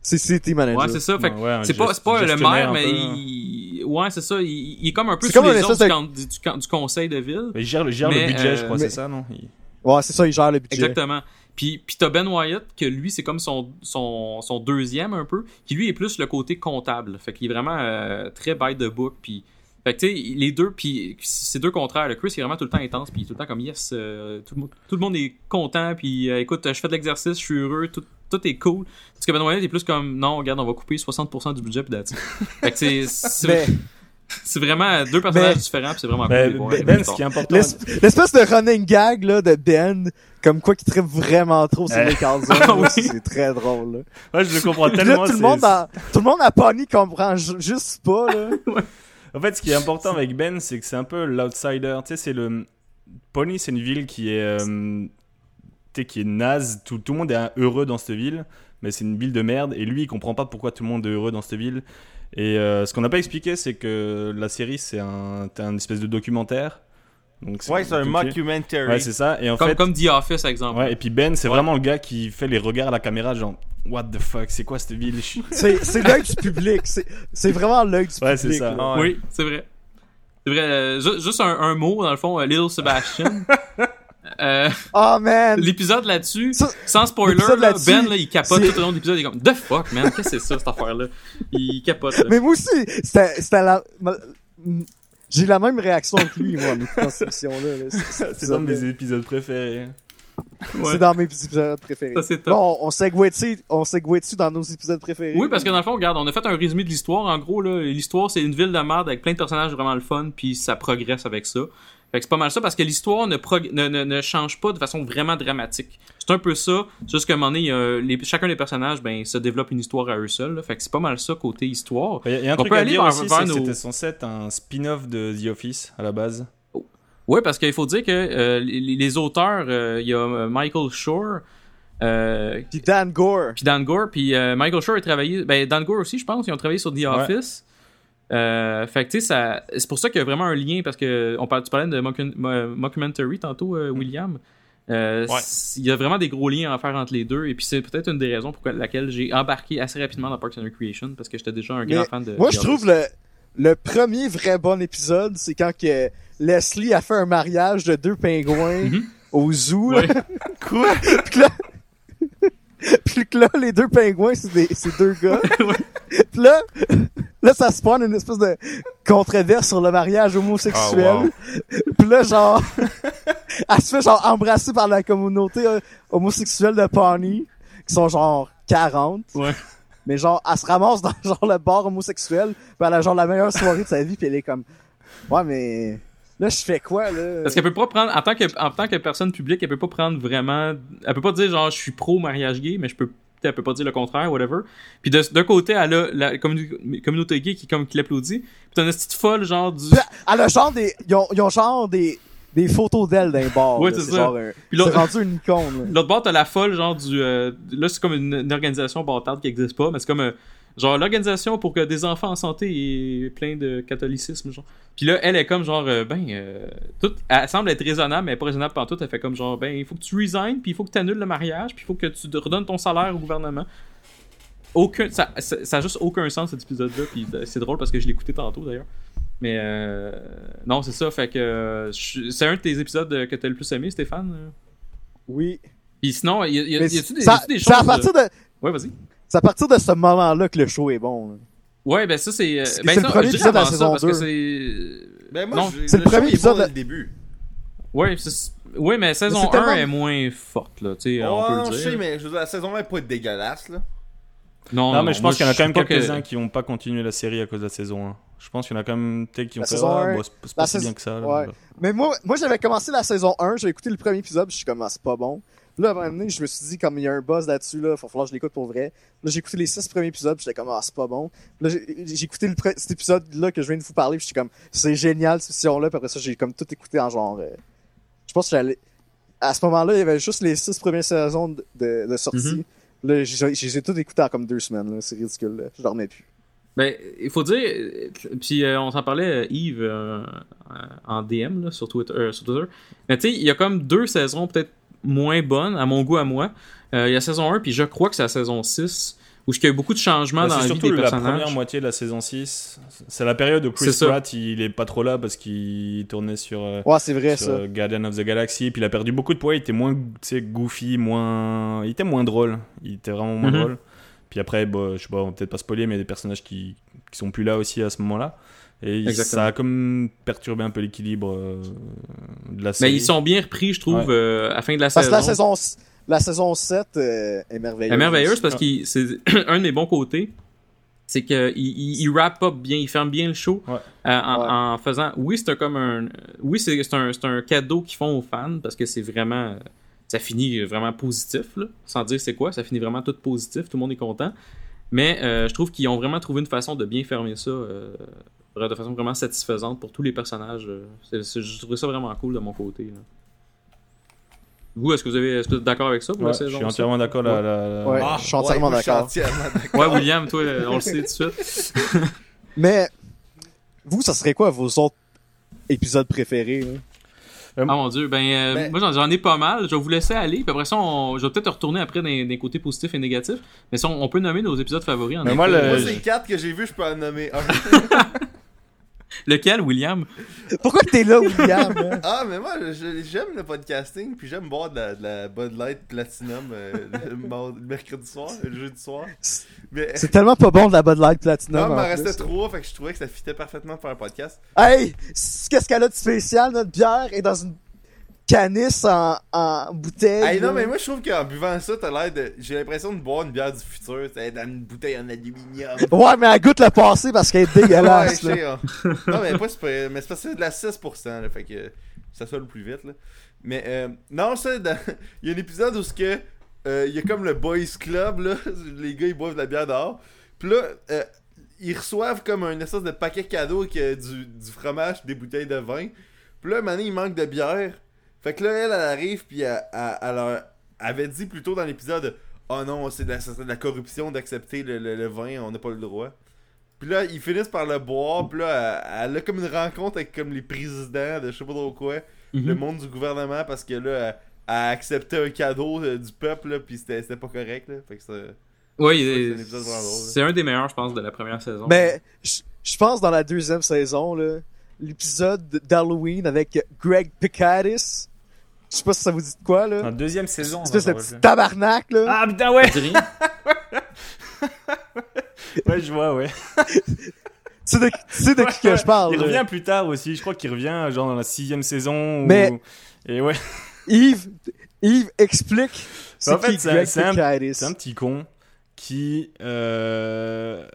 [0.00, 0.80] C'est City Manager.
[0.80, 1.18] Ouais, c'est ça.
[1.18, 2.88] Fait que Ouais, c'est pas, pas le maire, mais peu.
[2.90, 4.40] il, ouais, c'est ça.
[4.40, 4.48] Il,
[4.80, 6.66] il est comme un peu C'est sous comme les ordres du, du, du can- du
[6.66, 7.50] conseil de ville.
[7.54, 9.26] Mais il gère, le- gère Mais, le budget, euh, je crois, mais- c'est ça, non?
[9.28, 9.48] Il-
[9.84, 10.76] Ouais, c'est ça, il gère le budget.
[10.76, 11.20] Exactement.
[11.56, 15.74] Puis, puis t'as Ben Wyatt, que lui, c'est comme son, son, deuxième un peu, qui
[15.74, 17.18] lui est plus le côté comptable.
[17.18, 19.14] Fait qu'il est vraiment euh, très by the book.
[19.22, 19.42] Puis,
[19.82, 22.08] fait que tu sais, les deux, puis c'est deux contraires.
[22.08, 24.40] Le Chris est vraiment tout le temps intense, puis tout le temps comme yes, euh,
[24.44, 27.38] tout, le monde, tout le monde est content, puis euh, écoute, je fais de l'exercice,
[27.38, 28.84] je suis heureux, tout, tout est cool.
[29.14, 31.84] Parce que Ben Wyatt est plus comme non, regarde, on va couper 60% du budget,
[31.84, 31.94] puis.
[32.60, 33.66] Fait que c'est-
[34.44, 36.70] c'est vraiment deux personnages Mais- différents, puis c'est vraiment Ben, cool.
[36.70, 37.54] Ben, Ben, ce qui est important.
[37.56, 40.10] l'es- l'espèce de running gag là, de Ben,
[40.42, 42.06] comme quoi qui tripe vraiment trop sur Eh.
[42.06, 42.88] les Carlson, Ah oui.
[42.90, 43.92] c'est très drôle.
[43.92, 43.98] Là.
[44.38, 45.26] Ouais, je le comprends Puis là, tellement.
[45.26, 48.50] tout le monde à, tout le monde à Pony comprend ju- juste pas là.
[49.34, 51.98] En fait, ce qui est important avec Ben, c'est que c'est un peu l'outsider.
[52.04, 52.64] Tu sais, c'est le.
[53.34, 54.40] Pony, c'est une ville qui est.
[54.40, 55.10] euh, tu
[55.94, 56.80] sais, qui est naze.
[56.86, 58.46] Tout, tout le monde est heureux dans cette ville,
[58.80, 59.74] mais c'est une ville de merde.
[59.76, 61.82] Et lui, il comprend pas pourquoi tout le monde est heureux dans cette ville.
[62.34, 66.06] Et euh, ce qu'on n'a pas expliqué, c'est que la série, c'est un, espèce de
[66.06, 66.80] documentaire.
[67.42, 68.86] Donc Ouais, c'est un mockumentary.
[68.88, 69.38] Ouais, c'est ça.
[69.42, 70.78] Et en Comme, fait, comme The Office, par exemple.
[70.78, 71.54] ouais, et puis Ben, c'est Ouais.
[71.54, 73.54] vraiment le gars qui fait les regards à la caméra, genre,
[73.84, 75.20] what the fuck, c'est quoi cette ville?
[75.22, 76.82] Je- C'est c'est l'œil du public.
[77.32, 78.58] C'est vraiment l'œil du Ouais, c'est public.
[78.58, 78.74] ça.
[78.74, 79.00] Ouais.
[79.00, 79.66] Oui, c'est vrai.
[80.46, 80.62] C'est vrai.
[80.62, 83.42] euh, ju- juste un, un mot, dans le fond, euh, Little Sebastian.
[84.40, 85.60] Euh, Oh man!
[85.60, 86.52] l'épisode là-dessus,
[86.86, 89.16] sans spoiler, là, Ben, là, il capote tout au long de l'épisode.
[89.18, 91.06] Il est comme, The fuck, man, qu'est-ce que c'est ça, cette affaire-là?
[91.52, 92.24] Il capote, là.
[92.30, 92.68] Mais moi aussi,
[93.02, 93.82] c'était la.
[95.28, 97.76] J'ai la même réaction que lui, moi, écoutant cette émission-là.
[97.78, 97.84] là.
[98.34, 99.88] C'est- de mes épisodes préférés.
[100.74, 100.92] Ouais.
[100.92, 102.14] C'est dans mes épisodes préférés.
[102.14, 102.46] Ça, c'est top.
[102.48, 105.34] Là, on, on segue dessus, on segue dessus dans nos épisodes préférés?
[105.36, 107.24] Oui, parce que dans le fond, regarde, on a fait un résumé de l'histoire.
[107.24, 110.00] En gros, là, l'histoire, c'est une ville de merde avec plein de personnages vraiment le
[110.00, 111.60] fun, puis ça progresse avec ça.
[112.12, 114.60] Fait que c'est pas mal ça parce que l'histoire ne, prog- ne, ne, ne change
[114.60, 115.98] pas de façon vraiment dramatique.
[116.18, 119.02] C'est un peu ça, c'est juste qu'à un moment donné, a les, chacun des personnages
[119.02, 120.54] ben, se développe une histoire à eux seuls.
[120.54, 120.62] là.
[120.62, 122.20] Fait que c'est pas mal ça côté histoire.
[122.24, 123.26] Il y a- il y a un On truc peut à aller dire vers- aussi,
[123.26, 126.46] vers c'est que nos- c'était censé être un spin-off de The Office à la base.
[127.28, 130.48] Oui, parce qu'il faut dire que euh, les, les auteurs, euh, il y a euh,
[130.48, 131.38] Michael Shore,
[132.02, 133.52] euh, Puis Dan Gore.
[133.56, 136.46] puis Dan Gore, puis euh, Michael Shore a travaillé, ben Dan Gore aussi, je pense,
[136.46, 137.64] ils ont travaillé sur The Office.
[138.32, 140.80] Euh, fait que tu sais, ça, c'est pour ça qu'il y a vraiment un lien
[140.82, 144.38] parce que on parle, tu parlais de mockum- mo- mockumentary tantôt, euh, William.
[144.90, 145.40] Euh, Ouais.
[145.76, 147.82] Il y a vraiment des gros liens à faire entre les deux, et puis c'est
[147.82, 151.28] peut-être une des raisons pour laquelle j'ai embarqué assez rapidement dans Parks and Recreation parce
[151.28, 152.36] que j'étais déjà un grand Mais fan de.
[152.36, 153.02] Moi, je trouve le,
[153.56, 156.08] le premier vrai bon épisode, c'est quand que
[156.40, 159.02] Leslie a fait un mariage de deux pingouins Mhm.
[159.32, 159.92] au zoo.
[159.94, 160.06] Ouais.
[160.68, 160.94] Quoi?
[161.00, 161.48] Puis que là,
[163.04, 165.40] puis que là, les deux pingouins, c'est des, c'est deux gars.
[166.08, 166.60] Puis là,
[167.46, 168.56] là, ça se prend une espèce de
[169.06, 171.06] controverse sur le mariage homosexuel.
[171.06, 171.30] Ah, wow.
[171.98, 172.62] Puis là, genre,
[173.68, 175.80] elle se fait genre embrasser par la communauté euh,
[176.10, 177.46] homosexuelle de Pawnee,
[177.86, 179.22] qui sont genre 40.
[179.36, 179.52] Ouais.
[180.06, 183.26] Mais genre, elle se ramasse dans genre le bar homosexuel, puis elle a genre la
[183.26, 184.64] meilleure soirée de sa vie, puis elle est comme,
[185.30, 186.00] ouais, mais
[186.40, 187.42] là, je fais quoi, là?
[187.44, 189.78] Parce qu'elle peut pas prendre, en tant que, en tant que personne publique, elle peut
[189.78, 190.74] pas prendre vraiment,
[191.06, 193.10] elle peut pas dire genre je suis pro mariage gay, mais je peux,
[193.46, 194.58] elle peut pas dire le contraire, whatever.
[195.02, 198.40] Puis d'un côté, elle a la communauté gay qui, comme, qui l'applaudit.
[198.40, 199.84] Puis t'as une petite folle, genre du.
[200.32, 202.18] Elle a genre des, ils ont, ils ont genre des,
[202.54, 203.80] des photos d'elle les bars.
[203.80, 204.28] Ouais, c'est ça.
[204.28, 205.88] un- Puis l'autre- rendu une icône.
[205.92, 207.20] L'autre bord, t'as la folle, genre du.
[207.22, 210.20] euh, là, c'est comme une, une organisation bâtarde qui existe pas, mais c'est comme.
[210.20, 210.32] euh,
[210.76, 212.70] genre l'organisation pour que des enfants en santé
[213.24, 214.64] et plein de catholicisme, genre.
[214.96, 216.24] Puis là, elle est comme genre, euh, ben.
[216.30, 216.66] euh,
[217.00, 218.96] tout, elle semble être raisonnable, mais elle est pas raisonnable pendant tout.
[219.00, 220.98] Elle fait comme genre, ben, il faut que tu resignes, puis il faut que tu
[220.98, 223.66] annules le mariage, puis il faut que tu redonnes ton salaire au gouvernement.
[224.74, 227.90] Aucun, ça, ça, ça a juste aucun sens cet épisode-là, puis euh, c'est drôle parce
[227.90, 228.84] que je l'ai écouté tantôt d'ailleurs.
[229.40, 230.12] Mais euh,
[230.66, 233.70] non, c'est ça, fait que euh, c'est un de tes épisodes que t'as le plus
[233.72, 234.50] aimé, Stéphane?
[235.28, 235.60] Oui.
[236.02, 237.78] Puis sinon, y a, y a, y a-tu des, ça- y a-tu des c'est à
[237.78, 237.86] choses.
[237.86, 238.18] partir de,
[238.62, 238.90] Ouais, vas-y.
[239.28, 241.34] C'est à partir de ce moment-là que le show est bon, là.
[241.84, 242.58] Ouais, ben ça, c'est.
[242.60, 244.12] euh, C'est- ben, c'est ça, le premier épisode de la saison parce que 2.
[244.12, 245.32] c'est.
[245.32, 245.48] Ben
[245.86, 247.12] c'est le show, premier est bon épisode dès de- le début.
[247.94, 248.16] Ouais,
[248.76, 251.54] ouais, mais saison c'est 1 tellement- est moins forte, là, tu sais, Oh, on peut
[251.56, 253.82] non, le je sais, mais je veux dire, la saison 1 est pas dégueulasse, là.
[254.72, 256.48] Non, Non, mais je pense qu'il y en a quand même quelques-uns que- qui n'ont
[256.48, 258.16] pas continué la série à cause de la saison 1.
[258.38, 260.00] Je pense qu'il y en a quand même peut-être qui ont La fait saison ah,
[260.06, 261.20] un, bon, c'est pas si saison- bien que ça.
[261.20, 261.26] là.
[261.26, 261.46] ouais.
[261.80, 264.64] Mais moi, moi j'avais commencé la saison 1, j'ai écouté le premier épisode, je suis
[264.64, 265.40] comme, ah, c'est pas bon.
[265.78, 267.46] Là, à un moment donné, je me suis dit, comme il y a un buzz
[267.46, 268.92] là-dessus, là, faut falloir que je l'écoute pour vrai.
[269.22, 271.30] Là, j'ai écouté les six premiers épisodes, puis j'étais comme, ah, c'est pas bon.
[271.60, 274.50] Là, j'ai écouté le cet épisode-là que je viens de vous parler, puis j'étais comme,
[274.70, 277.50] c'est génial, cette émission-là, puis après ça, j'ai comme tout écouté en genre, euh,
[278.26, 278.78] je pense que j'allais,
[279.40, 282.56] à ce moment-là, il y avait juste les six premières saisons de, de, de sortie.
[282.56, 282.64] Mhm.
[283.04, 285.64] Là, j'ai tout écouté en comme deux semaines, c'est ridicule, là.
[285.76, 286.24] je dormais plus.
[286.76, 290.22] Ben, il faut dire, euh, puis euh, on s'en parlait, euh, Yves, euh,
[291.06, 292.66] en DM là, sur, Twitter, sur Twitter.
[293.08, 294.70] Mais tu sais, il y a comme deux saisons peut-être
[295.06, 296.52] moins bonnes, à mon goût à moi.
[296.94, 299.18] Euh, Il y a la saison 1, puis je crois que c'est la saison 6,
[299.46, 301.02] où il y a eu beaucoup de changements Bah, dans la vie surtout des la
[301.02, 301.30] personnages.
[301.32, 302.80] première moitié de la saison 6.
[303.08, 303.96] C'est la période où Chris.
[304.00, 307.46] Pratt, il est pas trop là parce qu'il tournait sur, euh, Ouais, c'est vrai, sur,
[307.46, 307.52] ça.
[307.52, 308.70] euh, Guardian of the Galaxy.
[308.70, 309.54] Puis il a perdu beaucoup de poids.
[309.54, 309.96] Il était moins
[310.34, 311.84] goofy, moins.
[311.84, 312.58] Il était moins drôle.
[312.82, 313.58] Il était vraiment moins Mhm.
[313.60, 313.78] drôle.
[314.30, 316.02] Puis après, bah, je sais pas, on va peut-être pas spoiler, mais il y a
[316.02, 316.74] des personnages qui,
[317.12, 318.36] qui sont plus là aussi à ce moment-là.
[318.82, 319.24] Et Exactement.
[319.42, 321.62] ça a comme perturbé un peu l'équilibre euh,
[322.50, 322.92] de la Mais série.
[322.94, 324.14] ils sont bien repris, je trouve, Ouais.
[324.14, 325.50] euh, à la fin de la Parce que saison.
[325.50, 325.76] la saison,
[326.08, 327.88] la saison 7 euh, est merveilleuse.
[327.88, 329.06] Elle est merveilleuse parce que c'est
[329.48, 330.30] un de mes bons côtés.
[331.08, 333.74] C'est qu'il il, il wrap up bien, il ferme bien le show Ouais.
[334.06, 334.46] euh, en, Ouais.
[334.74, 335.12] en faisant.
[335.16, 336.08] Oui, c'est un- comme un.
[336.42, 339.56] Oui, c'est c'est un, c'est un cadeau qu'ils font aux fans parce que c'est vraiment.
[340.08, 342.52] Ça finit vraiment positif, là, sans dire c'est quoi.
[342.52, 344.32] Ça finit vraiment tout positif, tout le monde est content.
[344.92, 347.94] Mais euh, je trouve qu'ils ont vraiment trouvé une façon de bien fermer ça euh,
[348.68, 350.66] de façon vraiment satisfaisante pour tous les personnages.
[350.68, 350.86] euh.
[351.10, 352.84] C'est- c'est- je trouvais ça vraiment cool de mon côté.
[352.84, 353.00] là.
[354.74, 356.46] Vous, est-ce que vous avez, est-ce que vous êtes d'accord avec ça pour Ouais, la
[356.48, 357.22] je suis entièrement d'accord.
[357.22, 359.08] la- la- la- Ouais, Ah, je suis entièrement d'accord.
[359.74, 361.72] Ouais, William, toi, on le sait tout de suite.
[362.58, 362.88] Mais,
[363.84, 364.96] vous, ça serait quoi vos autres
[365.68, 366.60] épisodes préférés?
[366.60, 366.78] là?
[367.58, 369.62] Ah mon dieu, ben, euh, Ben- moi j'en, j'en ai pas mal.
[369.66, 370.38] Je vais vous laisser aller.
[370.42, 373.38] Puis après ça, on- je vais peut-être retourner après dans des côtés positifs et négatifs.
[373.72, 375.16] Mais ça, on, on peut nommer nos épisodes favoris.
[375.18, 377.38] En Mais moi, le- Moi, c'est quatre que j'ai vu, je peux en nommer un.
[379.26, 380.04] Lequel, William?
[380.62, 381.74] Pourquoi t'es là, William?
[381.92, 382.00] hein?
[382.02, 385.56] Ah, mais moi, je- j'aime le podcasting, puis j'aime boire de la, de la Bud
[385.56, 386.72] Light Platinum euh,
[387.10, 389.06] le, mercredi soir, le jeudi soir.
[389.72, 391.60] Mais C'est tellement pas bon de la Bud Light Platinum.
[391.60, 393.82] non, il m'en en restait trois, fait que je trouvais que ça fitait parfaitement pour
[393.82, 394.40] faire un podcast.
[394.56, 394.94] Hey,
[395.50, 397.54] qu'est-ce qu'elle a de spécial, notre bière est dans une
[398.26, 400.24] canisse en, en bouteille.
[400.36, 402.32] Hey, non, mais moi, je trouve qu'en buvant ça, t'as l'air de.
[402.38, 405.76] J'ai l'impression de boire une bière du futur, c'est dans une bouteille en aluminium.
[405.92, 408.22] Ouais, mais elle goûte le passé parce qu'elle est dégueulasse.
[408.24, 408.58] Ouais, là.
[408.82, 408.96] sais, hein.
[409.06, 409.90] Non, mais pas super.
[409.90, 411.72] Mais c'est parce que c'est de la 6%, là, fait que
[412.12, 412.92] ça le plus vite, là.
[413.44, 414.76] Mais euh, non, ça, dans-
[415.22, 416.18] il y a un épisode où ce que.
[416.66, 418.34] euh, Il y a comme le Boys Club, là.
[418.76, 420.00] Les gars, ils boivent de la bière dehors.
[420.38, 420.56] Puis là,
[420.90, 421.04] euh,
[421.60, 425.56] ils reçoivent comme un espèce de paquet cadeau avec du, du fromage, des bouteilles de
[425.56, 425.88] vin.
[426.40, 427.72] Puis là, maintenant, il manque de bière.
[428.26, 430.42] Fait que là, elle, elle arrive, puis elle, elle- elle leur
[430.80, 432.16] avait dit plus tôt dans l'épisode
[432.48, 435.50] Oh non, c'est de, la- c'est de la corruption d'accepter le, le- le vin, on
[435.50, 436.10] n'a pas le droit.
[436.78, 439.96] Puis là, ils finissent par le boire, puis là, elle, elle a comme une rencontre
[439.98, 441.96] avec comme les présidents de je sais pas trop quoi,
[442.34, 442.46] Mhm.
[442.46, 444.16] le monde du gouvernement, parce que là, elle,
[444.48, 447.76] elle a accepté un cadeau euh, du peuple, là, puis c'était c'était pas correct, là.
[447.88, 448.12] Fait que ça.
[448.78, 448.98] Oui,
[449.48, 451.66] c'est euh, un c'est un des meilleurs, je pense, de la première saison.
[451.68, 454.16] Mais je je pense dans la deuxième saison,
[454.80, 458.08] l'épisode d'Halloween avec Greg Picatis.
[458.70, 459.82] Je sais pas si ça vous dit de quoi, là.
[459.84, 460.62] En deuxième saison.
[460.64, 462.04] De non, petit tabarnak, là.
[462.08, 462.70] Ah putain, ouais!
[465.66, 466.28] Ouais, je vois, ouais.
[466.66, 466.74] Tu
[467.64, 469.14] sais de, tu sais de qui que je parle.
[469.14, 469.26] Il là.
[469.26, 470.14] revient plus tard aussi.
[470.14, 472.22] Je crois qu'il revient genre dans la sixième saison.
[472.22, 472.60] ou- Mais-
[473.08, 473.34] Et ouais,
[473.88, 474.28] Yves,
[474.82, 475.86] Yves explique
[476.18, 477.14] c'est En fait, qui c'est- c'est un-
[477.54, 478.26] c'est un petit con
[478.76, 479.30] qui.
[479.40, 480.66] euh,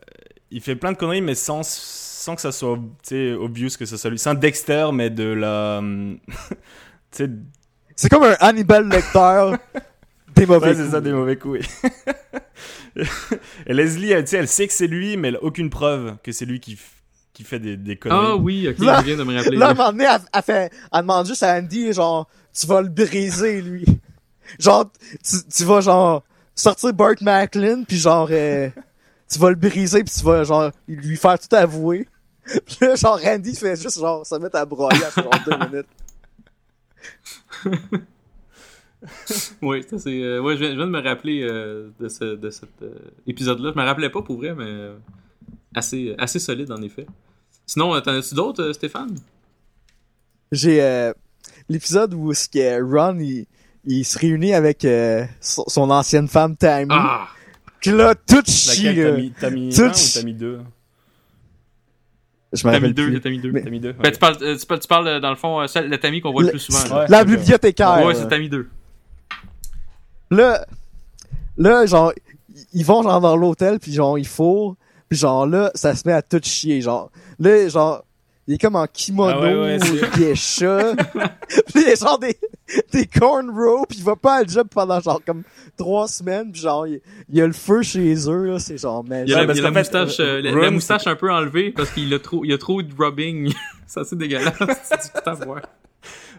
[0.50, 3.86] il fait plein de conneries, mais sans, sans que ça soit tu sais, obvious que
[3.86, 4.20] ça soit lui.
[4.20, 5.82] C'est un Dexter, mais de la.
[6.30, 6.58] tu
[7.12, 7.30] sais,
[7.96, 9.52] C'est comme un Hannibal Lecter
[10.36, 10.92] des mauvais ouais, c'est coups.
[10.92, 11.60] ça, des mauvais coups.
[12.96, 13.04] oui.
[13.68, 16.16] Et Leslie, elle, tu sais, elle sait que c'est lui, mais elle a aucune preuve
[16.24, 16.80] que c'est lui qui, f-
[17.34, 18.20] qui fait des, des conneries.
[18.32, 19.58] Ah oui, ok, Là- je viens de me rappeler.
[19.58, 22.68] Là, à un moment donné, elle, elle fait, elle demande juste à Andy, genre, tu
[22.68, 23.86] vas le briser, lui.
[24.60, 24.92] Genre,
[25.24, 26.24] tu, tu vas, genre,
[26.56, 28.70] sortir Burt Macklin, puis genre, euh,
[29.32, 32.08] tu vas le briser, puis tu vas, genre, lui faire tout avouer.
[32.66, 35.88] Puis là, genre, Randy fait juste, genre, se mettre à broyer après, genre, deux minutes.
[39.64, 40.22] Oui, ça c'est.
[40.22, 42.94] euh, ouais, je viens, je viens de me rappeler euh, de, ce, de cet euh,
[43.26, 43.72] épisode-là.
[43.76, 44.96] Je me rappelais pas pour vrai, mais euh,
[45.74, 47.08] assez, assez solide en effet.
[47.66, 49.16] Sinon, euh, t'en as-tu d'autres, euh, Stéphane?
[50.52, 51.14] J'ai, euh,
[51.68, 53.48] l'épisode où ce que Ron, il,
[53.86, 56.88] il se réunit avec euh, son, son ancienne femme, Tammy.
[56.92, 57.28] Ah
[57.80, 58.84] Puis là, tout chie,
[59.40, 60.60] t'as mis, mis un ou t'as mis deux?
[62.54, 63.22] Je T'as mis deux, plus.
[63.22, 63.54] t'as mis deux.
[63.54, 64.12] T'as mis deux Ben, ok.
[64.14, 66.20] tu parles, euh, tu parles, tu parles, euh, dans le fond, euh, celle, le Tammy
[66.22, 66.98] qu'on voit le, Le- plus souvent.
[67.00, 67.06] Ouais.
[67.08, 68.04] La bibliothécaire.
[68.06, 68.20] Ouais, là.
[68.20, 68.68] c'est Tammy 2.
[70.32, 70.66] Là,
[71.58, 72.14] là, genre,
[72.74, 74.76] ils vont genre dans l'hôtel, puis genre, ils fourrent,
[75.10, 77.10] puis genre là, ça se met à tout chier, genre.
[77.40, 78.04] Là, genre,
[78.48, 80.94] il est comme en kimono, Ah ouais, ouais, c'est- geisha.
[81.74, 82.38] puis il a genre des,
[82.94, 85.44] des cornrows, puis il va pas à le job pendant genre comme
[85.78, 89.24] trois semaines, puis genre, il, y a le feu chez eux, là, c'est genre, mais
[89.24, 91.16] Il y a, la, il y a la moustache, euh, euh, la, la moustache un
[91.16, 93.54] peu enlevée parce qu'il a trop, il y a trop de rubbing.
[93.88, 94.58] c'est assez dégueulasse.
[94.84, 95.62] c'est du à voir.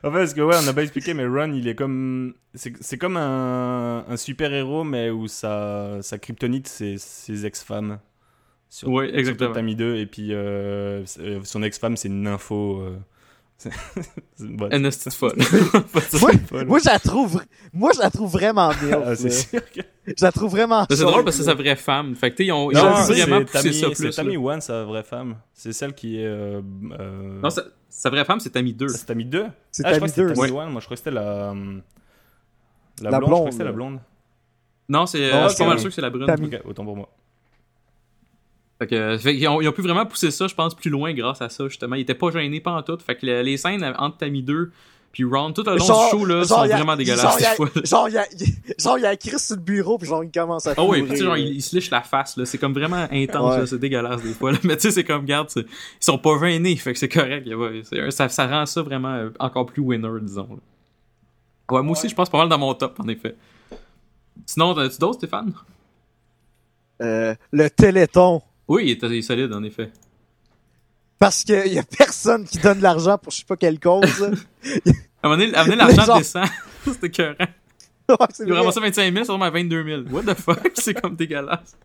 [0.04, 2.34] En fait, parce que ouais, on n'a pas expliqué, mais Ron, il est comme.
[2.54, 8.00] C'est c'est comme un, un super-héros, mais où sa, sa kryptonite, c'est ses ex-femmes.
[8.68, 9.52] Sur, Ouais, sur exactement.
[9.52, 12.82] Tammy 2, et puis euh, euh, son ex-femme, c'est une nympho.
[13.66, 15.34] Euh, c'est- c'est- folle.
[15.38, 16.30] c'est Moi,
[16.66, 18.70] moi, je la trouve, moi, je la trouve vraiment.
[19.04, 19.80] Ah, c'est sûr que.
[20.06, 22.14] Je la trouve vraiment C'est drôle parce que c'est sa vraie femme.
[22.16, 24.16] Fait que, ils ont, ils Non, ont c'est- vraiment c'est poussé Tammy, ça c'est plus.
[24.16, 24.36] Tammy.
[24.36, 25.36] One, sa vraie femme.
[25.54, 26.26] C'est celle qui est.
[26.26, 26.60] Euh,
[26.98, 28.88] euh, Non, sa, sa vraie femme, c'est Tammy 2.
[28.88, 30.34] c'est Tammy 2 C'est Ah, je Tammy crois que c'était 2.
[30.34, 30.60] Tammy Ouais.
[30.64, 30.70] One.
[30.72, 31.54] Moi, je crois que c'était la.
[33.02, 34.00] La, La blonde, je crois que c'était la blonde.
[34.88, 35.68] Non, c'est, Non, euh, je suis pas ok.
[35.70, 36.26] mal sûr que c'est la brune.
[36.26, 36.46] Tammy.
[36.54, 37.08] Ok, autant pour moi.
[38.82, 41.12] Fait que, fait qu'ils ont, ils ont pu vraiment pousser ça, je pense, plus loin
[41.14, 41.94] grâce à ça, justement.
[41.94, 42.98] Ils étaient pas gênés pas en tout.
[42.98, 44.72] Fait que le- les scènes entre Tammy 2
[45.12, 47.84] puis Ron, tout le long Genre- du show, là, genre, sont a- vraiment dégueulasses, a-.
[47.84, 48.24] Genre, il y a,
[48.78, 51.06] genre, il y a Chris sur le bureau, puis genre, il commence à Ah tu
[51.08, 52.46] sais, genre, il, il se liche la face, là.
[52.46, 53.60] C'est comme vraiment intense, Ouais.
[53.60, 53.66] là.
[53.66, 54.58] C'est dégueulasse, des fois, là.
[54.64, 55.64] Mais tu sais, c'est comme, regarde, ils
[56.00, 56.76] sont pas gênés.
[56.76, 57.46] Fait que c'est correct.
[57.46, 60.48] a ça, ça rend ça vraiment euh, encore plus winner, disons.
[60.50, 61.76] là.
[61.76, 63.36] Ouais, moi aussi, je pense pas mal dans mon top, en effet.
[64.46, 65.52] Sinon, as-tu d'autres, Stéphane?
[67.02, 68.42] Euh, le Téléthon.
[68.68, 69.90] Oui, il est, il est solide, en effet.
[71.18, 74.04] Parce que y a personne qui donne de l'argent pour je sais pas quelle cause.
[75.24, 76.46] À un moment donné, l'argent Genre- descend.
[76.84, 77.34] C'était écœurant.
[78.08, 78.58] Ouais, c'est Il a vrai.
[78.58, 80.02] ramassé 25 000, c'est vraiment à 22 000.
[80.10, 80.72] What the fuck?
[80.74, 81.76] C'est comme dégueulasse.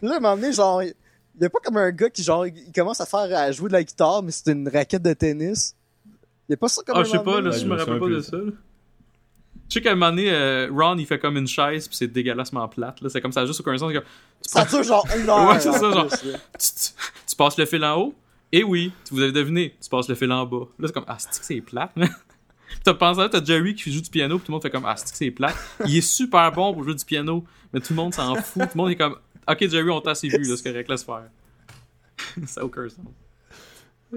[0.00, 0.94] Là, à un moment donné, genre, il
[1.40, 3.74] y a pas comme un gars qui, genre, il commence à faire, à jouer de
[3.74, 5.76] la guitare, mais c'est une raquette de tennis.
[6.48, 8.06] Y a pas ça comme Ah, un je sais pas, là, je me rappelle pas
[8.08, 8.36] de plus ça.
[9.70, 12.08] Je sais qu'à un moment donné, euh, Ron, il fait comme une chaise, pis c'est
[12.08, 13.00] dégueulassement plate.
[13.00, 13.08] là.
[13.08, 13.88] C'est comme ça, juste aucun sens.
[13.90, 15.48] c'est comme, tu, Ça dure genre une heure.
[15.48, 16.08] Ouais, c'est en ça, genre.
[16.08, 16.38] plus, là.
[16.58, 16.92] tu, tu-
[17.28, 18.14] tu passes le fil en haut,
[18.52, 20.66] et oui, vous avez deviné, tu passes le fil en bas.
[20.78, 21.92] Là, c'est comme, ah, c'est que c'est plate,
[22.84, 24.96] t'as pensé, t'as Jerry qui joue du piano, pis tout le monde fait comme, ah,
[24.96, 25.54] c'est que c'est plate?
[25.86, 28.62] Il est super bon pour jouer du piano, mais tout le monde s'en fout.
[28.64, 29.14] Tout le monde est comme,
[29.48, 31.28] ok, Jerry, on t'a assez vu, là, c'est correct, laisse faire.
[32.46, 32.98] ça a aucun sens.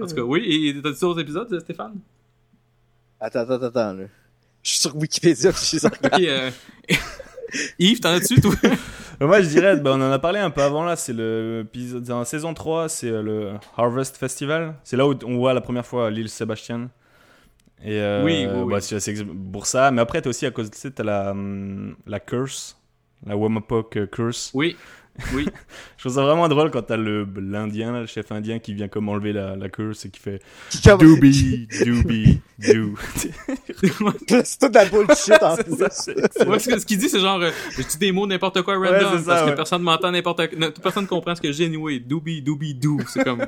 [0.02, 2.00] En tout cas, oui, et et t'as-tu d'autres épisodes, Stéphane?
[3.20, 4.04] Attends, attends, attends, là.
[4.64, 6.50] Je suis sur Wikipédia, puis je suis Ok, euh...
[7.78, 8.52] Yves, t'en as-tu, toi?
[9.20, 12.02] Moi, je dirais, bah, on en a parlé un peu avant là, c'est le épisode,
[12.02, 14.74] dans la saison 3, c'est euh, le Harvest Festival.
[14.82, 16.90] C'est là où on voit la première fois l'île Sébastien.
[17.84, 18.72] Et euh, Oui, oui, oui.
[18.72, 19.14] bah, c'est c'est
[19.52, 19.90] pour ça.
[19.92, 22.76] Mais après, t'as aussi à cause de ça, t'as la, hum, la curse,
[23.24, 24.50] la Wamapok curse.
[24.54, 24.76] Oui,
[25.34, 25.46] oui.
[25.96, 29.08] Je trouve ça vraiment drôle quand t'as le l'Indien, le chef indien, qui vient comme
[29.08, 30.40] enlever la, la curse et qui fait
[30.98, 32.94] Dooby, Dooby, Doo.
[34.44, 35.64] c'est toute la bullshit en plus.
[35.76, 35.90] C'est ça,
[36.30, 38.62] c'est- Ouais, ce que- ce qu'il dit, c'est genre, euh, je dis des mots n'importe
[38.62, 39.54] quoi Ouais, random, c'est ça, parce que ouais.
[39.56, 42.00] personne m'entend n'importe quoi, personne comprend ce que j'ai anyway.
[42.00, 42.98] Doobie, doobie, doo.
[43.08, 43.38] C'est comme.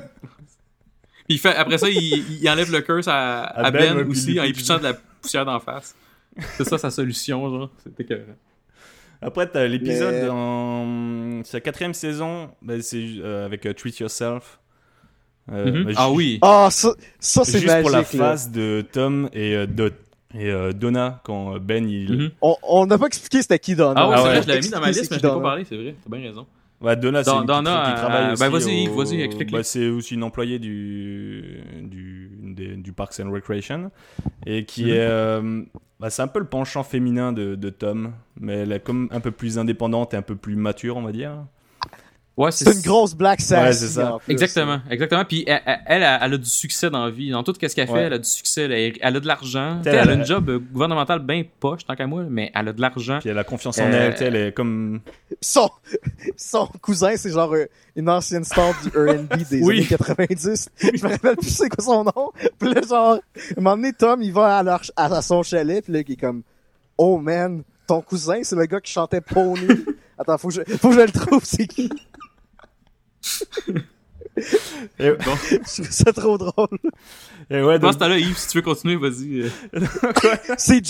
[1.29, 3.97] Puis il fait, après ça, il, il enlève le curse à, à À Ben, Ben,
[3.99, 5.95] ouais, aussi en lui pitchant de la poussière d'en face.
[6.57, 7.71] C'est ça sa solution, genre.
[7.83, 8.21] C'était que.
[9.23, 11.43] Après, t'as l'épisode Mais- dans.
[11.45, 14.61] C'est la quatrième saison, bah, c'est euh, avec euh, Treat Yourself.
[15.53, 15.85] Euh, Mhm.
[15.85, 16.39] bah, Ah oui.
[16.43, 16.91] Ah, ça,
[17.21, 17.83] ça c'est Juste magique.
[17.83, 18.05] pour la là.
[18.05, 19.67] phase de Tom et, euh,
[20.51, 22.13] euh, Donna quand Ben il.
[22.13, 22.31] Mhm.
[22.43, 23.95] On, on n'a pas expliqué c'était qui Donna.
[23.97, 24.29] Ah ouais, Ah c'est ouais.
[24.35, 25.95] vrai, je l'avais mis dans ma liste, mais je qui pas parlé, c'est vrai.
[26.03, 26.47] T'as bien raison.
[26.81, 28.43] Ouais, Donna, c'est une Donna, qui, qui travaille euh, aussi.
[28.43, 29.59] ben, vas-y, au- vas-y, explique-le.
[29.59, 33.91] bah, c'est aussi une employée du, du, des- du Parks and Recreation.
[34.45, 34.91] Et qui Mhm.
[34.91, 34.99] est.
[35.01, 35.63] euh,
[36.01, 39.21] bah, c'est un peu le penchant féminin de, de Tom, mais elle est comme un
[39.21, 41.47] peu plus indépendante et un peu plus mature, on va dire.
[42.37, 43.65] Ouais, C'est une grosse black sass.
[43.65, 44.19] Ouais, c'est ça.
[44.29, 45.25] Exactement, exactement.
[45.25, 47.31] Puis elle, elle, elle a, elle a du succès dans la vie.
[47.31, 48.03] Dans tout ce qu'elle fait, Ouais.
[48.03, 48.65] elle a du succès.
[48.65, 49.81] Elle, elle a de l'argent.
[49.87, 52.73] Elle, Elle a une job euh, gouvernementale bien poche, tant qu'à moi, mais elle a
[52.75, 53.21] de l'argent.
[53.21, 55.01] Puis elle a confiance en Euh, elle, sais, elle est comme.
[55.41, 55.71] Son,
[56.37, 57.65] son cousin, c'est genre euh,
[57.97, 59.79] une ancienne star du R&B des Oui.
[59.79, 60.69] années 90.
[60.83, 62.33] Je me rappelle plus c'est quoi son nom.
[62.59, 63.21] Puis là, genre, à un
[63.63, 66.17] moment donné, Tom, il va à, leur, à, à son chalet, puis là, il est
[66.17, 66.43] comme,
[66.99, 69.69] oh man, ton cousin, c'est le gars qui chantait Pony.
[70.19, 71.91] Attends, faut que je, faut que je le trouve, c'est qui?
[74.99, 76.69] Et, Bon, Je trouve ça trop drôle.
[77.51, 79.43] et ouais, dans donc- ce temps-là, Yves, si tu veux continuer, vas-y.
[79.43, 79.49] euh.
[80.59, 80.85] C'est!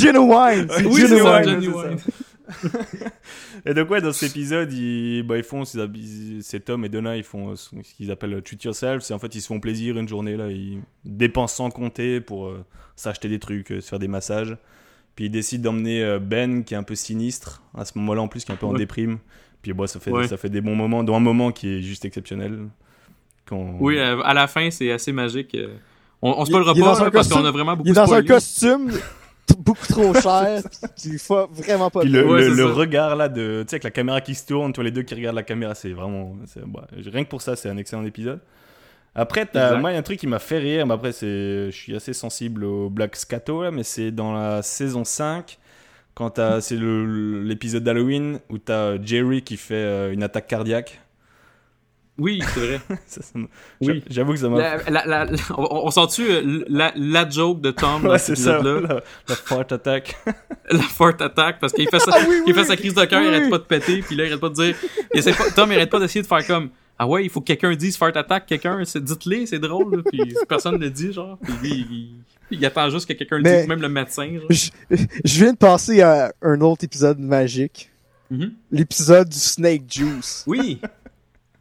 [0.70, 1.98] C'est Oui, c'est Johnny c'est Wine.
[3.64, 7.16] Et donc ouais, dans cet épisode, ils, bah, ils font, ils- c'est Tom et Donna,
[7.16, 9.02] ils font euh, ce qu'ils appellent treat yourself.
[9.02, 12.46] C'est en fait, ils se font plaisir une journée là, ils dépensent sans compter pour
[12.46, 12.64] euh,
[12.94, 14.56] s'acheter des trucs, euh, se faire des massages.
[15.16, 18.28] Puis ils décident d'emmener euh, Ben, qui est un peu sinistre à ce moment-là en
[18.28, 19.18] plus, qui est un peu en déprime.
[19.66, 20.28] Puis bah, ça fait, Ouais.
[20.28, 22.68] ça fait des bons moments, dans un moment qui est juste exceptionnel.
[23.46, 23.74] Quand...
[23.80, 25.56] Oui, euh, à la fin, c'est assez magique.
[25.56, 25.74] euh.
[26.22, 27.94] On, on Il- spoilera pas un là, parce costume- qu'on a vraiment beaucoup Il est
[27.94, 28.92] dans un costume
[29.58, 30.62] beaucoup trop cher,
[30.96, 33.82] qui fait vraiment pas Puis le, Ouais, le- le regard là de tu sais avec
[33.84, 36.36] la caméra qui se tourne toi les deux qui regardent la caméra c'est vraiment
[36.66, 38.40] bah, rien que pour ça c'est un excellent épisode
[39.14, 39.80] après t'as- Exact.
[39.80, 41.94] moi il y a un truc qui m'a fait rire mais après c'est je suis
[41.94, 45.58] assez sensible au Black Scato là mais c'est dans la saison 5
[46.16, 51.00] quand t'as c'est l'épisode d'Halloween où t'as Jerry qui fait euh, une attaque cardiaque
[52.18, 52.80] Oui, c'est vrai.
[53.06, 53.46] Ça, ça m'a-
[53.82, 54.02] Oui.
[54.08, 54.78] j'avoue que ça m'a
[55.58, 58.88] on on sent-tu euh, la, la joke de Tom ouais cet c'est ça épisode-là?
[58.88, 60.16] la, la fart attack
[60.70, 63.28] La forte attaque, parce qu'il fait, Ah oui, il fait sa crise de cœur, il
[63.28, 64.74] arrête pas de péter, puis là, il arrête pas de dire...
[65.14, 66.70] il essaie pas- Tom, il arrête pas d'essayer de faire comme...
[66.98, 70.02] ah ouais, il faut que quelqu'un dise Fart Attack, quelqu'un, dites-le, c'est drôle, là.
[70.10, 71.38] puis personne ne le dit, genre.
[71.40, 72.14] Puis lui, il,
[72.50, 74.38] il attend juste que quelqu'un le dise, même le médecin.
[74.50, 77.90] Je, je viens de passer à un autre épisode magique.
[78.30, 78.52] Mhm.
[78.70, 80.44] L'épisode du Snake Juice.
[80.46, 80.78] Oui!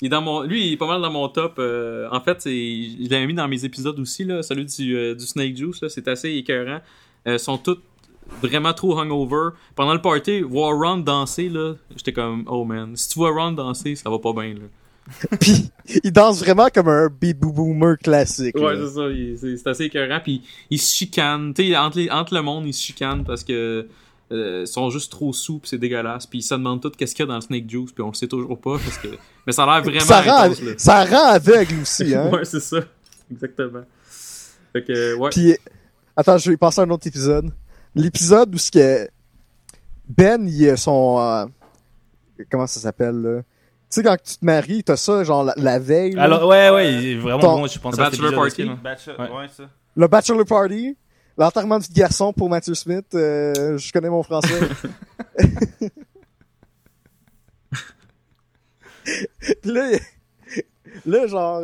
[0.02, 1.56] Il est dans mon, lui, il est pas mal dans mon top.
[1.58, 5.26] euh, en fait, je l'avais mis dans mes épisodes aussi, là, celui du, euh, du
[5.26, 5.84] Snake Juice.
[5.88, 6.82] C'est assez écœurant.
[7.28, 7.80] Euh, sont tous
[8.42, 9.56] vraiment trop hungover.
[9.76, 13.54] Pendant le party, voir Ron danser, là, j'étais comme, oh man, si tu vois Ron
[13.54, 14.56] danser, ça va pas bien.
[14.56, 14.66] Là.
[15.40, 15.70] Puis,
[16.04, 18.56] il danse vraiment comme un baby boomer classique.
[18.58, 19.08] Ouais, c'est ça.
[19.10, 20.20] il- C'est, c'est assez écœurant.
[20.24, 21.54] Puis ils se chicanent.
[21.54, 23.88] Tu sais, entre, les- entre le monde, ils se chicanent parce que.
[24.32, 27.14] euh, ils sont juste trop sous pis c'est dégueulasse puis ils se demandent tout qu'est-ce
[27.14, 29.10] qu'il y a dans le snake juice puis on le sait toujours pas parce que
[29.46, 30.72] mais ça a l'air vraiment ça, rend, intense, là.
[30.78, 32.30] ça rend aveugle aussi, hein.
[32.34, 32.80] Ouais, c'est ça.
[33.32, 33.84] Exactement.
[34.74, 35.30] Fait que, ouais.
[35.30, 35.56] Puis,
[36.18, 37.52] attends, je vais passer à un autre épisode.
[37.94, 39.08] L'épisode où ce que
[40.10, 41.46] Ben, il a son, euh,
[42.50, 43.42] comment ça s'appelle, là?
[43.96, 46.24] Tu sais, quand tu te maries, t'as ça, genre, la, la veille, là.
[46.24, 48.48] Alors, ouais, ouais, il est vraiment Ton- bon, je pense à cet Bachelor Party.
[48.62, 48.78] aussi, là.
[48.84, 49.30] Bachelor- Ouais.
[49.38, 49.64] ouais, ça.
[49.96, 50.98] le bachelor party,
[51.38, 54.50] l'enterrement de garçon pour Matthew Smith, euh, je connais mon français.
[55.38, 55.90] Puis
[59.64, 59.98] là,
[61.06, 61.62] là, genre,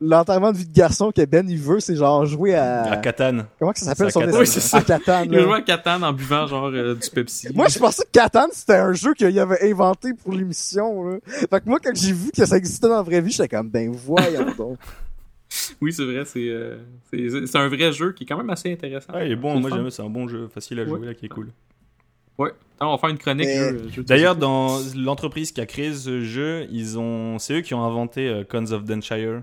[0.00, 2.92] l'enterrement de vie de garçon que Ben, il veut, c'est genre jouer à...
[2.92, 3.46] À Catane.
[3.58, 4.78] Comment que ça s'appelle son Oui, c'est ça.
[4.78, 7.48] À Catan, Il joué à Catan en buvant genre euh, du Pepsi.
[7.54, 11.18] Moi, je pensais que Catan, c'était un jeu qu'il avait inventé pour l'émission, là.
[11.26, 13.68] Fait que moi, quand j'ai vu que ça existait dans la vraie vie, j'étais comme,
[13.68, 14.78] ben, voyons donc.
[15.80, 16.78] Oui, c'est vrai, c'est, euh,
[17.12, 19.12] c'est, c'est un vrai jeu qui est quand même assez intéressant.
[19.12, 21.06] Ouais, il est bon, C'est moi j'aime, c'est un bon jeu, facile à jouer Ouais.
[21.06, 21.48] là, qui est cool.
[22.38, 22.50] Ouais.
[22.76, 23.46] Attends, on va faire une chronique.
[23.48, 27.84] Mais- D'ailleurs, dans l'entreprise qui a créé ce jeu, ils ont, c'est eux qui ont
[27.84, 29.42] inventé euh, Cons of Denshire,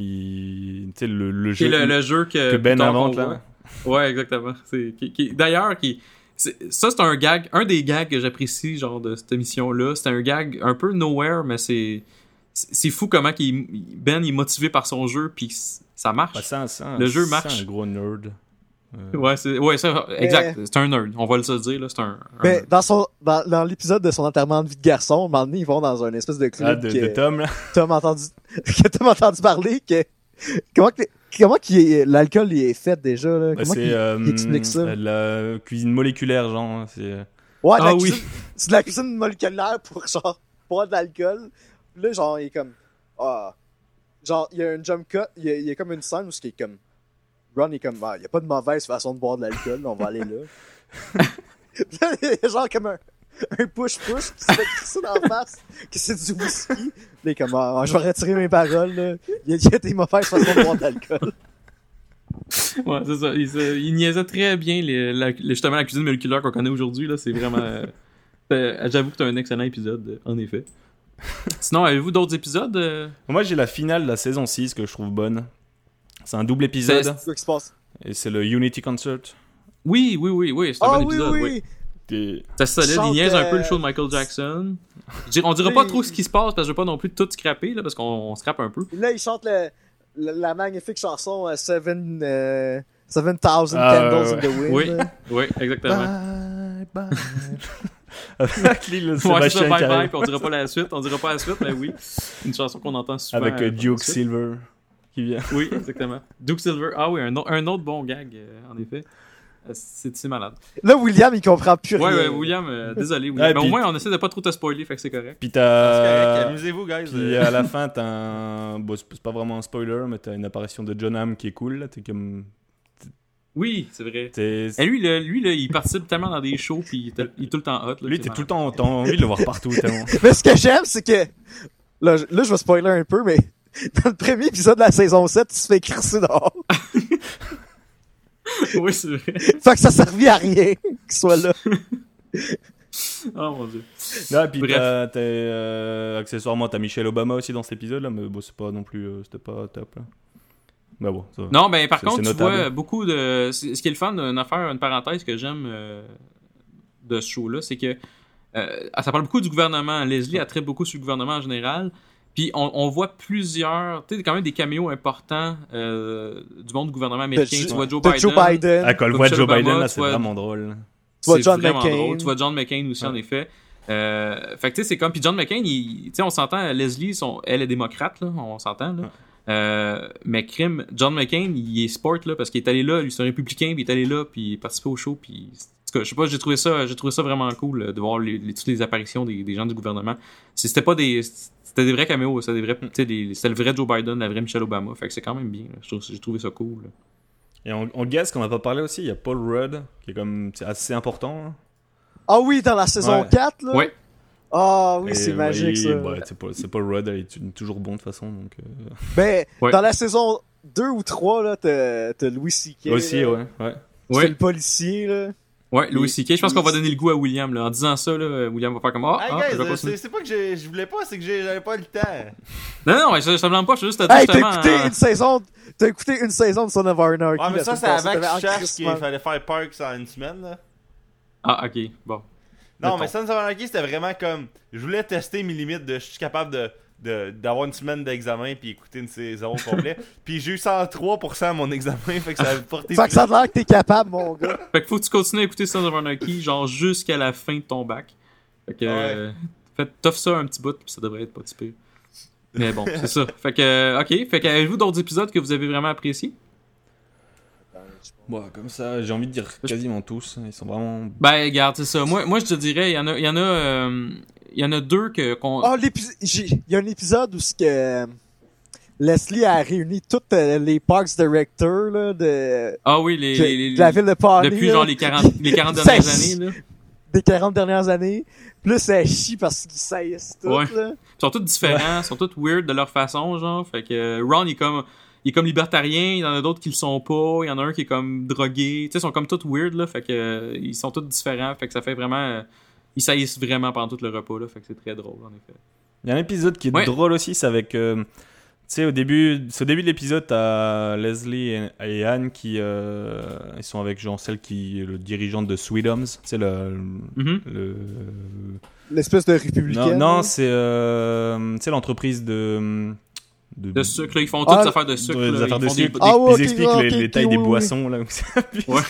[0.00, 3.42] qui, tu sais, le, jeu le, le jeu que, que Ben invente là.
[3.86, 4.54] Ouais, exactement.
[4.64, 6.00] C'est, qui, qui- d'ailleurs, qui,
[6.36, 9.94] c'est- ça, c'est un gag, un des gags que j'apprécie, genre, de cette émission-là.
[9.94, 12.02] C'est un gag un peu nowhere, mais c'est,
[12.52, 13.66] c'est c'est fou comment qu'il-
[13.96, 15.48] Ben est motivé par son jeu, puis
[15.94, 16.34] ça marche.
[16.34, 17.60] Bah, c'est c'est Le jeu c'est marche.
[17.60, 18.32] un gros nerd.
[18.96, 20.58] Euh, Ouais, c'est, ouais, ça, exact.
[20.64, 21.12] C'est un nerd.
[21.16, 21.88] On va le se dire, là.
[21.88, 22.68] C'est un, un Ben, nerd.
[22.68, 25.46] dans son, dans, dans l'épisode de son enterrement de vie de garçon, à un moment
[25.46, 27.46] donné, ils vont dans un espèce de club Ah, de, que de Tom là.
[27.74, 28.24] Tom a entendu,
[28.64, 30.02] que Tom a entendu parler, que,
[30.74, 31.02] comment que,
[31.38, 31.56] comment
[32.06, 33.54] l'alcool il est fait déjà, là?
[33.54, 34.94] Bah, Comment c'est euh, explique ça?
[34.96, 36.84] la cuisine moléculaire, genre.
[36.88, 37.24] C'est euh,
[37.62, 38.14] Ouais, de Ah la oui.
[38.56, 41.50] c'est de la cuisine moléculaire pour genre boire de l'alcool.
[41.94, 42.72] Puis là, genre, il est comme
[43.18, 43.54] ah,
[44.26, 46.00] genre il y a un jump cut, il y a, il y a comme une
[46.02, 46.76] scène où ce qui est comme
[47.56, 49.80] Ron est comme ah, il y a pas de mauvaise façon de boire de l'alcool,
[49.84, 51.24] on va aller là.
[51.74, 52.98] Puis là, il y a genre comme un
[53.58, 55.56] un push-push qui se fait crisser dans la face,
[55.90, 56.74] que c'est du whisky.
[56.74, 56.90] Là,
[57.24, 59.14] il est comme, ah, je vais retirer mes paroles, là.
[59.46, 61.32] Il y a, il y a des mauvaises façons de boire de l'alcool.
[62.84, 63.32] Ouais, c'est ça.
[63.34, 66.68] Il, se- il niaisait très bien les, la- les- justement la cuisine moléculaire qu'on connaît
[66.70, 67.06] aujourd'hui.
[67.06, 67.16] là.
[67.16, 67.58] C'est vraiment.
[67.58, 67.86] euh,
[68.52, 70.64] euh, J'avoue que c'est un excellent épisode, en effet.
[71.60, 73.08] Sinon, avez-vous d'autres épisodes euh?
[73.28, 75.46] Moi, j'ai la finale de la saison 6 que je trouve bonne.
[76.24, 77.74] C'est un double épisode C'est quoi qui se passe?
[78.04, 79.18] et c'est le Unity Concert.
[79.84, 80.74] Oui, oui, oui, oui.
[80.74, 81.32] C'est un Ah bon oui, épisode.
[81.32, 82.42] oui, oui.
[82.58, 82.94] C'est solide.
[82.96, 84.76] Chante, Il niaise un peu le show de Michael Jackson.
[85.44, 87.10] On dira pas trop ce qui se passe parce que je veux pas non plus
[87.10, 88.84] tout scraper là, parce qu'on on scrape un peu.
[88.92, 89.68] Là, il chante le,
[90.16, 93.38] le- la magnifique chanson euh, Seven, euh, 7000
[93.74, 95.08] Ah, Candles ouais, in the Wind.
[95.30, 95.96] Oui, exactement.
[95.96, 97.08] Bye bye.
[98.38, 101.38] Avec Ouais, ça, bye bye, puis on dira pas la suite, on dira pas la
[101.38, 101.92] suite, mais oui.
[102.44, 103.40] Une chanson qu'on entend souvent.
[103.42, 104.02] Avec euh, euh, Duke.
[104.02, 104.54] Silver
[105.14, 105.40] qui vient.
[105.52, 106.20] Oui, exactement.
[106.40, 106.90] Duke Silver.
[106.96, 109.04] Ah oui, un, un autre bon gag, euh, en effet.
[109.68, 110.54] Euh, C'est malade?
[110.82, 112.16] Là, William, il comprend plus Ouais, rien.
[112.16, 113.48] ouais, William, euh, désolé, William.
[113.48, 115.36] Ouais, mais au moins, on essaie de pas trop te spoiler, fait que c'est correct.
[115.38, 116.46] Puis t'as.
[116.48, 117.04] Amusez-vous, guys.
[117.10, 117.44] Puis euh.
[117.46, 118.78] à la fin, t'as un.
[118.80, 121.52] Bon, c'est pas vraiment un spoiler, mais t'as une apparition de John Hamm qui est
[121.52, 121.74] cool.
[121.80, 121.88] là.
[121.88, 122.44] T'es comme.
[123.56, 124.30] Oui, c'est vrai.
[124.38, 127.32] Et lui, là, lui là, il participe tellement dans des shows, puis il, est tel-
[127.36, 127.96] il est tout le temps hot.
[128.00, 128.70] Là, Lui, t'es tout le temps.
[128.70, 130.04] T'as envie de le voir partout tellement.
[130.22, 131.28] Mais ce que j'aime, c'est que.
[132.00, 133.36] Là, je- là, je vais spoiler un peu, mais
[134.04, 136.52] dans le premier épisode de la saison 7, il se fait crisser dehors.
[138.80, 139.38] oui, c'est vrai.
[139.38, 141.52] fait que ça servait à rien qu'il soit là.
[143.36, 143.82] Oh mon dieu.
[144.30, 144.72] Là, puis Bref.
[144.74, 148.70] t'as, t'as, euh, accessoirement, t'as Michelle Obama aussi dans cet épisode-là, mais bon, c'est pas
[148.72, 149.06] non plus.
[149.06, 149.94] euh, c'était pas top.
[149.96, 150.02] Là.
[150.98, 151.42] Mais bon, ça.
[151.52, 153.50] Non, ben par C'est- contre, c'est tu vois beaucoup de.
[153.52, 156.02] c'est- Ce qui est le fun d'une affaire, une parenthèse que j'aime euh,
[157.04, 157.96] de ce show-là, c'est que
[158.56, 160.04] euh, ça parle beaucoup du gouvernement.
[160.04, 161.92] Leslie a traite beaucoup sur le gouvernement en général.
[162.34, 166.86] Puis on, on voit plusieurs, tu sais, quand même des caméos importants euh, du monde
[166.88, 167.56] du gouvernement américain.
[167.56, 168.20] De tu vois Joe de Biden.
[168.20, 168.84] Joe Biden.
[168.86, 170.76] Ah, le voit Joe Biden, là, tu c'est vois- vraiment drôle.
[171.22, 171.90] Tu vois John McCain.
[171.96, 172.16] drôle.
[172.18, 173.48] Tu vois John McCain aussi, en effet.
[173.88, 175.10] Euh, fait que tu sais, c'est comme.
[175.12, 178.58] Puis John McCain, il- tu sais, on s'entend, Leslie, son, elle est démocrate, là, on
[178.58, 179.10] s'entend, là.
[179.48, 183.10] Euh, mais crime, John McCain, il est sport, là, parce qu'il est allé là, lui,
[183.10, 185.50] c'est un républicain, puis il est allé là, puis il participé au show, puis.
[185.52, 187.92] En tout cas, je sais pas, j'ai trouvé ça, j'ai trouvé ça vraiment cool, là,
[187.92, 190.14] de voir les, les- toutes les apparitions des, des gens du gouvernement.
[190.54, 191.20] C'était pas des.
[191.70, 194.64] C'était des vrais caméos, c'était des vrais, c'était le vrai Joe Biden, la vraie Michelle
[194.64, 194.92] Obama.
[194.96, 195.64] Fait que c'est quand même bien.
[195.64, 195.78] là.
[195.82, 196.82] Je trouve- J'ai trouvé ça cool.
[196.82, 196.88] là.
[197.64, 200.10] Et en, en guest, qu'on n'a pas parlé aussi, il y a Paul Rudd, qui
[200.10, 201.46] est comme c'est assez important.
[201.46, 201.54] hein.
[202.26, 203.28] Ah oui, dans la saison Ouais.
[203.30, 203.76] 4, là?
[203.76, 203.92] Ouais.
[204.52, 205.94] Ah oui, Et, c'est magique, ça.
[205.96, 208.32] ouais, c'est Paul, c'est Paul Rudd, il est toujours bon de toute façon.
[208.32, 209.70] Donc, euh, Ben, Ouais.
[209.70, 212.90] dans la saison 2 ou 3, là, t'as t'as Louis C.K.
[212.90, 213.30] Aussi, là.
[213.30, 213.46] ouais.
[213.60, 213.74] ouais.
[214.10, 214.28] C'est Ouais.
[214.28, 215.28] le policier, là.
[215.72, 216.34] Ouais, Louis C.K.
[216.36, 217.54] Je pense qu'on va donner le goût à William.
[217.54, 217.64] Là.
[217.64, 220.56] En disant ça, là, William va faire comme Ah, Hey ah, c'est pas que j'ai-
[220.56, 222.00] je voulais pas, c'est que j'avais pas le temps.
[222.86, 224.32] Non, non, ouais, je, je te blâme pas, je suis juste à dire Hey, t'as
[224.32, 224.52] justement.
[224.54, 225.42] écouté euh, une saison,
[225.78, 227.40] t'as écouté une saison de Son of Anarchy.
[227.42, 228.90] Ouais, mais ça, c'est cherche encrissement.
[228.92, 230.58] qu'il fallait faire Parks en une semaine, là.
[231.44, 232.22] Ah, ok, bon.
[232.82, 232.98] Non, Mettons.
[232.98, 234.46] mais Sons of Anarchy, c'était vraiment comme.
[234.72, 235.94] Je voulais tester mes limites de.
[235.94, 236.70] Je suis capable de.
[237.02, 239.96] D'avoir une semaine d'examen puis écouter une saison au complet.
[240.24, 243.22] puis j'ai eu 103% à mon examen, fait que ça a porté Fait que ça
[243.22, 244.58] a l'air que t'es capable, mon gars.
[244.72, 247.56] Fait que faut que tu continues à écouter Sons of Anarchy, genre jusqu'à la fin
[247.56, 248.14] de ton bac.
[248.66, 248.84] Fait que.
[248.84, 249.32] euh,
[249.76, 251.72] fait, t'offres ça un petit bout, puis ça devrait être pas si pire.
[252.54, 253.26] Mais bon, c'est ça.
[253.36, 254.28] Fait que, euh, ok.
[254.28, 256.32] Fait que, avez-vous d'autres épisodes que vous avez vraiment appréciés?
[258.28, 260.38] Bon, comme ça, j'ai envie de dire quasiment tous.
[260.44, 261.10] Ils sont vraiment.
[261.18, 262.04] Ben, regarde, c'est ça.
[262.04, 264.10] Moi, moi, je te dirais, il y en a, il y en a, euh,
[264.58, 265.60] y en a deux que, qu'on.
[265.62, 268.06] Oh, l'épisode, il y a un épisode où ce que euh,
[268.98, 273.56] Leslie a réuni toutes euh, les parks directors, là, de, ah oui, les, que- les-
[273.56, 274.50] les- de la ville de Paris.
[274.50, 276.50] depuis là, genre les 40, les 40 Ça dernières années, là.
[277.12, 278.24] des 40 dernières années.
[278.62, 280.64] Plus ça chie parce qu'ils saillissent tout, Ouais.
[280.74, 280.92] là.
[280.92, 283.66] Ils sont tous différents, ils sont tous weird de leur façon, genre.
[283.66, 284.82] Fait que euh, Ron, il est comme,
[285.24, 287.50] il est comme libertarien, il y en a d'autres qui le sont pas, il y
[287.50, 288.88] en a un qui est comme drogué.
[288.88, 289.86] Tu sais, ils sont comme tous weird, là.
[289.86, 291.54] Fait que, euh, ils sont tous différents.
[291.54, 292.16] Fait que ça fait vraiment.
[292.16, 292.42] euh,
[292.96, 294.46] ils saillissent vraiment pendant tout le repas, là.
[294.48, 295.58] Fait que c'est très drôle, en effet.
[296.04, 296.84] Il y a un épisode qui est Ouais.
[296.84, 297.74] drôle aussi, c'est avec.
[297.74, 302.30] euh, tu sais, au début, c'est au début de l'épisode, t'as Leslie et, et Anne
[302.30, 302.56] qui.
[302.58, 303.20] euh,
[303.56, 306.06] ils sont avec genre celle qui est le dirigeante de Sweetums.
[306.22, 306.70] C'est le.
[307.16, 307.40] Mhm.
[307.46, 307.76] le
[308.92, 309.96] L'espèce de républicain.
[309.96, 312.92] non, non c'est euh, l'entreprise de.
[313.56, 314.22] De, De sucre, là.
[314.22, 315.44] Ils font toutes Ah, des affaires de sucre, de- des là.
[315.44, 315.98] affaires Ils de des- sucre.
[316.00, 317.88] Ah Ils expliquent les, les tailles des oui, boissons.
[317.88, 317.98] Là,
[318.68, 318.80] Ouais.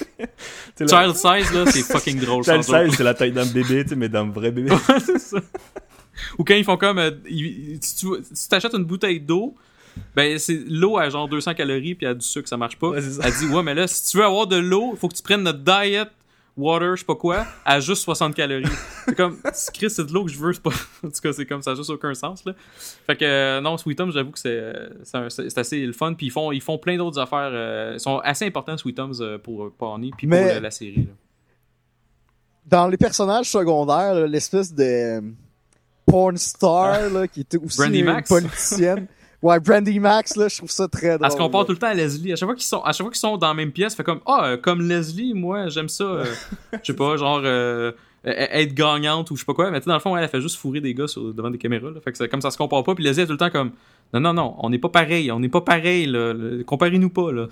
[0.78, 2.44] Child size, là, c'est fucking drôle.
[2.44, 4.70] Child size, c'est la taille d'un bébé, tu sais, mais d'un vrai bébé.
[4.72, 5.38] Ouais, c'est ça.
[6.38, 6.98] Ou quand ils font comme.
[6.98, 8.08] euh, ils- si tu
[8.48, 9.54] t'achètes une bouteille d'eau,
[10.14, 12.90] ben c'est l'eau à genre 200 calories puis à du sucre, ça marche pas.
[12.90, 13.22] Ouais, c'est ça.
[13.24, 15.22] Elle dit Ouais, mais là, si tu veux avoir de l'eau, il faut que tu
[15.22, 16.04] prennes notre diet
[16.56, 18.64] water, je sais pas quoi, à juste 60 calories.
[19.06, 19.38] C'est comme,
[19.72, 20.70] Chris, c'est de l'eau que je veux, c'est pas.
[21.04, 22.52] En tout cas, c'est comme ça, juste aucun sens, là.
[23.06, 26.14] Fait que, euh, non, Sweet Tums, j'avoue que c'est euh, c'est c'est assez le fun.
[26.14, 27.50] Puis ils font, ils font plein d'autres affaires.
[27.52, 31.12] euh, ils sont assez importants, Sweet euh, pour Pawnee, puis pour Mais- la série, là.
[32.66, 35.22] Dans les personnages secondaires, l'espèce de
[36.06, 38.28] porn star, là, qui était aussi Brandy une Max.
[38.28, 39.06] politicienne.
[39.42, 41.26] Ouais, Brandy Max, là, je trouve ça très drôle.
[41.26, 41.66] À ce qu'on parle là.
[41.66, 42.32] tout le temps à Leslie.
[42.32, 44.04] À chaque fois qu'ils sont, à chaque fois qu'ils sont dans la même pièce, fait
[44.04, 46.04] comme ah euh, comme Leslie, moi j'aime ça.
[46.04, 46.24] euh,
[46.72, 47.92] je sais pas, genre euh,
[48.26, 49.70] euh, être gagnante ou je sais pas quoi.
[49.70, 51.50] Mais tu sais, dans le fond, elle, elle fait juste fourrer des gars sur- devant
[51.50, 51.90] des caméras.
[51.90, 52.00] Là.
[52.04, 52.94] Fait que c'est comme ça se compare pas.
[52.94, 53.70] Puis Leslie est tout le temps comme
[54.12, 56.04] non non non, on n'est pas pareil, on n'est pas pareil.
[56.06, 56.34] Là.
[56.66, 57.46] Comparez-nous pas là.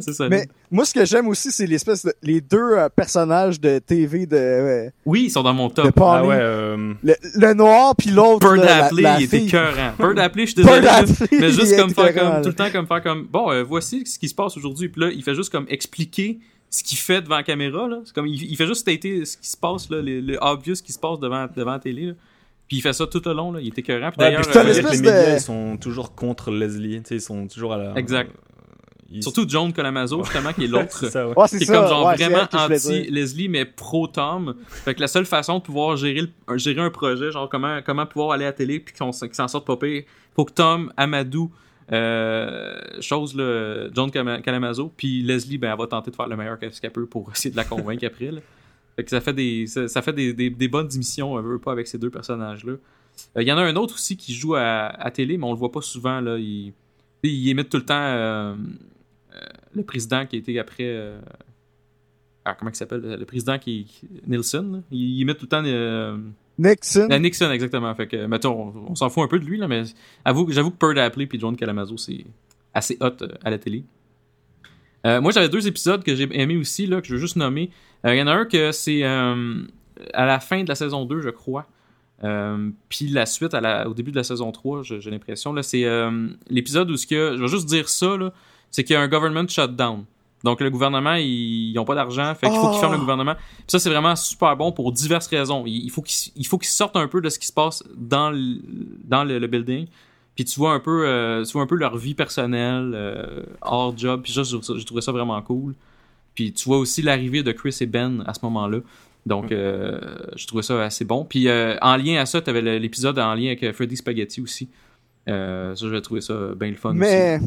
[0.00, 0.28] Ça.
[0.28, 4.26] Mais moi, ce que j'aime aussi, c'est l'espèce de les deux euh, personnages de TV
[4.26, 5.92] de, euh, Oui, ils sont dans mon top.
[6.00, 8.46] Ah ouais, euh, le, le noir puis l'autre.
[8.46, 9.92] Bird la- Appley, la il était écœurant.
[9.98, 10.88] Bird Appley, je suis Bird désolé.
[10.88, 13.62] Appley, mais juste il comme faire comme tout le temps comme faire comme bon euh,
[13.64, 16.38] voici ce qui se passe aujourd'hui puis là il fait juste comme expliquer
[16.70, 19.36] ce qu'il fait devant la caméra là c'est comme il, il fait juste stater ce
[19.38, 22.12] qui se passe là le, le obvious qui se passe devant devant la télé là.
[22.68, 24.62] puis il fait ça tout le long là il est écœurant puis ouais, d'ailleurs euh,
[24.62, 27.94] les médias, de- ils sont toujours contre Leslie, tu sais, ils sont toujours à la...
[27.98, 28.30] Exact.
[29.20, 31.32] Surtout John Colamazo justement qui est l'autre C'est ouais.
[31.36, 31.72] Ouais, qui est ça.
[31.78, 33.12] comme genre ouais, vraiment elle que je voulais anti dire.
[33.12, 36.80] Leslie mais pro Tom fait que la seule façon de pouvoir gérer le- un- gérer
[36.82, 39.76] un projet genre comment comment pouvoir aller à la télé puis qu'on s'en sorte pas
[39.76, 40.02] pire
[40.36, 41.50] faut que Tom Amadou
[41.90, 46.58] euh, chose là, John Calamazo puis Leslie ben elle va tenter de faire le meilleur
[46.58, 48.40] qu'elle peut pour essayer de la convaincre après là.
[48.96, 51.72] fait que ça fait des ça, ça fait des, des, des bonnes émissions veut pas
[51.72, 52.74] avec ces deux personnages là
[53.36, 54.60] il y en a un autre aussi qui joue à,
[55.00, 56.72] à télé mais on le voit pas souvent là il
[57.24, 58.54] il émet tout le temps euh, euh,
[59.74, 61.20] le président qui a été après euh,
[62.44, 63.00] ah, comment il s'appelle?
[63.18, 64.78] Le président qui, qui- Nilsson là.
[64.90, 66.16] il, il met tout le temps euh,
[66.58, 67.08] Nixon.
[67.10, 67.94] euh, Nixon exactement.
[67.94, 69.82] Fait que mettons on, on s'en fout un peu de lui là mais
[70.24, 72.24] avoue, j'avoue que Bird Appley puis John Calamazo c'est
[72.74, 73.84] assez hot euh, à la télé.
[75.06, 77.70] Euh, moi j'avais deux épisodes que j'ai aimé aussi là que je veux juste nommer.
[78.04, 79.34] Il y en a un que c'est à
[80.14, 81.66] la fin de la saison 2 je crois.
[82.24, 85.52] Euh, puis la suite à la- au début de la saison 3 je- j'ai l'impression
[85.52, 88.32] là c'est euh, l'épisode où ce que je vais juste dire ça là
[88.70, 90.04] c'est qu'il y a un government shutdown
[90.44, 92.80] donc le gouvernement ils n'ont pas d'argent fait qu'il faut qu'ils Oh!
[92.80, 96.68] ferment le gouvernement puis ça c'est vraiment super bon pour diverses raisons il, faut qu'ils
[96.68, 98.58] sortent un peu de ce qui se passe dans le,
[99.04, 99.86] dans le, le building
[100.34, 103.96] puis tu vois un peu euh, tu vois un peu leur vie personnelle euh, hors
[103.98, 105.74] job puis ça j'ai trouvé ça vraiment cool
[106.34, 108.78] puis tu vois aussi l'arrivée de Chris et Ben à ce moment-là
[109.26, 109.98] Donc, euh,
[110.36, 111.24] je trouvais ça assez bon.
[111.24, 114.68] Puis, euh, en lien à ça, tu avais l'épisode en lien avec Freddy Spaghetti aussi.
[115.26, 117.44] Ça, j'ai trouvé ça bien le fun aussi.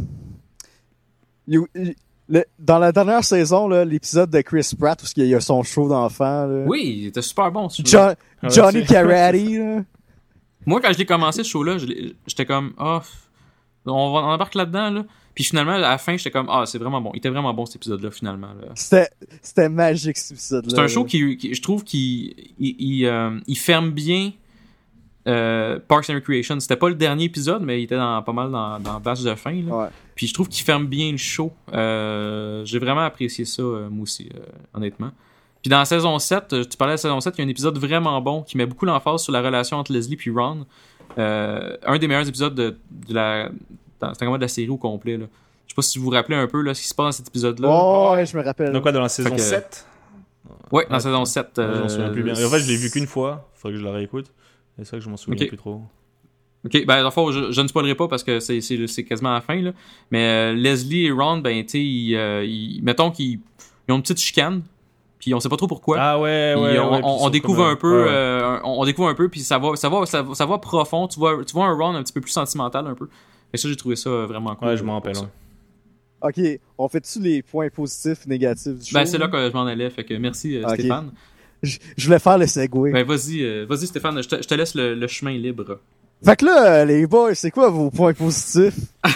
[1.48, 1.56] Mais.
[1.56, 1.94] you- you-
[2.30, 5.64] le- dans la dernière saison, là, l'épisode de Chris Pratt, où il y a son
[5.64, 6.64] show d'enfant, là.
[6.66, 7.68] Oui, il était super bon.
[7.68, 7.82] ce.
[7.84, 9.84] John- Ah, Johnny Karate, là.
[10.66, 11.78] Moi, quand je l'ai commencé, ce show-là,
[12.26, 13.02] j'étais comme, ah,
[13.86, 15.04] on, va, on embarque là-dedans, là.
[15.36, 17.12] Puis finalement, à la fin, j'étais comme, ah, c'est vraiment bon.
[17.14, 18.48] Il était vraiment bon, cet épisode-là, finalement.
[18.54, 18.68] là.
[18.76, 19.10] C'était,
[19.42, 20.70] c'était magique, cet épisode-là.
[20.76, 24.32] C'est un show qui, qui- je trouve, qu'il il, il, euh, il ferme bien
[25.28, 26.60] euh, Parks and Recreation.
[26.60, 29.52] C'était pas le dernier épisode, mais il était dans, pas mal dans, dans de fin.
[29.54, 29.76] là.
[29.76, 29.88] Ouais.
[30.16, 31.52] Puis je trouve qu'il ferme bien le show.
[31.74, 34.40] Euh, J'ai vraiment apprécié ça, euh, moi aussi, euh,
[34.74, 35.12] honnêtement.
[35.62, 37.46] Puis dans la saison 7, euh, tu parlais de la saison 7, il y a
[37.46, 40.66] un épisode vraiment bon qui met beaucoup l'emphase sur la relation entre Leslie et Ron.
[41.18, 42.78] Euh, un des meilleurs épisodes de,
[43.08, 43.50] de la,
[44.14, 45.18] c'était de la série au complet.
[45.18, 45.26] Là.
[45.68, 47.12] Je sais pas si vous vous rappelez un peu là, ce qui se passe dans
[47.24, 47.68] cet épisode-là.
[47.72, 48.72] Oh, ouais, je me rappelle.
[48.72, 49.86] Donc quoi, dans la saison que- 7
[50.72, 51.02] Ouais, dans la Ouais.
[51.04, 51.48] saison 7.
[51.58, 52.34] Je euh, m'en souviens plus bien.
[52.34, 53.50] Et en fait, je l'ai vu qu'une fois.
[53.56, 54.32] Faudrait que je la réécoute.
[54.84, 55.48] C'est vrai que je m'en souviens Ok.
[55.48, 55.82] plus trop.
[56.64, 59.04] Ok, ben, dans le fond, je, je ne spoilerai pas parce que c'est, c'est, c'est
[59.04, 59.72] quasiment à la fin, là.
[60.12, 63.40] Mais euh, Leslie et Ron, ben, tu sais, ils, euh, ils- mettons qu'ils
[63.88, 64.62] ils ont une petite chicane,
[65.18, 65.98] puis on sait pas trop pourquoi.
[66.00, 66.80] Ah ouais, Puis ouais.
[66.80, 68.10] on, ouais, on- découvre comme, un peu, ouais, ouais.
[68.14, 70.58] euh, on, on découvre un peu, puis ça va, ça va, ça, va- ça va
[70.60, 71.08] profond.
[71.08, 73.08] Tu vois, tu vois un Ron un petit peu plus sentimental, un peu.
[73.54, 74.68] Et ça, j'ai trouvé ça vraiment cool.
[74.68, 75.16] Ouais, je m'en rappelle.
[75.16, 75.30] ça.
[76.22, 76.40] Ok,
[76.78, 78.94] on fait-tu les points positifs, négatifs du show?
[78.94, 80.62] Ben, c'est là que je m'en allais, fait que merci.
[80.76, 81.12] Stéphane.
[81.64, 82.92] Je, je voulais faire le segway.
[82.92, 85.80] Ben, vas-y, euh, vas-y, Stéphane, je te, je te laisse le, le chemin libre.
[86.24, 88.76] Fait que là, euh, les boys, c'est quoi vos points positifs?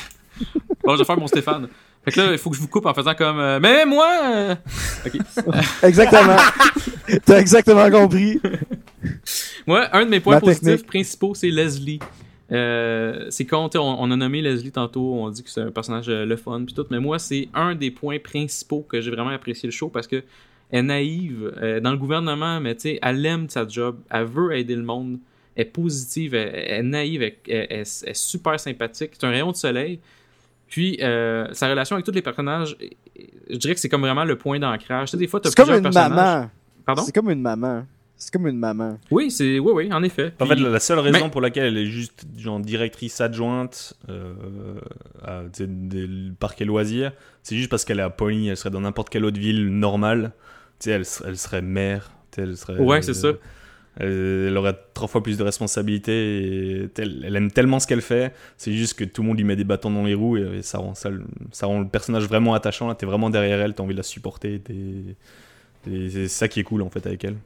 [0.84, 1.67] Bon, je vais faire mon Stéphane.
[2.03, 4.07] Fait que là, il faut que je vous coupe en faisant comme, euh, mais moi,
[4.23, 4.55] euh,
[5.05, 5.17] ok.
[5.84, 6.35] Exactement.
[7.26, 8.39] T'as exactement compris.
[9.65, 10.88] Moi, un de mes points Ma positifs technique.
[10.88, 11.99] principaux, c'est Leslie.
[12.51, 16.07] Euh, c'est sais, on, on a nommé Leslie tantôt, on dit que c'est un personnage
[16.07, 19.65] le fun puis tout, mais moi c'est un des points principaux que j'ai vraiment apprécié
[19.65, 20.23] le show parce que
[20.72, 24.26] elle est naïve euh, dans le gouvernement, mais tu sais, elle aime sa job, elle
[24.26, 25.20] veut aider le monde,
[25.56, 29.26] elle est positive, elle, elle est naïve, elle, elle- elle- elle est super sympathique, c'est
[29.26, 30.00] un rayon de soleil.
[30.68, 32.76] Puis euh, sa relation avec tous les personnages,
[33.50, 35.10] je dirais que c'est comme vraiment le point d'ancrage.
[35.10, 36.10] Tu sais, des fois, C'est comme plusieurs une personnages.
[36.16, 36.50] maman.
[36.86, 37.04] Pardon?
[37.06, 37.86] C'est comme une maman.
[38.18, 38.98] C'est comme une maman.
[39.12, 40.34] Oui, c'est oui, oui, en effet.
[40.40, 44.34] En fait, la seule raison Mais- pour laquelle elle est juste genre directrice adjointe euh,
[45.24, 46.08] à tu sais, des
[46.40, 47.12] parcs et loisirs,
[47.44, 48.48] c'est juste parce qu'elle est à Pony.
[48.48, 50.32] Elle serait dans n'importe quelle autre ville normale.
[50.80, 52.11] Tu sais, elle, ser- elle serait mère.
[52.38, 53.30] Elle serait, Ouais, c'est ça.
[53.97, 56.84] Elle, elle aurait trois fois plus de responsabilités.
[56.84, 58.34] Et, elle, elle aime tellement ce qu'elle fait.
[58.57, 60.80] C'est juste que tout le monde lui met des bâtons dans les roues et, ça,
[60.80, 61.10] rend, ça,
[61.64, 62.88] rend le personnage vraiment attachant.
[62.88, 64.61] Là, t'es vraiment derrière elle, t'as envie de la supporter.
[65.85, 67.38] c'est ça qui est cool en fait avec elle.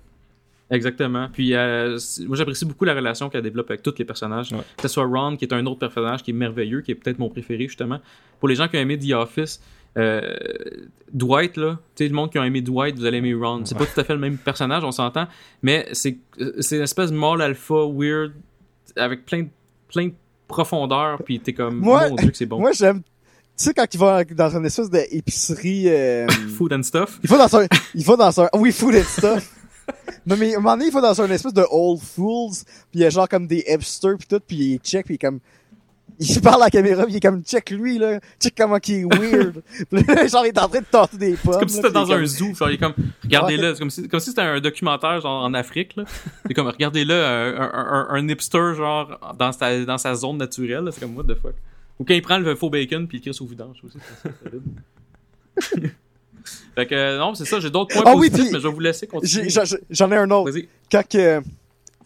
[0.71, 1.29] Exactement.
[1.33, 1.97] Puis euh,
[2.27, 4.51] moi j'apprécie beaucoup la relation qu'elle développe avec tous les personnages.
[4.51, 4.59] Ouais.
[4.77, 7.17] Que ce soit Ron, qui est un autre personnage qui est merveilleux, qui est peut-être
[7.17, 7.99] mon préféré justement.
[8.39, 9.61] Pour les gens qui ont aimé The Office,
[9.97, 10.35] euh,
[11.11, 13.63] Dwight, là, tu sais, le monde qui a aimé Dwight, vous allez aimer Ron.
[13.65, 15.27] C'est pas tout à fait le même personnage, on s'entend,
[15.61, 18.33] mais c'est une espèce de mâle alpha weird
[18.95, 19.49] avec plein de,
[19.87, 20.13] plein de
[20.47, 22.59] profondeur, puis t'es comme, Moi- mon dieu que c'est bon.
[22.59, 23.01] Moi, j'aime.
[23.59, 25.89] Tu sais, quand il va dans une espèce d'épicerie.
[25.89, 26.27] Euh...
[26.57, 27.19] Food and stuff?
[27.21, 27.67] il va dans un.
[27.93, 28.49] Il va dans un.
[28.53, 29.53] Oui, food and stuff.
[30.25, 32.63] Non, mais à un moment donné, il va dans un espèce de Old Fools.
[32.89, 34.39] Puis il y a genre comme des hipsters, puis tout.
[34.47, 35.39] Puis il check, puis il est comme.
[36.21, 38.19] Il parle à la caméra, il est comme check lui, là.
[38.41, 39.61] Check comment il est weird.
[40.29, 41.53] Genre, il est en train de tenter des pommes.
[41.53, 42.53] C'est comme si c'était dans un comme- zoo.
[42.53, 42.93] Genre, il est comme,
[43.23, 43.73] regardez-le.
[43.73, 46.03] C'est comme si, comme si c'était un documentaire, genre, en Afrique, là.
[46.45, 50.89] C'est comme, regardez-le, un, un, un, un hipster, genre, dans sa, dans sa zone naturelle.
[50.91, 51.53] C'est comme, what the fuck.
[51.99, 53.97] Ou quand il prend le faux bacon, puis il crie au vidange aussi.
[56.75, 57.59] fait que, euh, non, c'est ça.
[57.59, 59.49] J'ai d'autres points Ah oui, positifs, puis mais je vais vous laisser continuer.
[59.49, 60.51] J'en- J'en ai un autre.
[60.51, 60.67] Vas-y.
[60.91, 61.41] Quand que.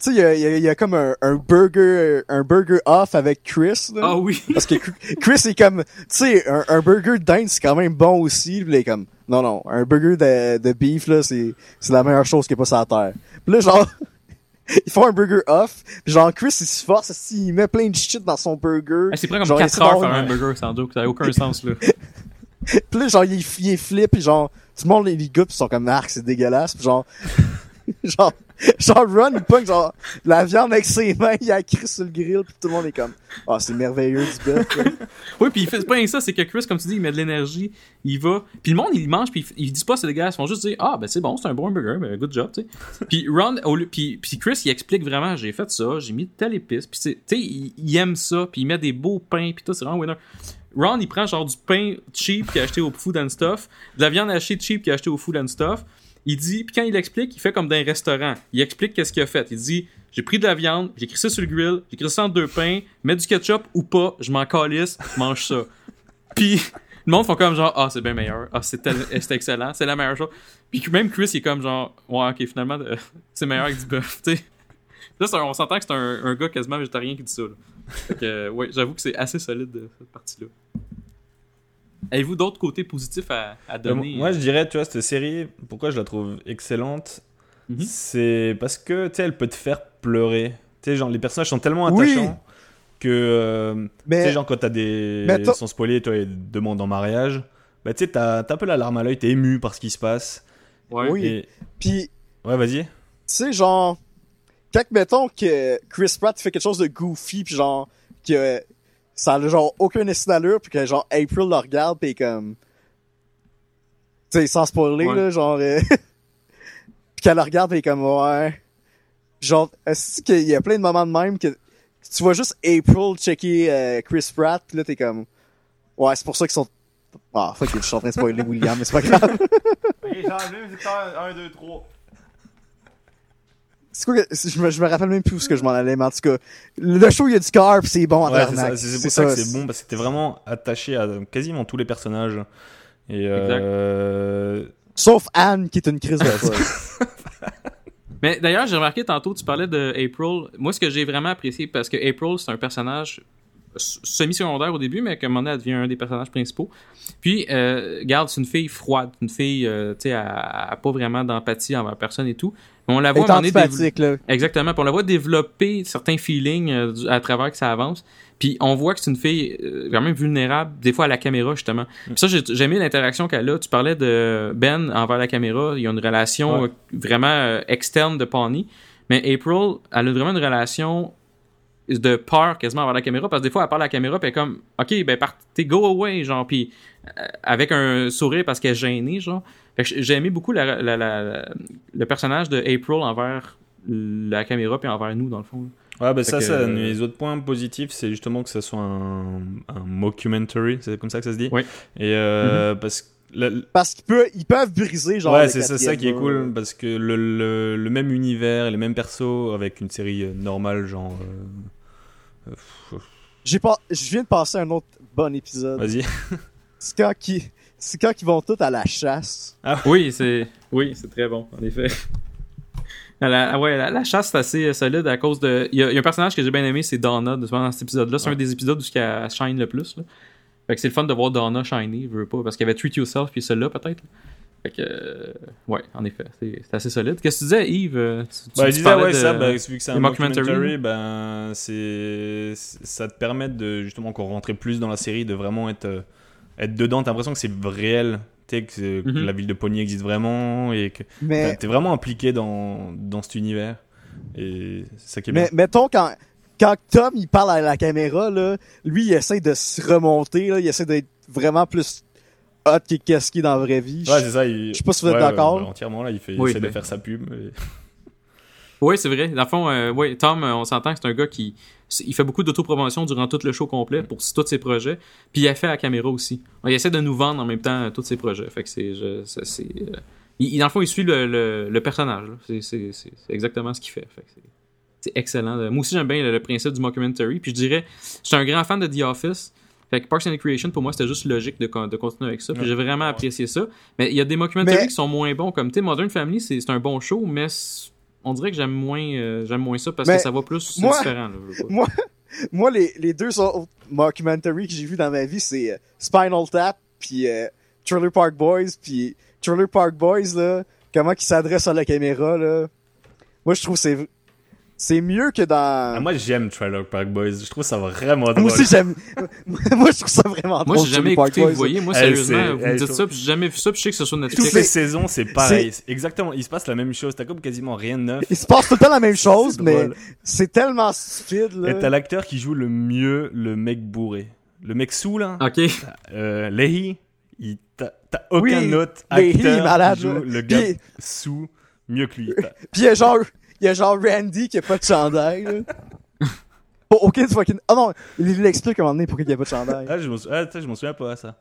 [0.04, 2.78] Tu sais, il y a, y a- y a comme un, un burger, un burger
[2.84, 4.00] off avec Chris, là.
[4.04, 4.42] Ah oui.
[4.52, 4.74] Parce que
[5.20, 8.62] Chris est comme, tu sais, un, un burger de dinde, c'est quand même bon aussi.
[8.62, 11.92] Puis là, il est comme, non, non, un burger de, de beef, là, c'est, c'est
[11.94, 13.12] la meilleure chose qui est pas sur la terre.
[13.46, 13.88] Puis là, genre,
[14.86, 15.82] ils font un burger off.
[16.04, 19.08] Puis genre, Chris, il se force, il met plein de shit dans son burger.
[19.12, 20.92] Ah, c'est prend comme Genre, 4 essaie heures faire un burger, sans doute.
[20.92, 21.72] Ça n'a aucun sens, là.
[22.66, 25.46] Puis là, genre, il, il est flip, puis genre, tout le monde, les, les gars,
[25.46, 26.74] pis ils sont comme, arc, c'est dégueulasse.
[26.74, 27.04] Puis genre,
[28.04, 28.32] genre,
[28.78, 29.94] genre, Ron, il pogne, genre,
[30.24, 32.86] la viande avec ses mains, il a crie sur le grill, puis tout le monde
[32.86, 33.12] est comme,
[33.46, 34.66] ah, c'est merveilleux du bœuf.
[35.40, 37.12] Oui, puis il fait pas rien ça, c'est que Chris, comme tu dis, il met
[37.12, 37.72] de l'énergie,
[38.04, 40.46] il va, puis le monde il mange, puis ils disent pas c'est dégueulasse, ils font
[40.46, 43.06] juste dire ah ben c'est bon, c'est un bon burger, ben good job, tu sais.
[43.08, 46.86] Puis Ron, au puis, Chris il explique vraiment, j'ai fait ça, j'ai mis telle épice,
[46.86, 49.74] puis tu sais, il, il aime ça, puis il met des beaux pains, puis tout,
[49.74, 50.14] c'est vraiment winner.
[50.76, 54.02] Ron il prend genre du pain cheap qu'il a acheté au Food and Stuff, de
[54.02, 55.84] la viande hachée cheap qu'il a acheté au Food and Stuff.
[56.26, 58.34] Il dit, puis quand il explique, il fait comme dans un restaurant.
[58.52, 59.46] Il explique qu'est-ce qu'il a fait.
[59.50, 62.28] Il dit, j'ai pris de la viande, j'ai ça sur le grill, j'ai ça en
[62.28, 65.64] deux pains, mets du ketchup ou pas, je m'en calisse, mange ça.
[66.36, 66.60] Puis
[67.06, 68.48] le monde font comme genre, ah, c'est bien meilleur.
[68.52, 69.74] Ah, c'est tel- c'est excellent.
[69.74, 70.28] C'est la meilleure chose.
[70.70, 72.96] Puis même Chris, il est comme genre, ouais, ok, finalement, euh,
[73.34, 74.44] c'est meilleur avec du bœuf, tu sais.
[75.20, 77.42] Là, un- on s'entend que c'est un, un gars quasiment végétarien qui dit ça.
[77.42, 77.48] Là.
[77.88, 80.46] Fait que, ouais, j'avoue que c'est assez solide, euh, cette partie-là.
[82.10, 84.16] Avez-vous d'autres côtés positifs à, à Euh, donner?
[84.16, 87.20] Moi, je dirais, tu vois, cette série, pourquoi je la trouve excellente,
[87.68, 87.80] Mhm.
[87.80, 90.54] c'est parce que, tu sais, elle peut te faire pleurer.
[90.82, 92.12] Tu sais, genre, les personnages sont tellement Oui.
[92.12, 92.42] attachants
[93.00, 95.24] que, euh, tu sais, genre, quand t'as des.
[95.26, 97.42] Mais attends- sans spoiler, toi, des demandes en mariage,
[97.84, 99.80] bah, tu sais, t'as t'as un peu la larme à l'œil, t'es ému par ce
[99.80, 100.44] qui se passe.
[100.90, 101.10] Ouais.
[101.10, 101.26] oui.
[101.26, 101.48] Et...
[101.78, 102.10] puis
[102.44, 102.84] Ouais, vas-y.
[102.84, 102.88] tu
[103.26, 103.96] sais genre
[104.72, 107.88] quand mettons que Chris Pratt fait quelque chose de goofy puis genre
[108.26, 108.60] que
[109.14, 112.56] ça a genre aucun estime d'allure puis que genre April le regarde puis comme
[114.30, 115.14] tu sais sans spoiler Ouais.
[115.14, 118.60] là genre euh, puis qu'elle le regarde puis comme ouais
[119.40, 123.16] genre est-ce qu'il y a plein de moments de même que tu vois juste April
[123.16, 125.24] checker euh, Chris Pratt puis là t'es comme
[125.96, 126.68] ouais c'est pour ça qu'ils sont
[127.32, 129.38] ah fuck je suis en train de spoiler William mais c'est pas grave
[130.04, 131.88] Ok, j'ai enlevé mes secteurs 1, 2, 3.
[133.96, 135.70] C'est quoi que, je me, je me rappelle même plus où ce que je m'en
[135.70, 136.36] allais, mais en tout cas,
[136.78, 139.00] le show, il y a du cœur, c'est bon en Ouais, c'est ça.
[139.00, 142.40] Pour ça, que c'est bon parce que t'es vraiment attaché à quasiment tous les personnages.
[143.08, 144.64] Et euh,
[144.96, 146.56] Sauf Anne, qui est une crise de folle.
[148.22, 150.48] Mais d'ailleurs, j'ai remarqué tantôt, tu parlais de April.
[150.58, 153.20] Moi, ce que j'ai vraiment apprécié, parce que April, c'est un personnage
[153.76, 156.70] semi-secondaire au début, mais qu'à un moment donné, elle devient un des personnages principaux.
[157.20, 160.90] Puis, euh, garde, c'est une fille froide, une fille, euh, tu sais, elle a pas
[160.90, 162.54] vraiment d'empathie envers personne et tout.
[162.88, 164.18] Mais on la voit est moment donné dév-.
[164.28, 164.72] Exactement.
[164.72, 168.04] Puis on la voit développer certains feelings euh, à travers que ça avance.
[168.38, 171.16] Puis on voit que c'est une fille euh, quand même vulnérable, des fois à la
[171.16, 171.86] caméra, justement.
[172.04, 173.58] Puis ça, j'ai aimé l'interaction qu'elle a.
[173.58, 175.74] Tu parlais de Ben envers la caméra.
[175.76, 176.68] Il y a une relation Ouais.
[176.68, 178.66] euh, vraiment euh, externe de Pawnee.
[179.08, 181.12] Mais April, elle a vraiment une relation
[181.88, 184.18] de peur quasiment envers la caméra parce que des fois elle parle à la caméra
[184.18, 186.72] puis elle est comme ok ben partez go away genre puis
[187.06, 189.42] euh, avec un sourire parce qu'elle est gênée genre
[189.78, 191.48] j'ai aimé beaucoup la- la- la-
[191.92, 195.68] le personnage de April envers la caméra puis envers nous dans le fond
[196.00, 199.36] Ouais, bah ça, que- ça, les autres points positifs, c'est justement que ça soit un,
[199.68, 201.48] un mockumentary, c'est comme ça que ça se dit.
[201.52, 201.62] Oui.
[201.96, 203.13] Et euh, parce
[203.72, 205.34] Parce qu'ils peuvent, ils peuvent briser, genre.
[205.34, 208.76] ouais, c'est ça, qui est cool parce que le, le, le même univers, et les
[208.76, 211.16] mêmes persos avec une série euh, normale, genre.
[212.48, 212.52] euh,
[212.92, 212.98] euh,
[213.44, 214.86] J'ai pas, je viens de passer un autre
[215.16, 215.80] bon épisode.
[215.80, 216.04] Vas-y.
[216.78, 219.56] C'est quand qui, c'est quand ils vont tous à la chasse.
[219.86, 221.86] oui c'est oui c'est très bon en effet
[223.20, 225.94] la, ouais, la, la chasse c'est assez solide à cause de il y, a il
[225.94, 228.18] y a un personnage que j'ai bien aimé c'est Donna de- dans cet épisode là
[228.18, 230.02] c'est un des épisodes où elle shine le plus là.
[230.66, 232.70] Fait que c'est le fun de voir Donna shiner je veux pas parce qu'il y
[232.70, 234.02] avait Treat Yourself puis celui-là peut-être
[234.62, 235.32] fait que euh,
[235.68, 237.96] ouais en effet c'est c'est assez solide qu'est-ce que tu disais Yves?
[237.98, 240.46] Euh, tu, tu- Bah, je disais, ouais, de- ça, bah, vu que c'est un mockumentary?
[240.46, 245.34] mockumentary, ben, c'est, ça te permet de, justement, qu'on rentrer plus dans la série, de
[245.34, 246.00] vraiment être, euh,
[246.58, 247.02] être dedans.
[247.02, 249.24] T'as l'impression que c'est réel, tu sais, que, c'est- que Mhm.
[249.26, 253.20] la ville de Pony existe vraiment et que Mais, t'es- t'es vraiment impliqué dans, dans
[253.22, 253.76] cet univers.
[254.36, 255.50] Et c'est ça qui est mais bien.
[255.52, 256.14] mettons quand,
[256.58, 260.60] quand Tom il parle à la caméra là, lui il essaie de se remonter là,
[260.60, 262.04] il essaie d'être vraiment plus
[262.66, 264.04] hot que qu'est-ce qu'il est dans la vraie vie.
[264.08, 264.46] Ouais, c'est ça.
[264.46, 264.68] Il...
[264.68, 265.66] je sais pas si vous êtes ouais, d'accord.
[265.68, 267.28] entièrement, là, il, fait, il essaie de faire sa pub.
[268.80, 269.28] Oui, c'est vrai.
[269.28, 271.54] Dans le fond, euh, ouais, Tom, euh, on s'entend que c'est un gars qui
[272.00, 274.98] il fait beaucoup d'autopromotion durant tout le show complet pour tous ses projets.
[275.32, 276.42] Puis il a fait à la caméra aussi.
[276.66, 278.48] Il essaie de nous vendre en même temps euh, tous ses projets.
[278.50, 279.24] Fait que c'est, euh,
[280.38, 282.28] il, dans le fond, il suit le, le, le personnage.
[282.60, 282.90] C'est,
[283.28, 284.06] exactement ce qu'il fait.
[284.14, 284.40] Fait que
[285.04, 285.56] c'est, excellent.
[285.70, 287.40] Moi aussi, j'aime bien le, le principe du mockumentary.
[287.40, 287.84] Puis je dirais,
[288.22, 289.52] je suis un grand fan de The Office.
[289.90, 292.52] Fait que Parks and Recreation, pour moi, c'était juste logique de, de continuer avec ça.
[292.52, 292.68] Puis Ouais.
[292.68, 293.66] j'ai vraiment apprécié ça.
[293.98, 295.52] Mais il y a des mockumentaries Mais- qui sont moins bons.
[295.52, 297.46] Comme, tu sais, Modern Family, c'est, un bon show, mais
[298.24, 300.78] on dirait que j'aime moins, euh, j'aime moins ça parce Mais que ça va plus
[300.80, 301.28] moi- différent.
[301.28, 301.34] Là.
[301.68, 301.86] Moi,
[302.52, 306.48] moi les, les deux autres mockumentaries que j'ai vu dans ma vie, c'est euh, Spinal
[306.50, 307.46] Tap puis euh,
[307.84, 312.66] Trailer Park Boys puis Trailer Park Boys là, comment ils s'adressent à la caméra là.
[313.44, 314.08] Moi je trouve que c'est
[314.76, 317.30] c'est mieux que dans Ah, moi, j'aime Trailer Park Boys.
[317.44, 318.42] Je trouve ça vraiment drôle.
[318.42, 318.94] Moi aussi j'aime
[319.46, 321.80] moi je trouve ça vraiment Moi, drôle, j'ai jamais écouté, Boys, vous voyez.
[321.80, 323.78] Moi, Elle, sérieusement, c'est- vous me dites je ça, puis j'ai jamais vu ça, puis
[323.78, 324.52] je sais que sur Toutes Netflix.
[324.52, 325.72] les saisons, c'est pareil.
[325.72, 326.32] C'est Exactement.
[326.32, 327.14] Il se passe la même chose.
[327.14, 328.24] T'as comme quasiment rien de neuf.
[328.28, 329.94] Il se passe tout le temps la même chose C'est mais drôle.
[330.22, 331.90] c'est tellement stupide Et t'as là.
[331.90, 334.28] l'acteur qui joue le mieux le mec bourré.
[334.62, 335.38] Le mec sous, là.
[335.40, 335.60] Ok.
[336.12, 336.96] Euh, Leahy,
[337.38, 340.20] il- t'as t'as aucun Oui, autre Leahy, acteur malade, qui joue là.
[340.24, 341.48] le gars Puis- sous
[341.88, 342.32] mieux que lui.
[342.36, 343.18] T'as- Puis genre
[343.60, 345.52] il y a genre Randy qui a pas de chandail là.
[346.88, 349.36] Pour aucun fucking Oh non, il l'explique à un moment donné pourquoi il y a
[349.36, 349.86] pas de chandail.
[349.88, 351.36] Ah, je m'en sou- ah, t'sais, je m'en souviens pas à ça.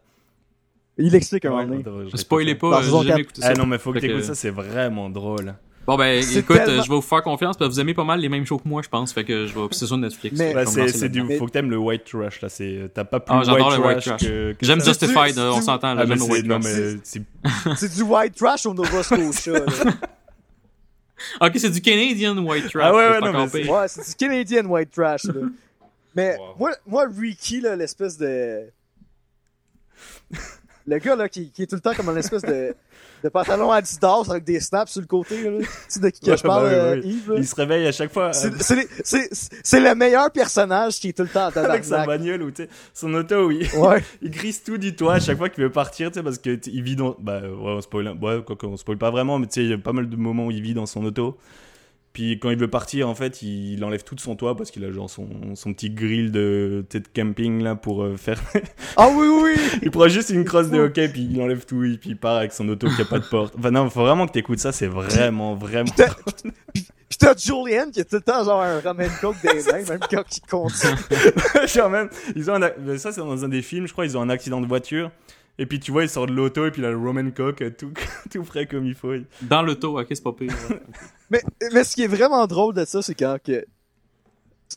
[0.98, 1.84] Il l'explique à un moment donné.
[2.16, 3.50] Spoilez pas, euh, j'ai jamais écouté ça.
[3.52, 5.56] Ah non, mais faut que t'écoutes ça, c'est vraiment drôle.
[5.86, 8.06] Bon, ben, écoute, tellement- euh, je vais vous faire confiance parce que vous aimez pas
[8.06, 9.12] mal les mêmes shows que moi, je pense.
[9.12, 9.68] Fait que je vais.
[9.72, 10.40] C'est sur Netflix.
[10.40, 11.24] Mais- c'est, du.
[11.24, 12.48] Mais- faut que t'aimes le white trash là.
[12.48, 14.22] C'est, t'as pas plus Ah, j'adore white, le white trash trash.
[14.22, 14.82] que, que J'aime.
[14.82, 15.94] Justified, euh, on s'entend.
[15.94, 16.74] là, Ah, J'aime le c'est, white non, trash.
[16.74, 17.22] mais c'est,
[17.76, 19.60] C'est du white trash au Nova Scotia.
[21.42, 22.84] Ok, c'est du Canadian white trash.
[22.86, 23.70] Ah ouais, ouais, non, mais.
[23.70, 25.34] Ouais, c'est du Canadian white trash, là.
[26.16, 26.56] Mais Wow.
[26.60, 28.70] moi, moi, Ricky, là, l'espèce de...
[30.86, 32.76] Le gars, là, qui, qui est tout le temps comme un espèce de,
[33.24, 35.60] de pantalon Adidas avec des snaps sur le côté, là.
[35.60, 37.10] Tu sais de qui que Ouais, je parle, oui, euh, oui.
[37.10, 37.36] Yves, là?
[37.40, 38.48] il se réveille à chaque fois C'est-
[38.78, 39.28] euh,
[39.64, 42.64] C'est le meilleur personnage qui est tout le temps en avec sa bagnole ou tu
[42.64, 44.04] sais, son auto où il, Ouais.
[44.22, 46.56] il grise tout du toit à chaque fois qu'il veut partir, tu sais, parce que
[46.56, 49.48] t- il vit dans, bah ouais, on spoil, ouais, quoi qu'on spoil pas vraiment, mais
[49.48, 51.38] tu sais, il y a pas mal de moments où il vit dans son auto.
[52.14, 54.70] Puis quand il veut partir, en fait, il, il enlève tout de son toit parce
[54.70, 58.40] qu'il a genre son, son petit grill de, de camping là pour euh, faire.
[58.96, 59.80] Ah oui, oui, oui.
[59.82, 62.38] il prend juste une crosse de hockey puis il enlève tout et puis il part
[62.38, 63.56] avec son auto qui a pas de porte.
[63.58, 65.90] Enfin non, faut vraiment que t'écoutes ça, c'est vraiment vraiment.
[67.10, 70.00] Pis t'as Julian qui est tout le temps genre un ramen coke des mains, même
[70.10, 70.78] quand il conduit.
[71.68, 74.16] genre même, ils ont un, mais ça c'est dans un des films, je crois, ils
[74.16, 75.10] ont un accident de voiture.
[75.58, 77.62] Et puis tu vois, il sort de l'auto et puis il a le Roman Coke
[77.62, 77.94] euh, tout,
[78.32, 79.14] tout frais comme il faut.
[79.42, 80.54] Dans l'auto, ok, c'est pas pire.
[80.70, 80.80] ouais.
[81.30, 83.66] Mais, mais ce qui est vraiment drôle de ça, c'est quand que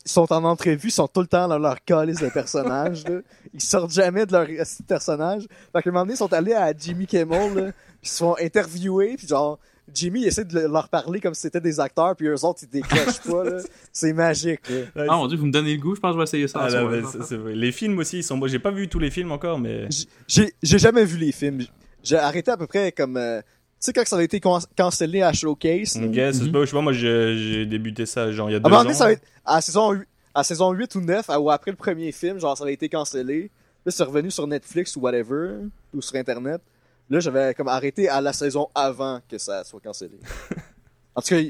[0.05, 3.19] ils sont en entrevue, ils sont tout le temps dans leur calice de personnages, là.
[3.53, 4.47] Ils sortent jamais de leur
[4.87, 5.43] personnage.
[5.71, 7.71] Fait qu'à un moment donné, ils sont allés à Jimmy Kimmel, là,
[8.01, 9.59] ils se font interviewer, puis genre,
[9.93, 12.69] Jimmy il essaie de leur parler comme si c'était des acteurs, puis eux autres, ils
[12.69, 13.57] décrochent pas, là.
[13.93, 14.59] C'est magique,
[14.95, 16.59] Ah mon dieu, vous me donnez le goût, je pense que je vais essayer ça.
[16.63, 16.91] Ah, ce là, soir.
[16.91, 17.55] mais c'est- c'est vrai.
[17.55, 18.45] Les films aussi, ils sont.
[18.47, 19.87] J'ai pas vu tous les films encore, mais.
[20.27, 21.61] J'ai j'ai jamais vu les films.
[22.03, 23.17] J'ai arrêté à peu près comme...
[23.17, 23.45] euh, tu
[23.79, 26.51] sais, quand ça a été con- cancellé à Showcase, Ok, c'est Mhm.
[26.51, 28.93] pas, je sais pas, moi j'ai j'ai débuté ça genre il y a deux ans.
[28.93, 29.09] ça
[29.45, 32.39] à la saison 8, à saison 8 ou 9, à- ou après le premier film,
[32.39, 33.49] genre ça avait été cancellé.
[33.85, 35.51] Là, c'est revenu sur Netflix ou whatever,
[35.93, 36.61] ou sur Internet.
[37.09, 40.19] Là, j'avais comme arrêté à la saison avant que ça soit cancellé.
[41.15, 41.41] en tout cas,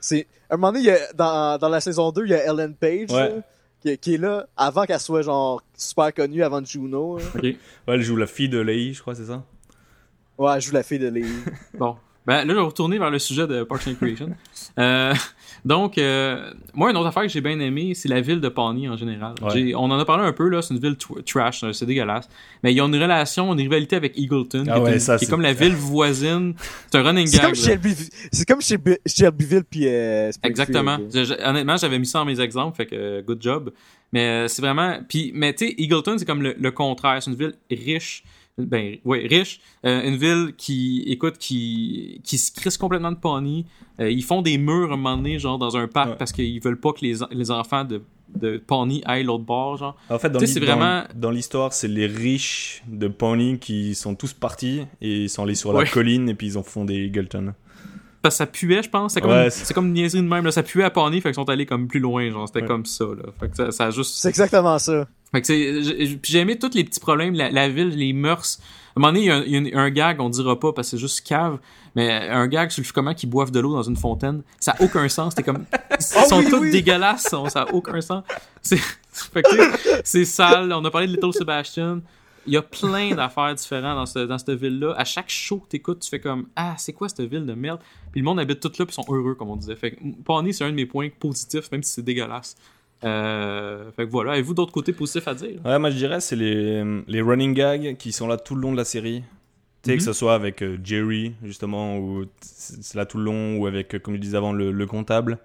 [0.00, 0.26] c'est...
[0.50, 2.44] À un moment donné, il y a, dans, dans la saison 2, il y a
[2.50, 3.28] Ellen Page, Ouais.
[3.28, 3.34] là,
[3.80, 7.18] qui, qui est là avant qu'elle soit genre super connue avant Juno.
[7.18, 7.24] là.
[7.34, 7.42] Ok.
[7.42, 7.56] Ouais,
[7.86, 9.44] elle joue la fille de Lei, je crois, c'est ça?
[10.36, 11.26] Ouais, elle joue la fille de Lee.
[11.78, 11.96] Bon.
[12.26, 14.30] Ben, là, je vais retourner vers le sujet de Parks and Recreation.
[14.78, 15.14] Euh,
[15.64, 18.88] donc, euh, moi, une autre affaire que j'ai bien aimé, c'est la ville de Pawnee
[18.88, 19.34] en général.
[19.42, 19.74] Ouais.
[19.74, 22.28] On en a parlé un peu, là, c'est une ville tr- trash, c'est dégueulasse.
[22.62, 25.16] Mais ils ont une relation, une rivalité avec Eagleton, Ah qui, est, ouais, une- ça,
[25.16, 26.54] qui est c'est- comme la ville voisine.
[26.90, 27.54] C'est un running C'est gag.
[27.54, 27.94] Shelby,
[28.32, 30.98] c'est comme chez Bi- Shelbyville puis euh, Exactement.
[30.98, 31.04] là.
[31.12, 33.70] Je- je- honnêtement, j'avais mis ça dans mes exemples, fait que euh, good job.
[34.12, 34.98] Mais euh, c'est vraiment.
[35.08, 37.22] Puis, mais tu sais, Eagleton, c'est comme le, le contraire.
[37.22, 38.24] C'est une ville riche.
[38.58, 39.60] Ben, ouais, riche.
[39.86, 43.64] Euh, une ville qui, écoute, qui, qui se crisse complètement de Pawnee.
[44.00, 46.16] Euh, ils font des murs à un moment donné, genre dans un parc, Ouais.
[46.18, 48.02] parce qu'ils veulent pas que les, les enfants de,
[48.36, 49.96] de Pawnee aillent l'autre bord, genre.
[50.10, 54.32] En fait, dans vraiment- dans- dans l'histoire, c'est les riches de Pawnee qui sont tous
[54.32, 55.84] partis et ils sont allés sur Ouais.
[55.84, 57.54] la colline et puis ils ont fondé Eagleton.
[58.22, 59.14] Parce que ça puait, je pense.
[59.14, 60.44] C'est comme, Ouais, une- c'est- c'est comme une niaiserie de même.
[60.44, 60.50] Là.
[60.50, 62.48] Ça puait à Pawnee, fait qu'ils sont allés comme plus loin, genre.
[62.48, 62.66] C'était Ouais.
[62.66, 63.30] comme ça, là.
[63.38, 64.14] Fait que ça, ça a juste.
[64.16, 65.06] C'est exactement ça.
[65.32, 68.12] Fait que c'est, j'ai puis j'ai aimé tous les petits problèmes, la, la ville, les
[68.12, 68.58] mœurs.
[68.96, 70.30] À un moment donné, il y a un, il y a une- un gag, on
[70.30, 71.58] dira pas parce que c'est juste cave,
[71.94, 74.82] mais un gag sur le comment qu'ils boivent de l'eau dans une fontaine, ça a
[74.82, 75.34] aucun sens.
[75.36, 75.64] C'était comme,
[76.00, 76.70] ils sont oui, tous oui.
[76.72, 78.24] dégueulasses, ça a aucun sens.
[78.62, 80.72] C'est, fait que, tu sais, c'est sale.
[80.72, 82.00] On a parlé de Little Sebastian.
[82.48, 84.94] Il y a plein d'affaires différentes dans, ce, dans cette ville-là.
[84.96, 87.78] À chaque show que t'écoutes, tu fais comme Ah, c'est quoi cette ville de merde?
[88.10, 89.76] Puis le monde habite tout là, puis ils sont heureux, comme on disait.
[89.76, 92.56] Fait que Pawnee, c'est un de mes points positifs, même si c'est dégueulasse.
[93.04, 94.32] Euh, fait que voilà.
[94.32, 95.60] Avez-vous d'autres côtés positifs à dire?
[95.64, 98.72] Ouais, moi je dirais c'est les, les running gags qui sont là tout le long
[98.72, 99.22] de la série.
[99.82, 99.98] Tu sais, Mhm.
[99.98, 103.94] que ce soit avec euh, Jerry, justement, ou c'est là tout le long, ou avec,
[103.94, 105.38] euh, comme je disais avant, le, le comptable.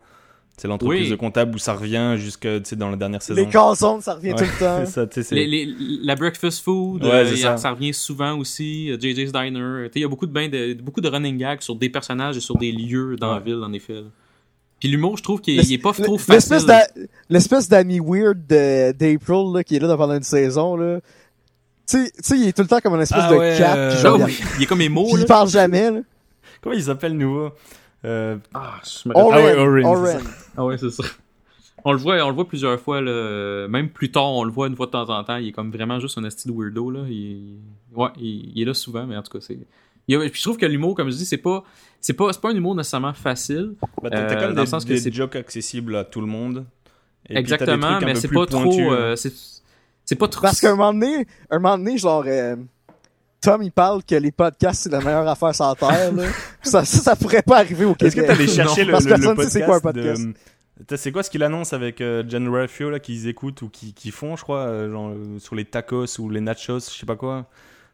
[0.56, 1.10] C'est l'entreprise Oui.
[1.10, 3.42] de comptable où ça revient jusque tu sais, dans la dernière saison.
[3.42, 4.86] Les calzones, ça revient Ouais, tout le temps.
[4.86, 5.74] c'est ça, Les, les-
[6.04, 7.58] la breakfast food, Ouais, euh, ça.
[7.58, 7.72] ça.
[7.72, 8.92] revient souvent aussi.
[8.92, 9.86] euh, JJ's Diner.
[9.86, 11.90] Tu sais, Il y a beaucoup de, ben de, beaucoup de running gags sur des
[11.90, 14.04] personnages et sur des lieux dans la ville, en effet.
[14.80, 16.58] Puis l'humour, je trouve qu'il est pas trop facile.
[17.30, 20.76] L'espèce d'ami weird d'April là, qui est là pendant une saison.
[20.76, 21.00] Là.
[21.90, 23.56] Tu sais- tu sais, il est tout le temps comme une espèce Ah de ouais,
[23.58, 23.76] cap.
[23.76, 25.22] euh, Ah oui, il est comme émo, il, là.
[25.22, 25.90] il parle jamais.
[25.90, 26.00] Là.
[26.62, 27.50] Comment il s'appelle nouveau?
[28.06, 30.20] Euh, Ah, je me Oren, Ah ouais, Oren, Oren.
[30.22, 31.04] c'est Ah ouais, c'est ça.
[31.86, 33.68] On le voit, on le voit plusieurs fois là.
[33.68, 35.38] Même plus tard, on le voit une fois de temps en temps.
[35.38, 37.02] Il est comme vraiment juste un style weirdo là.
[37.10, 37.58] Il...
[37.96, 38.52] Ouais, il...
[38.56, 39.58] il est là souvent, mais en tout cas c'est.
[40.08, 41.64] Il y a- Puis je trouve que l'humour, comme je dis, c'est pas,
[42.02, 43.76] c'est pas, c'est pas un humour nécessairement facile.
[44.02, 46.66] bah, t'as Euh, des, le sens que des jokes accessibles à tout le monde.
[47.30, 48.92] Et puis t'as des Exactement, trucs un mais peu c'est plus pas trop.
[48.92, 48.94] hein.
[48.96, 49.34] euh, c'est,
[50.06, 50.42] c'est pas trop.
[50.42, 52.56] Parce qu'à un moment donné, un moment donné, genre, euh,
[53.44, 56.14] Tom, il parle que les podcasts, c'est la meilleure affaire sur la Terre.
[56.14, 56.24] Là.
[56.64, 58.16] ça, ça, ça pourrait pas arriver au Québec.
[58.18, 59.80] Est-ce que t'allais Non, chercher le, parce que le- le personne sait c'est quoi un
[59.80, 60.38] podcast podcast.
[60.90, 63.94] de- C'est quoi ce qu'il annonce avec euh, Jen Raffio là qu'ils écoutent ou qu'ils
[63.94, 67.06] qu'ils font, je crois, euh, genre euh, sur les tacos ou les nachos, je sais
[67.06, 67.46] pas quoi.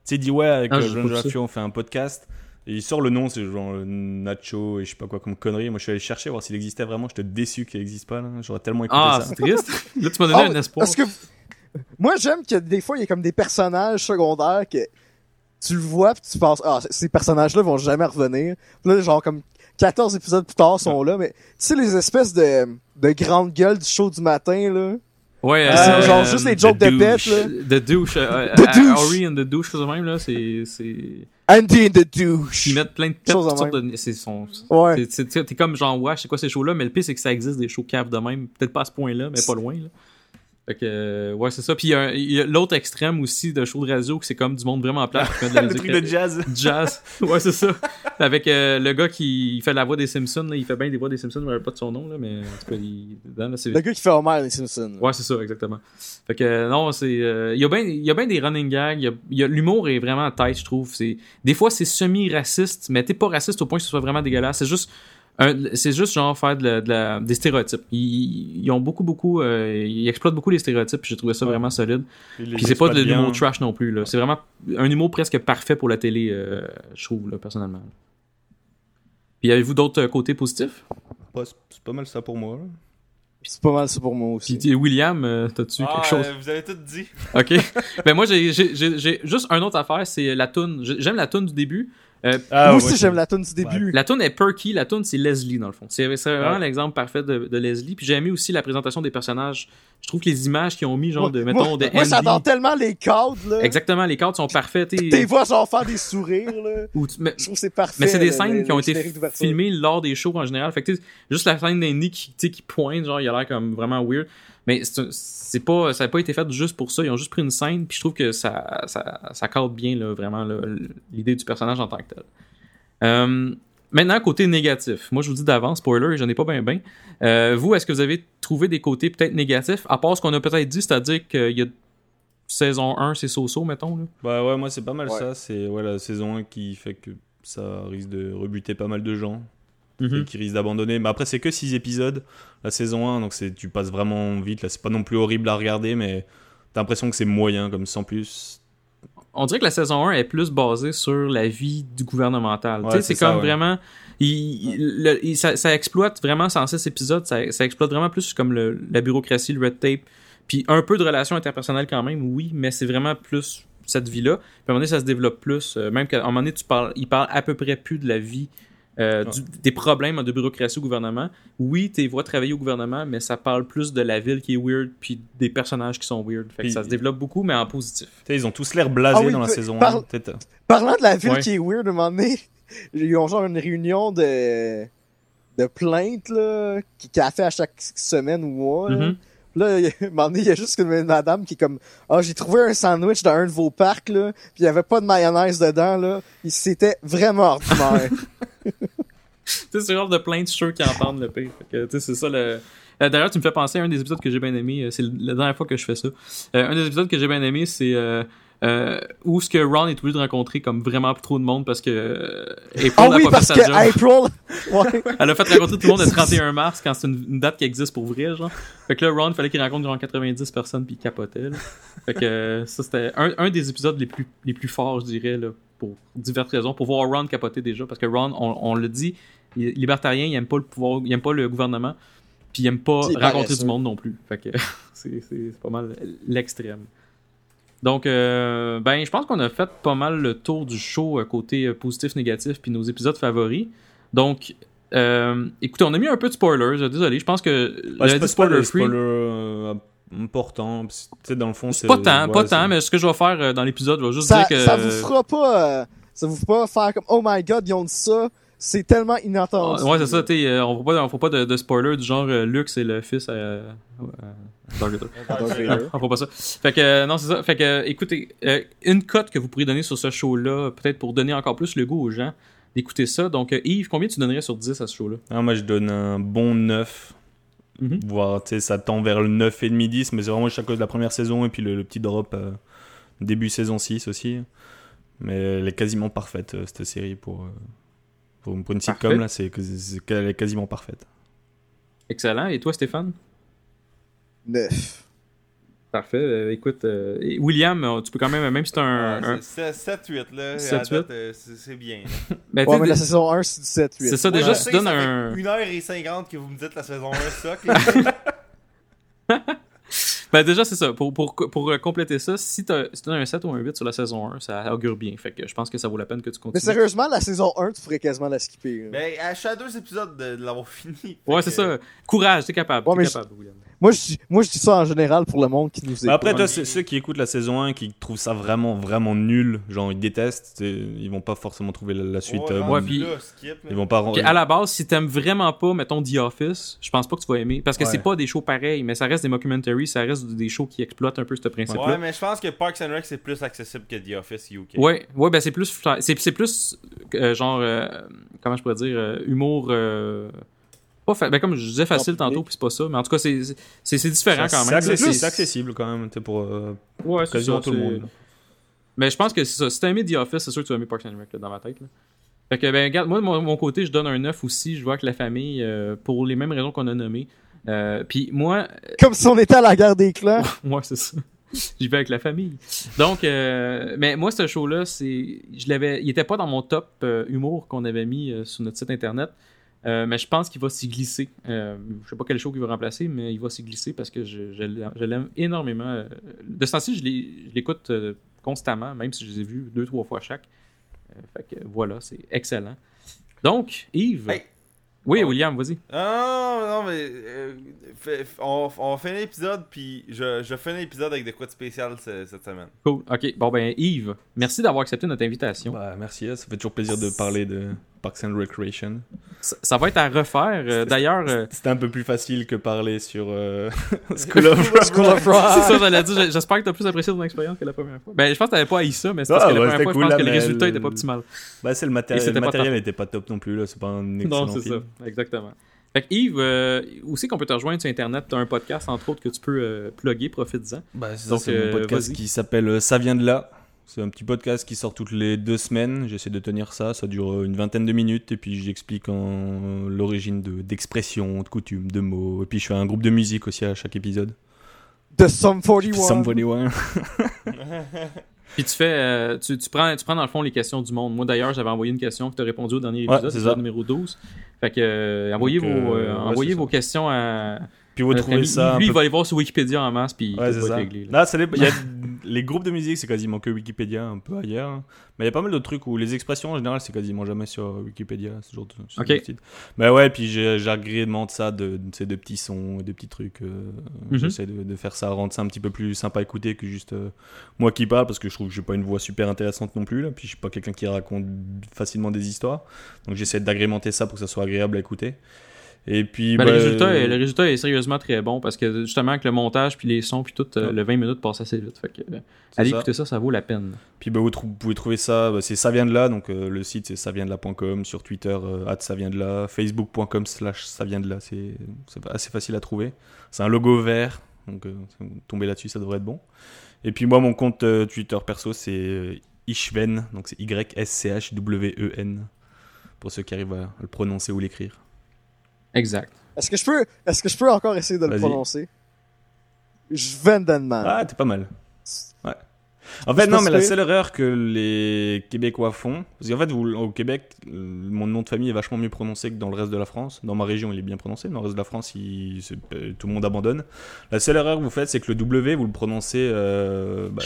[0.06, 1.16] Tu sais, il dit ouais avec Ah, euh, vu ça.
[1.24, 2.28] Raffio on fait un podcast
[2.68, 5.36] Et il sort le nom, c'est genre euh, Nacho et je sais pas quoi comme
[5.36, 5.70] connerie.
[5.72, 7.08] Moi, je suis allé chercher voir s'il existait vraiment.
[7.10, 8.22] J'étais déçu qu'il n'existe pas.
[8.22, 8.28] là.
[8.42, 9.28] J'aurais tellement écouté Ah, ça.
[9.30, 9.68] c'est triste.
[10.02, 10.86] Là, tu m'as donné Ah, un espoir.
[10.86, 11.04] Parce que
[11.98, 14.78] moi j'aime que des fois il y a comme des personnages secondaires que
[15.66, 18.56] tu le vois pis tu penses ah ces personnages là vont jamais revenir.
[18.84, 19.42] Puis là genre comme
[19.78, 22.66] 14 épisodes plus tard sont là mais tu sais les espèces de
[22.96, 24.94] de grandes gueules du show du matin là?
[25.42, 27.44] Ouais, euh, C'est genre euh, juste les jokes de pète là.
[27.78, 28.18] The douche.
[28.18, 29.00] euh, The euh, douche.
[29.06, 30.64] Ori and the douche, chose de même, là, c'est.
[30.66, 30.98] c'est...
[31.48, 32.68] Andy and the douche.
[32.68, 33.96] Ils mettent plein de pets, toutes sortes de.
[33.96, 34.48] C'est son.
[34.70, 35.08] Ouais.
[35.08, 37.58] T'es comme genre, ouais, c'est quoi ces shows-là, mais le pire, c'est que ça existe
[37.58, 38.50] des shows caves de même.
[38.50, 39.88] Peut-être pas à ce point-là, mais pas loin, là.
[40.70, 41.74] Fait que, euh, ouais, c'est ça.
[41.76, 44.64] Puis il y a, l'autre extrême aussi de show de radio, que c'est comme du
[44.64, 45.78] monde vraiment plat le musique.
[45.80, 46.40] truc de jazz.
[46.56, 47.02] Jazz.
[47.22, 47.70] Ouais, c'est ça.
[48.20, 50.98] Avec euh, le gars qui fait la voix des Simpsons, là, il fait bien des
[50.98, 52.76] voix des Simpsons, je me rappelle pas de son nom, là, mais en tout cas,
[52.76, 53.18] il.
[53.26, 54.94] dedans, là, c'est- Le gars qui fait Homer les Simpsons.
[55.02, 55.80] Ouais, c'est ça, exactement.
[56.28, 58.40] Fait que euh, non, c'est euh, il y a bien il y a bien des
[58.40, 61.18] running gags, il y a, il y a- l'humour est vraiment tight, je trouve, c'est
[61.44, 64.60] des fois c'est semi-raciste, mais t'es pas raciste au point que ce soit vraiment dégueulasse,
[64.60, 64.92] c'est juste
[65.74, 67.82] c'est juste genre faire de la, de la- des stéréotypes.
[67.92, 71.46] Ils, ils ont beaucoup beaucoup euh, ils exploitent beaucoup les stéréotypes, puis j'ai trouvé ça
[71.46, 71.52] Ouais.
[71.52, 72.04] vraiment solide.
[72.38, 74.40] Puis c'est pas de l'humour trash non plus là, c'est vraiment
[74.78, 76.62] un humour presque parfait pour la télé euh,
[76.94, 77.82] je trouve là personnellement.
[79.42, 80.84] Puis avez-vous d'autres euh, côtés positifs?
[81.34, 82.58] Ouais, c'est- pas mal ça pour moi.
[82.58, 82.64] là.
[83.42, 84.58] C'est pas mal ça pour moi aussi.
[84.58, 86.26] Puis William, euh, t'as-tu Ah, quelque chose?
[86.28, 87.06] euh, vous avez tout dit.
[87.34, 87.54] OK.
[88.06, 90.82] ben moi j'ai juste un autre affaire, c'est la tune.
[90.84, 91.90] J'aime la tune du début.
[92.26, 93.92] Euh, Ah, moi aussi j'aime la tune du début.
[93.92, 95.86] la tune est perky, la tune c'est Leslie dans le fond.
[95.88, 96.60] C'est vraiment Ouais.
[96.60, 97.96] l'exemple parfait de, de Leslie.
[97.96, 99.70] Puis j'ai aimé aussi la présentation des personnages.
[100.02, 102.42] Je trouve que les images qu'ils ont mis genre de Moi- mettons de Moi j'adore
[102.44, 103.62] tellement les cadres là.
[103.62, 104.90] Exactement, les cartes sont parfaites.
[104.90, 106.88] T'es Et, vois genre faire des sourires là.
[106.94, 107.96] ou tu- mais Je trouve que c'est parfait.
[108.00, 110.72] mais c'est des scènes qui ont été filmées lors des shows en général.
[110.74, 110.92] Fait que
[111.32, 114.28] juste la scène d'Andy qui, qui pointe, genre, il a l'air comme vraiment weird.
[114.70, 117.04] Mais c'est pas, ça n'a pas été fait juste pour ça.
[117.04, 119.96] Ils ont juste pris une scène, puis je trouve que ça, ça, ça cadre bien,
[119.96, 120.48] là, vraiment,
[121.12, 122.24] l'idée du personnage en tant que tel.
[123.04, 123.56] Euh,
[123.90, 125.12] maintenant, côté négatif.
[125.12, 126.82] Moi, je vous dis d'avance, spoiler, j'en ai pas bien, bien.
[127.24, 130.34] Euh, vous, est-ce que vous avez trouvé des côtés peut-être négatifs, à part ce qu'on
[130.34, 131.66] a peut-être dit, c'est-à-dire qu'il y a
[132.46, 134.04] saison 1, c'est so-so, mettons, là?
[134.22, 135.18] Bah ouais, moi c'est pas mal Ouais.
[135.18, 135.34] ça.
[135.34, 137.10] C'est ouais, la saison 1 qui fait que
[137.42, 139.42] ça risque de rebuter pas mal de gens.
[140.00, 140.22] Mhm.
[140.22, 141.00] et qui risque d'abandonner.
[141.00, 142.24] Mais après, c'est que 6 épisodes,
[142.64, 144.62] la saison 1, donc c'est tu passes vraiment vite.
[144.62, 146.26] Là, c'est pas non plus horrible à regarder, mais
[146.74, 148.62] t'as l'impression que c'est moyen, comme sans plus.
[149.34, 152.82] on dirait que la saison 1 est plus basée sur la vie du gouvernemental.
[152.84, 153.42] Ouais, c'est c'est ça, comme ouais.
[153.42, 153.78] vraiment.
[154.20, 154.28] il-
[154.76, 158.34] il- le- il- ça, ça exploite vraiment, sans 6 épisodes, ça, ça exploite vraiment plus
[158.34, 160.02] comme le- la bureaucratie, le red tape.
[160.48, 164.38] Puis un peu de relations interpersonnelles quand même, oui, mais c'est vraiment plus cette vie-là.
[164.38, 165.78] Puis à un moment donné, ça se développe plus.
[165.78, 168.08] euh, même qu'à un moment donné, tu parles, il parle à peu près plus de
[168.10, 168.50] la vie.
[169.00, 171.30] Euh, du- des problèmes de bureaucratie au gouvernement.
[171.60, 174.58] Oui, tu vois travailler au gouvernement, mais ça parle plus de la ville qui est
[174.58, 176.48] weird, puis des personnages qui sont weird.
[176.52, 178.10] Fait que Puis- ça se développe beaucoup, mais en positif.
[178.30, 180.02] Ils ont tous l'air blasés Ah oui, dans la pe- saison parle- 1.
[180.04, 180.40] Peut-être.
[180.68, 181.40] Parlant de la ville Ouais.
[181.40, 182.38] qui est weird, à un moment donné,
[182.94, 184.84] ils ont genre une réunion de,
[185.58, 188.90] de plaintes, là, qui, qui a fait à chaque semaine ou mois.
[189.56, 191.56] Là, il y a- à un moment donné, il y a juste une madame qui
[191.56, 194.66] est comme, ah, j'ai trouvé un sandwich dans un de vos parcs, là, pis il
[194.66, 196.22] y avait pas de mayonnaise dedans, là.
[196.44, 198.10] Il- C'était vraiment ordinaire.
[199.72, 201.50] Tu sais, c'est le genre de plainte sûr qui entendent le pire.
[201.58, 202.60] Fait que, tu sais, c'est ça le.
[203.02, 204.84] Euh, D'ailleurs, tu me fais penser à un des épisodes que j'ai bien aimé.
[204.84, 206.10] euh, C'est la dernière fois que je fais ça.
[206.56, 208.24] Euh, un des épisodes que j'ai bien aimé, c'est euh,
[208.64, 211.80] euh, où ce que Ron est obligé de rencontrer comme vraiment trop de monde parce
[211.80, 212.46] que euh,
[212.76, 213.76] April Ah a oui, pas parce fait que sa job.
[213.76, 215.04] April, ouais.
[215.18, 217.58] Elle a fait rencontrer tout le monde le 31 mars quand c'est une, une date
[217.58, 218.52] qui existe pour vrai, genre.
[218.88, 221.50] Fait que là, Ron, fallait qu'il rencontre genre 90 personnes puis il capotait.
[221.50, 221.58] là.
[222.06, 225.06] Fait que euh, ça, c'était un, un des épisodes les plus, les plus forts, je
[225.06, 226.74] dirais, là, pour diverses raisons.
[226.74, 229.16] Pour voir Ron capoter déjà, parce que Ron, on, on le dit,
[229.56, 231.96] il est libertarien, il aime pas le pouvoir, il aime pas le gouvernement,
[232.52, 234.18] puis il aime pas rencontrer du monde non plus.
[234.28, 234.50] Fait que
[234.94, 235.22] c'est
[235.62, 235.96] pas mal
[236.28, 236.80] l'extrême.
[237.84, 241.26] Donc, euh, ben, je pense qu'on a fait pas mal le tour du show euh,
[241.26, 243.68] côté euh, positif, négatif, puis nos épisodes favoris.
[244.14, 244.56] Donc,
[244.94, 246.90] euh, écoutez, on a mis un peu de spoilers.
[246.90, 248.84] Désolé, je pense que Ouais, le c'est pas, spoiler free.
[250.90, 253.06] Tu sais, dans le fond, C'est pas tant, ouais, pas tant, mais ce que je
[253.08, 254.58] vais faire dans l'épisode, je vais juste ça, dire que.
[254.58, 257.74] ça vous fera pas, euh, ça vous fera pas faire comme, oh my god, ils
[257.74, 258.30] ont dit ça.
[258.62, 259.84] C'est tellement inattendu.
[259.84, 261.96] Ouais, c'est ça, tu sais, euh, on fera pas, on fera pas de, de spoilers
[261.96, 263.34] du genre euh, Luke, c'est le fils à.
[263.34, 263.72] euh,
[264.22, 264.26] à
[264.80, 265.06] Dark Vader.
[265.28, 265.86] Darth Vader.
[265.94, 266.28] on fera pas ça.
[266.62, 267.44] Fait que, euh, non, c'est ça.
[267.44, 271.00] Fait que, euh, écoutez, euh, une cote que vous pourriez donner sur ce show-là, peut-être
[271.00, 272.34] pour donner encore plus le goût aux gens
[272.76, 273.30] d'écouter ça.
[273.30, 275.18] Donc, euh, Yves, combien tu donnerais sur 10 à ce show-là?
[275.30, 277.14] Ah, moi, je donne un bon 9.
[277.82, 278.00] Mhm.
[278.06, 280.82] Voire, tu sais, ça tend vers le 9,5-10, mais c'est vraiment juste à cause de
[280.82, 282.52] la première saison et puis le, le petit drop euh,
[283.22, 284.40] début saison 6 aussi.
[285.22, 287.50] Mais elle est quasiment parfaite, euh, cette série, pour, euh,
[288.42, 289.18] pour, pour une sitcom, Parfait.
[289.18, 289.50] là, c'est
[290.06, 291.06] qu'elle est quasiment parfaite.
[292.10, 292.48] Excellent.
[292.48, 293.14] Et toi, Stéphane?
[294.48, 295.04] Neuf.
[295.92, 296.18] Parfait.
[296.18, 299.24] Euh, écoute, euh, William, euh, tu peux quand même, même si c'est un.
[299.24, 300.58] un- 7-8 là.
[300.60, 300.76] 7-8.
[300.76, 302.04] à date, euh, c'est bien.
[302.54, 304.10] Ben, Ouais, mais la saison 1, c'est du 7, 8.
[304.10, 305.34] C'est ça, déjà, Moi, tu donnes un.
[305.36, 307.64] 1h50 que vous me dites la saison 1 soc.
[307.66, 307.76] là.
[310.32, 310.94] Ben déjà, c'est ça.
[310.94, 313.84] Pour, pour, pour compléter ça, si tu si t'as un 7 ou un 8 sur
[313.86, 315.16] la saison 1, ça augure bien.
[315.18, 316.62] Fait que je pense que ça vaut la peine que tu Mais continues.
[316.62, 318.84] sérieusement, la saison 1, tu ferais quasiment la skipper.
[318.84, 318.90] là.
[318.92, 321.18] ben, à chaque deux épisodes de, de l'avoir fini.
[321.26, 321.78] Ouais, c'est que- ça.
[322.06, 322.88] Courage, t'es capable.
[322.88, 323.56] Ouais, t'es mais capable, William.
[323.82, 326.10] Moi, je dis, moi, je dis ça en général pour le monde qui nous écoute.
[326.10, 329.92] Après, toi, ceux qui écoutent la saison 1 qui trouvent ça vraiment, vraiment nul, genre
[329.92, 332.42] ils détestent, ils vont pas forcément trouver la, la suite.
[332.52, 333.70] Euh, Ouais, puis- là, skip, là.
[333.70, 334.04] Ils vont pas.
[334.24, 337.28] À la base, si t'aimes vraiment pas, mettons, The Office, je pense pas que tu
[337.32, 337.62] vas aimer.
[337.62, 337.90] Parce que Ouais.
[337.90, 340.82] c'est pas des shows pareils, mais ça reste des mockumentaries, ça reste des shows qui
[340.82, 341.88] exploitent un peu ce principe-là.
[341.88, 344.72] Ouais, mais je pense que Parks and Rec c'est plus accessible que The Office UK.
[344.78, 346.78] Ouais, ouais, ben c'est plus, c'est, c'est plus
[347.16, 347.88] euh, genre, euh,
[348.42, 350.30] comment je pourrais dire, euh, humour, euh,
[351.14, 353.10] pas fa- ben comme je disais facile tantôt, puis c'est pas ça, mais en tout
[353.10, 353.42] cas c'est,
[353.84, 354.74] c'est, c'est différent quand même.
[354.76, 356.74] accessible, c'est accessible quand même, pour euh,
[357.06, 358.02] Ouais, quasiment ça, tout le monde.
[358.98, 359.70] Mais je pense que c'est ça.
[359.70, 361.40] Si t'as aimé The Office, c'est sûr que tu vas aimer Parks and Rec là,
[361.40, 361.80] dans ma tête.
[361.80, 361.88] Là.
[362.50, 364.76] Fait que, ben, regarde, moi, de mon, mon côté, je donne un 9 aussi.
[364.76, 367.28] Je vois que la famille, euh, pour les mêmes raisons qu'on a nommées.
[367.68, 368.68] Euh, Puis moi,
[369.00, 370.42] Comme si on était à la guerre des clans.
[370.64, 371.16] moi, c'est ça.
[371.80, 372.58] J'y vais avec la famille.
[372.98, 376.90] Donc, euh, mais moi, ce show-là, c'est, je l'avais, il était pas dans mon top
[377.04, 379.30] euh, humour qu'on avait mis euh, sur notre site internet.
[379.86, 381.30] Euh, mais je pense qu'il va s'y glisser.
[381.48, 384.10] Euh, je sais pas quel show il va remplacer, mais il va s'y glisser parce
[384.10, 385.86] que je, je l'aime- je l'aime énormément.
[385.88, 386.04] Euh,
[386.44, 390.04] De ce temps-ci, je l'écoute euh, constamment, même si je les ai vus deux, trois
[390.04, 390.44] fois chaque.
[391.16, 392.76] Euh, fait que voilà, c'est excellent.
[393.44, 394.30] Donc, Yves.
[394.30, 394.42] Hey.
[395.06, 395.30] Oui, Oh.
[395.30, 395.78] William, vas-y.
[395.92, 397.54] Ah, non, mais euh,
[397.96, 401.46] fait- on, on fait un épisode, puis je, je fais un épisode avec de quoi
[401.46, 402.68] de spécial ce- cette semaine.
[402.84, 403.04] Cool.
[403.10, 405.72] Ok, bon ben Yves, merci d'avoir accepté notre invitation.
[405.72, 407.70] Bah, merci, ça fait toujours plaisir de parler de
[408.02, 409.02] Parks and Recreation.
[409.42, 410.64] Ça, ça va être à refaire.
[410.68, 413.70] euh, D'ailleurs, euh, C'était un peu plus facile que parler sur euh,
[414.16, 414.84] School of Rock.
[414.94, 415.64] School of c'est Rock.
[415.68, 416.32] ça, j'allais dire.
[416.32, 418.14] J'espère que t'as plus apprécié ton expérience que la première fois.
[418.16, 419.68] Ben, je pense que t'avais pas haï ça, mais c'est parce Ah, que la ouais,
[419.68, 421.22] première fois, c'était je pense cool, que le là, résultat mais- était pas optimal.
[421.64, 422.82] Bah, c'est le c'était Le pas matériel top.
[422.82, 423.66] était pas top non plus, là.
[423.66, 424.76] C'est pas un excellent Non, c'est ça.
[425.06, 425.52] Exactement.
[425.94, 428.26] Fait que Yves, euh, où c'est qu'on peut te rejoindre sur Internet?
[428.30, 430.84] T'as un podcast, entre autres, que tu peux euh, plugger, profites-en.
[430.94, 433.50] Bah, c'est c'est euh, mon podcast qui s'appelle euh, Ça vient de là.
[433.92, 436.08] C'est un petit podcast qui sort toutes les deux semaines.
[436.08, 436.94] J'essaie de tenir ça.
[436.94, 438.32] Ça dure euh, une vingtaine de minutes.
[438.32, 442.44] Et puis j'explique en l'origine de- d'expressions, de, coutumes, de mots.
[442.44, 444.36] Et puis je fais un groupe de musique aussi à chaque épisode.
[445.18, 445.94] De Sum 41.
[445.94, 446.70] Somebody One.
[448.54, 450.94] Puis tu fais, euh, tu, tu prends, tu prends dans le fond les questions du
[450.94, 451.16] monde.
[451.16, 453.40] Moi d'ailleurs, j'avais envoyé une question que tu as répondu au dernier Ouais, épisode, c'est
[453.40, 453.56] ça.
[453.56, 454.20] numéro 12.
[454.62, 456.72] Fait que euh, envoyez, Donc, vos, euh, euh, ouais, envoyez vos ça.
[456.72, 457.60] questions à,
[458.00, 458.78] Puis vous notre trouvez ça.
[458.78, 460.68] Lui, il va aller voir sur Wikipédia en masse, puis Ouais, c'est ça.
[460.68, 461.12] être réglé, là.
[461.20, 461.46] Là, c'est les...
[461.56, 461.70] il y a
[462.24, 464.70] les groupes de musique, c'est quasiment que Wikipédia, un peu ailleurs.
[464.70, 464.84] hein.
[465.18, 467.26] Mais il y a pas mal d'autres trucs où les expressions en général, c'est quasiment
[467.26, 469.08] jamais sur Wikipédia, ce genre de, ce Ok.
[469.08, 469.40] genre de site.
[469.78, 470.28] Mais ouais, puis
[470.60, 473.42] j'agrémente ça de, de, ces- de petits sons, des petits trucs.
[473.42, 473.72] euh,
[474.12, 474.18] Mhm.
[474.18, 476.66] J'essaie de, de faire ça, rendre ça un petit peu plus sympa à écouter que
[476.68, 477.10] juste euh,
[477.58, 479.84] moi qui parle, parce que je trouve que j'ai pas une voix super intéressante non
[479.86, 480.02] plus.
[480.02, 481.26] Là, puis je suis pas quelqu'un qui raconte
[481.74, 482.64] facilement des histoires.
[483.08, 485.16] Donc j'essaie d'agrémenter ça pour que ça soit agréable à écouter.
[485.92, 486.38] Et puis.
[486.38, 489.24] Ben, bah, le, résultat est, le résultat est sérieusement très bon parce que justement avec
[489.26, 490.74] le montage puis les sons puis tout, euh, Ouais.
[490.74, 491.78] le 20 minutes passe assez vite.
[491.80, 492.20] Fait que, euh,
[492.58, 492.78] allez ça.
[492.78, 493.74] écouter ça, ça vaut la peine.
[494.00, 496.64] Puis bah, vous, pouvez trouver ça, bah, c'est ça vient de là, donc euh, le
[496.64, 500.26] site c'est ça vient de là.com, sur Twitter euh, at ça vient de là, facebook.com
[500.26, 501.56] slash ça vient de là, c'est
[502.10, 502.94] assez facile à trouver.
[503.32, 504.74] C'est un logo vert, donc euh,
[505.28, 506.20] tombez là-dessus ça devrait être bon.
[506.84, 509.16] Et puis moi mon compte euh, Twitter perso c'est euh,
[509.48, 512.28] Ishven, donc c'est Y-S-C-H-W-E-N,
[513.00, 514.80] pour ceux qui arrivent à le prononcer ou l'écrire.
[515.74, 516.12] Exact.
[516.38, 518.68] Est-ce que je peux, est-ce que je peux encore essayer de le prononcer?
[519.92, 520.86] Je Vendenman.
[520.88, 521.48] Ah, t'es pas mal.
[522.24, 522.34] Ouais.
[523.06, 526.38] En C'est fait, non, pas mais la seule erreur que les Québécois font, parce qu'en
[526.38, 529.50] fait, vous, au Québec, euh, mon nom de famille est vachement mieux prononcé que dans
[529.50, 530.22] le reste de la France.
[530.24, 532.42] Dans ma région, il est bien prononcé, mais dans le reste de la France, il,
[532.74, 533.64] euh, tout le monde abandonne.
[534.12, 537.24] La seule erreur que vous faites, c'est que le W, vous le prononcez euh, bah,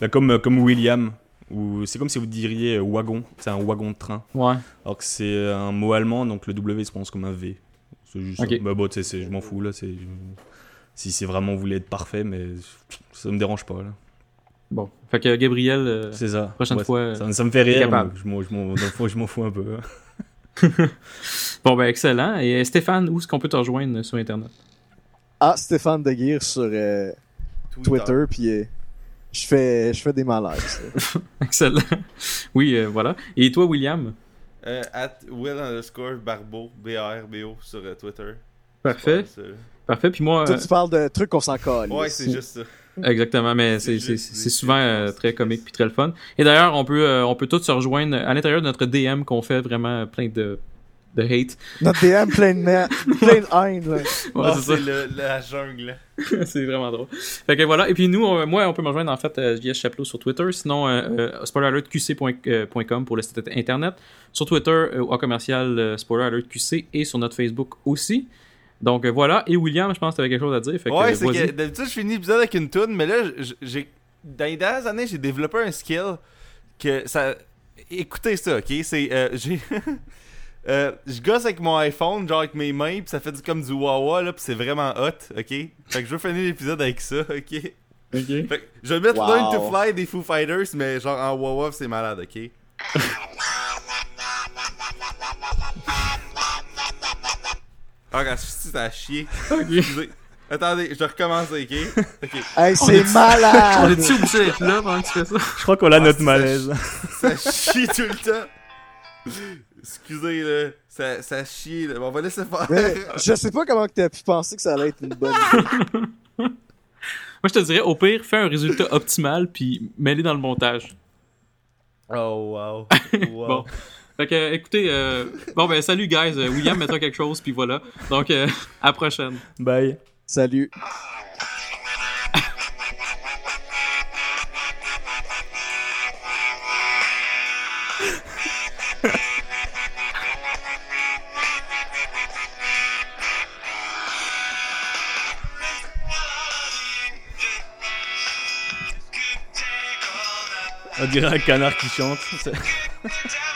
[0.00, 1.12] bah, comme, comme William.
[1.50, 4.22] Ou c'est comme si vous diriez euh, wagon, c'est un wagon de train.
[4.34, 4.54] Ouais.
[4.84, 7.58] Alors que c'est un mot allemand, donc le W se prononce comme un V.
[8.12, 8.48] C'est juste Ok.
[8.50, 8.56] ça.
[8.60, 9.72] Bah bon, tu sais, c'est- je m'en fous là.
[9.72, 9.94] C'est
[10.94, 12.46] si c'est vraiment voulez être parfait, mais
[13.12, 13.94] ça me dérange pas là.
[14.70, 14.88] Bon.
[15.10, 16.52] Fait que Gabriel, euh, C'est ça.
[16.56, 17.80] prochaine Ouais, fois, Ça, ça me fait rire.
[17.80, 18.12] capable.
[18.14, 19.64] mais Je m'en, je m'en- dans le fond, je m'en fous un peu.
[19.78, 19.80] hein.
[21.64, 22.38] bon ben excellent.
[22.38, 24.50] Et euh, Stéphane, où est-ce qu'on peut te rejoindre sur Internet?
[25.38, 27.12] Ah, Stéphane Deguire sur euh,
[27.82, 28.64] Twitter, puis euh,
[29.32, 30.80] je fais, je fais des malaises.
[31.40, 31.80] Excellent.
[32.54, 33.16] oui, euh, voilà.
[33.36, 34.12] Et toi, William?
[34.66, 38.34] Euh, at Will underscore Barbeau, B-A-R-B-O sur euh, Twitter.
[38.82, 39.24] Parfait.
[39.36, 39.54] Mal,
[39.86, 40.10] Parfait.
[40.10, 41.90] Puis moi, Toi, euh, tu parles de trucs qu'on s'en colle.
[41.90, 42.60] Ouais, c'est juste ça.
[43.02, 43.98] Exactement, mais c'est
[44.50, 46.12] souvent euh, très comique puis très le fun.
[46.38, 49.24] Et d'ailleurs, on peut euh, on peut tous se rejoindre à l'intérieur de notre DM
[49.24, 50.58] qu'on fait vraiment plein de
[51.14, 51.56] de hate.
[51.80, 52.88] Notre DM plein de, ma-
[53.18, 53.46] plein de
[53.76, 53.96] haine, là.
[53.96, 54.02] Ouais,
[54.44, 55.96] Ah, c'est le- la jungle.
[56.46, 57.06] c'est vraiment drôle.
[57.10, 57.88] Fait que voilà.
[57.88, 60.18] Et puis nous, on- moi, on peut me rejoindre en fait euh, via Chapelot sur
[60.18, 60.44] Twitter.
[60.52, 63.94] Sinon, euh, euh, spoileralertqc.com pour le site internet.
[64.32, 68.28] Sur Twitter, euh, au commercial euh, spoileralertqc et sur notre Facebook aussi.
[68.80, 69.42] Donc euh, voilà.
[69.46, 70.80] Et William, je pense que t'avais quelque chose à dire.
[70.80, 73.16] Fait Ouais, euh, c'est que d'habitude, je finis l'épisode avec une tune, mais là,
[73.60, 73.88] j'ai.
[74.22, 76.16] Dans les dernières années, j'ai développé un skill
[76.78, 77.34] que ça.
[77.90, 78.72] Écoutez ça, ok?
[78.84, 79.08] C'est.
[79.12, 79.58] euh, j'ai.
[80.68, 83.62] Euh, je gosse avec mon iPhone, genre avec mes mains, puis ça fait du, comme
[83.62, 85.46] du wah là, puis c'est vraiment hot, ok?
[85.48, 87.50] Fait que je veux finir l'épisode avec ça, ok?
[87.50, 87.72] Fait
[88.12, 89.34] que je vais mettre Wow.
[89.34, 92.50] Learn to Fly des Foo Fighters, mais genre en wah c'est malade, ok?
[98.12, 99.26] Ah, quand ça a chié.
[99.50, 100.10] Excusez.
[100.50, 102.02] Attendez, je recommence, ok?
[102.24, 102.42] Ok.
[102.56, 103.98] Hey, c'est est- On malade!
[103.98, 105.36] est-tu obligé d'être là pendant que tu fais ça?
[105.58, 106.72] Je crois qu'on a Ah, notre ça- malaise.
[107.20, 109.30] Ça chie tout le temps.
[109.80, 110.70] Excusez, là.
[110.88, 111.98] Ça, ça chie, là.
[111.98, 112.66] Bon, on va laisser faire.
[112.70, 115.34] Mais je sais pas comment que t'as pu penser que ça allait être une bonne
[115.34, 115.98] idée.
[116.38, 120.94] Moi, je te dirais, au pire, fais un résultat optimal puis mets-les dans le montage.
[122.10, 122.88] Oh, wow.
[123.30, 123.46] wow.
[123.48, 123.64] Bon.
[124.18, 125.24] Fait que, euh, écoutez, euh,
[125.56, 127.80] bon ben salut guys, Euh, William mettra quelque chose puis voilà.
[128.10, 128.46] Donc euh,
[128.82, 129.38] à la prochaine.
[129.58, 129.96] Bye.
[130.26, 130.70] Salut.
[151.02, 152.18] On dirait un canard qui chante.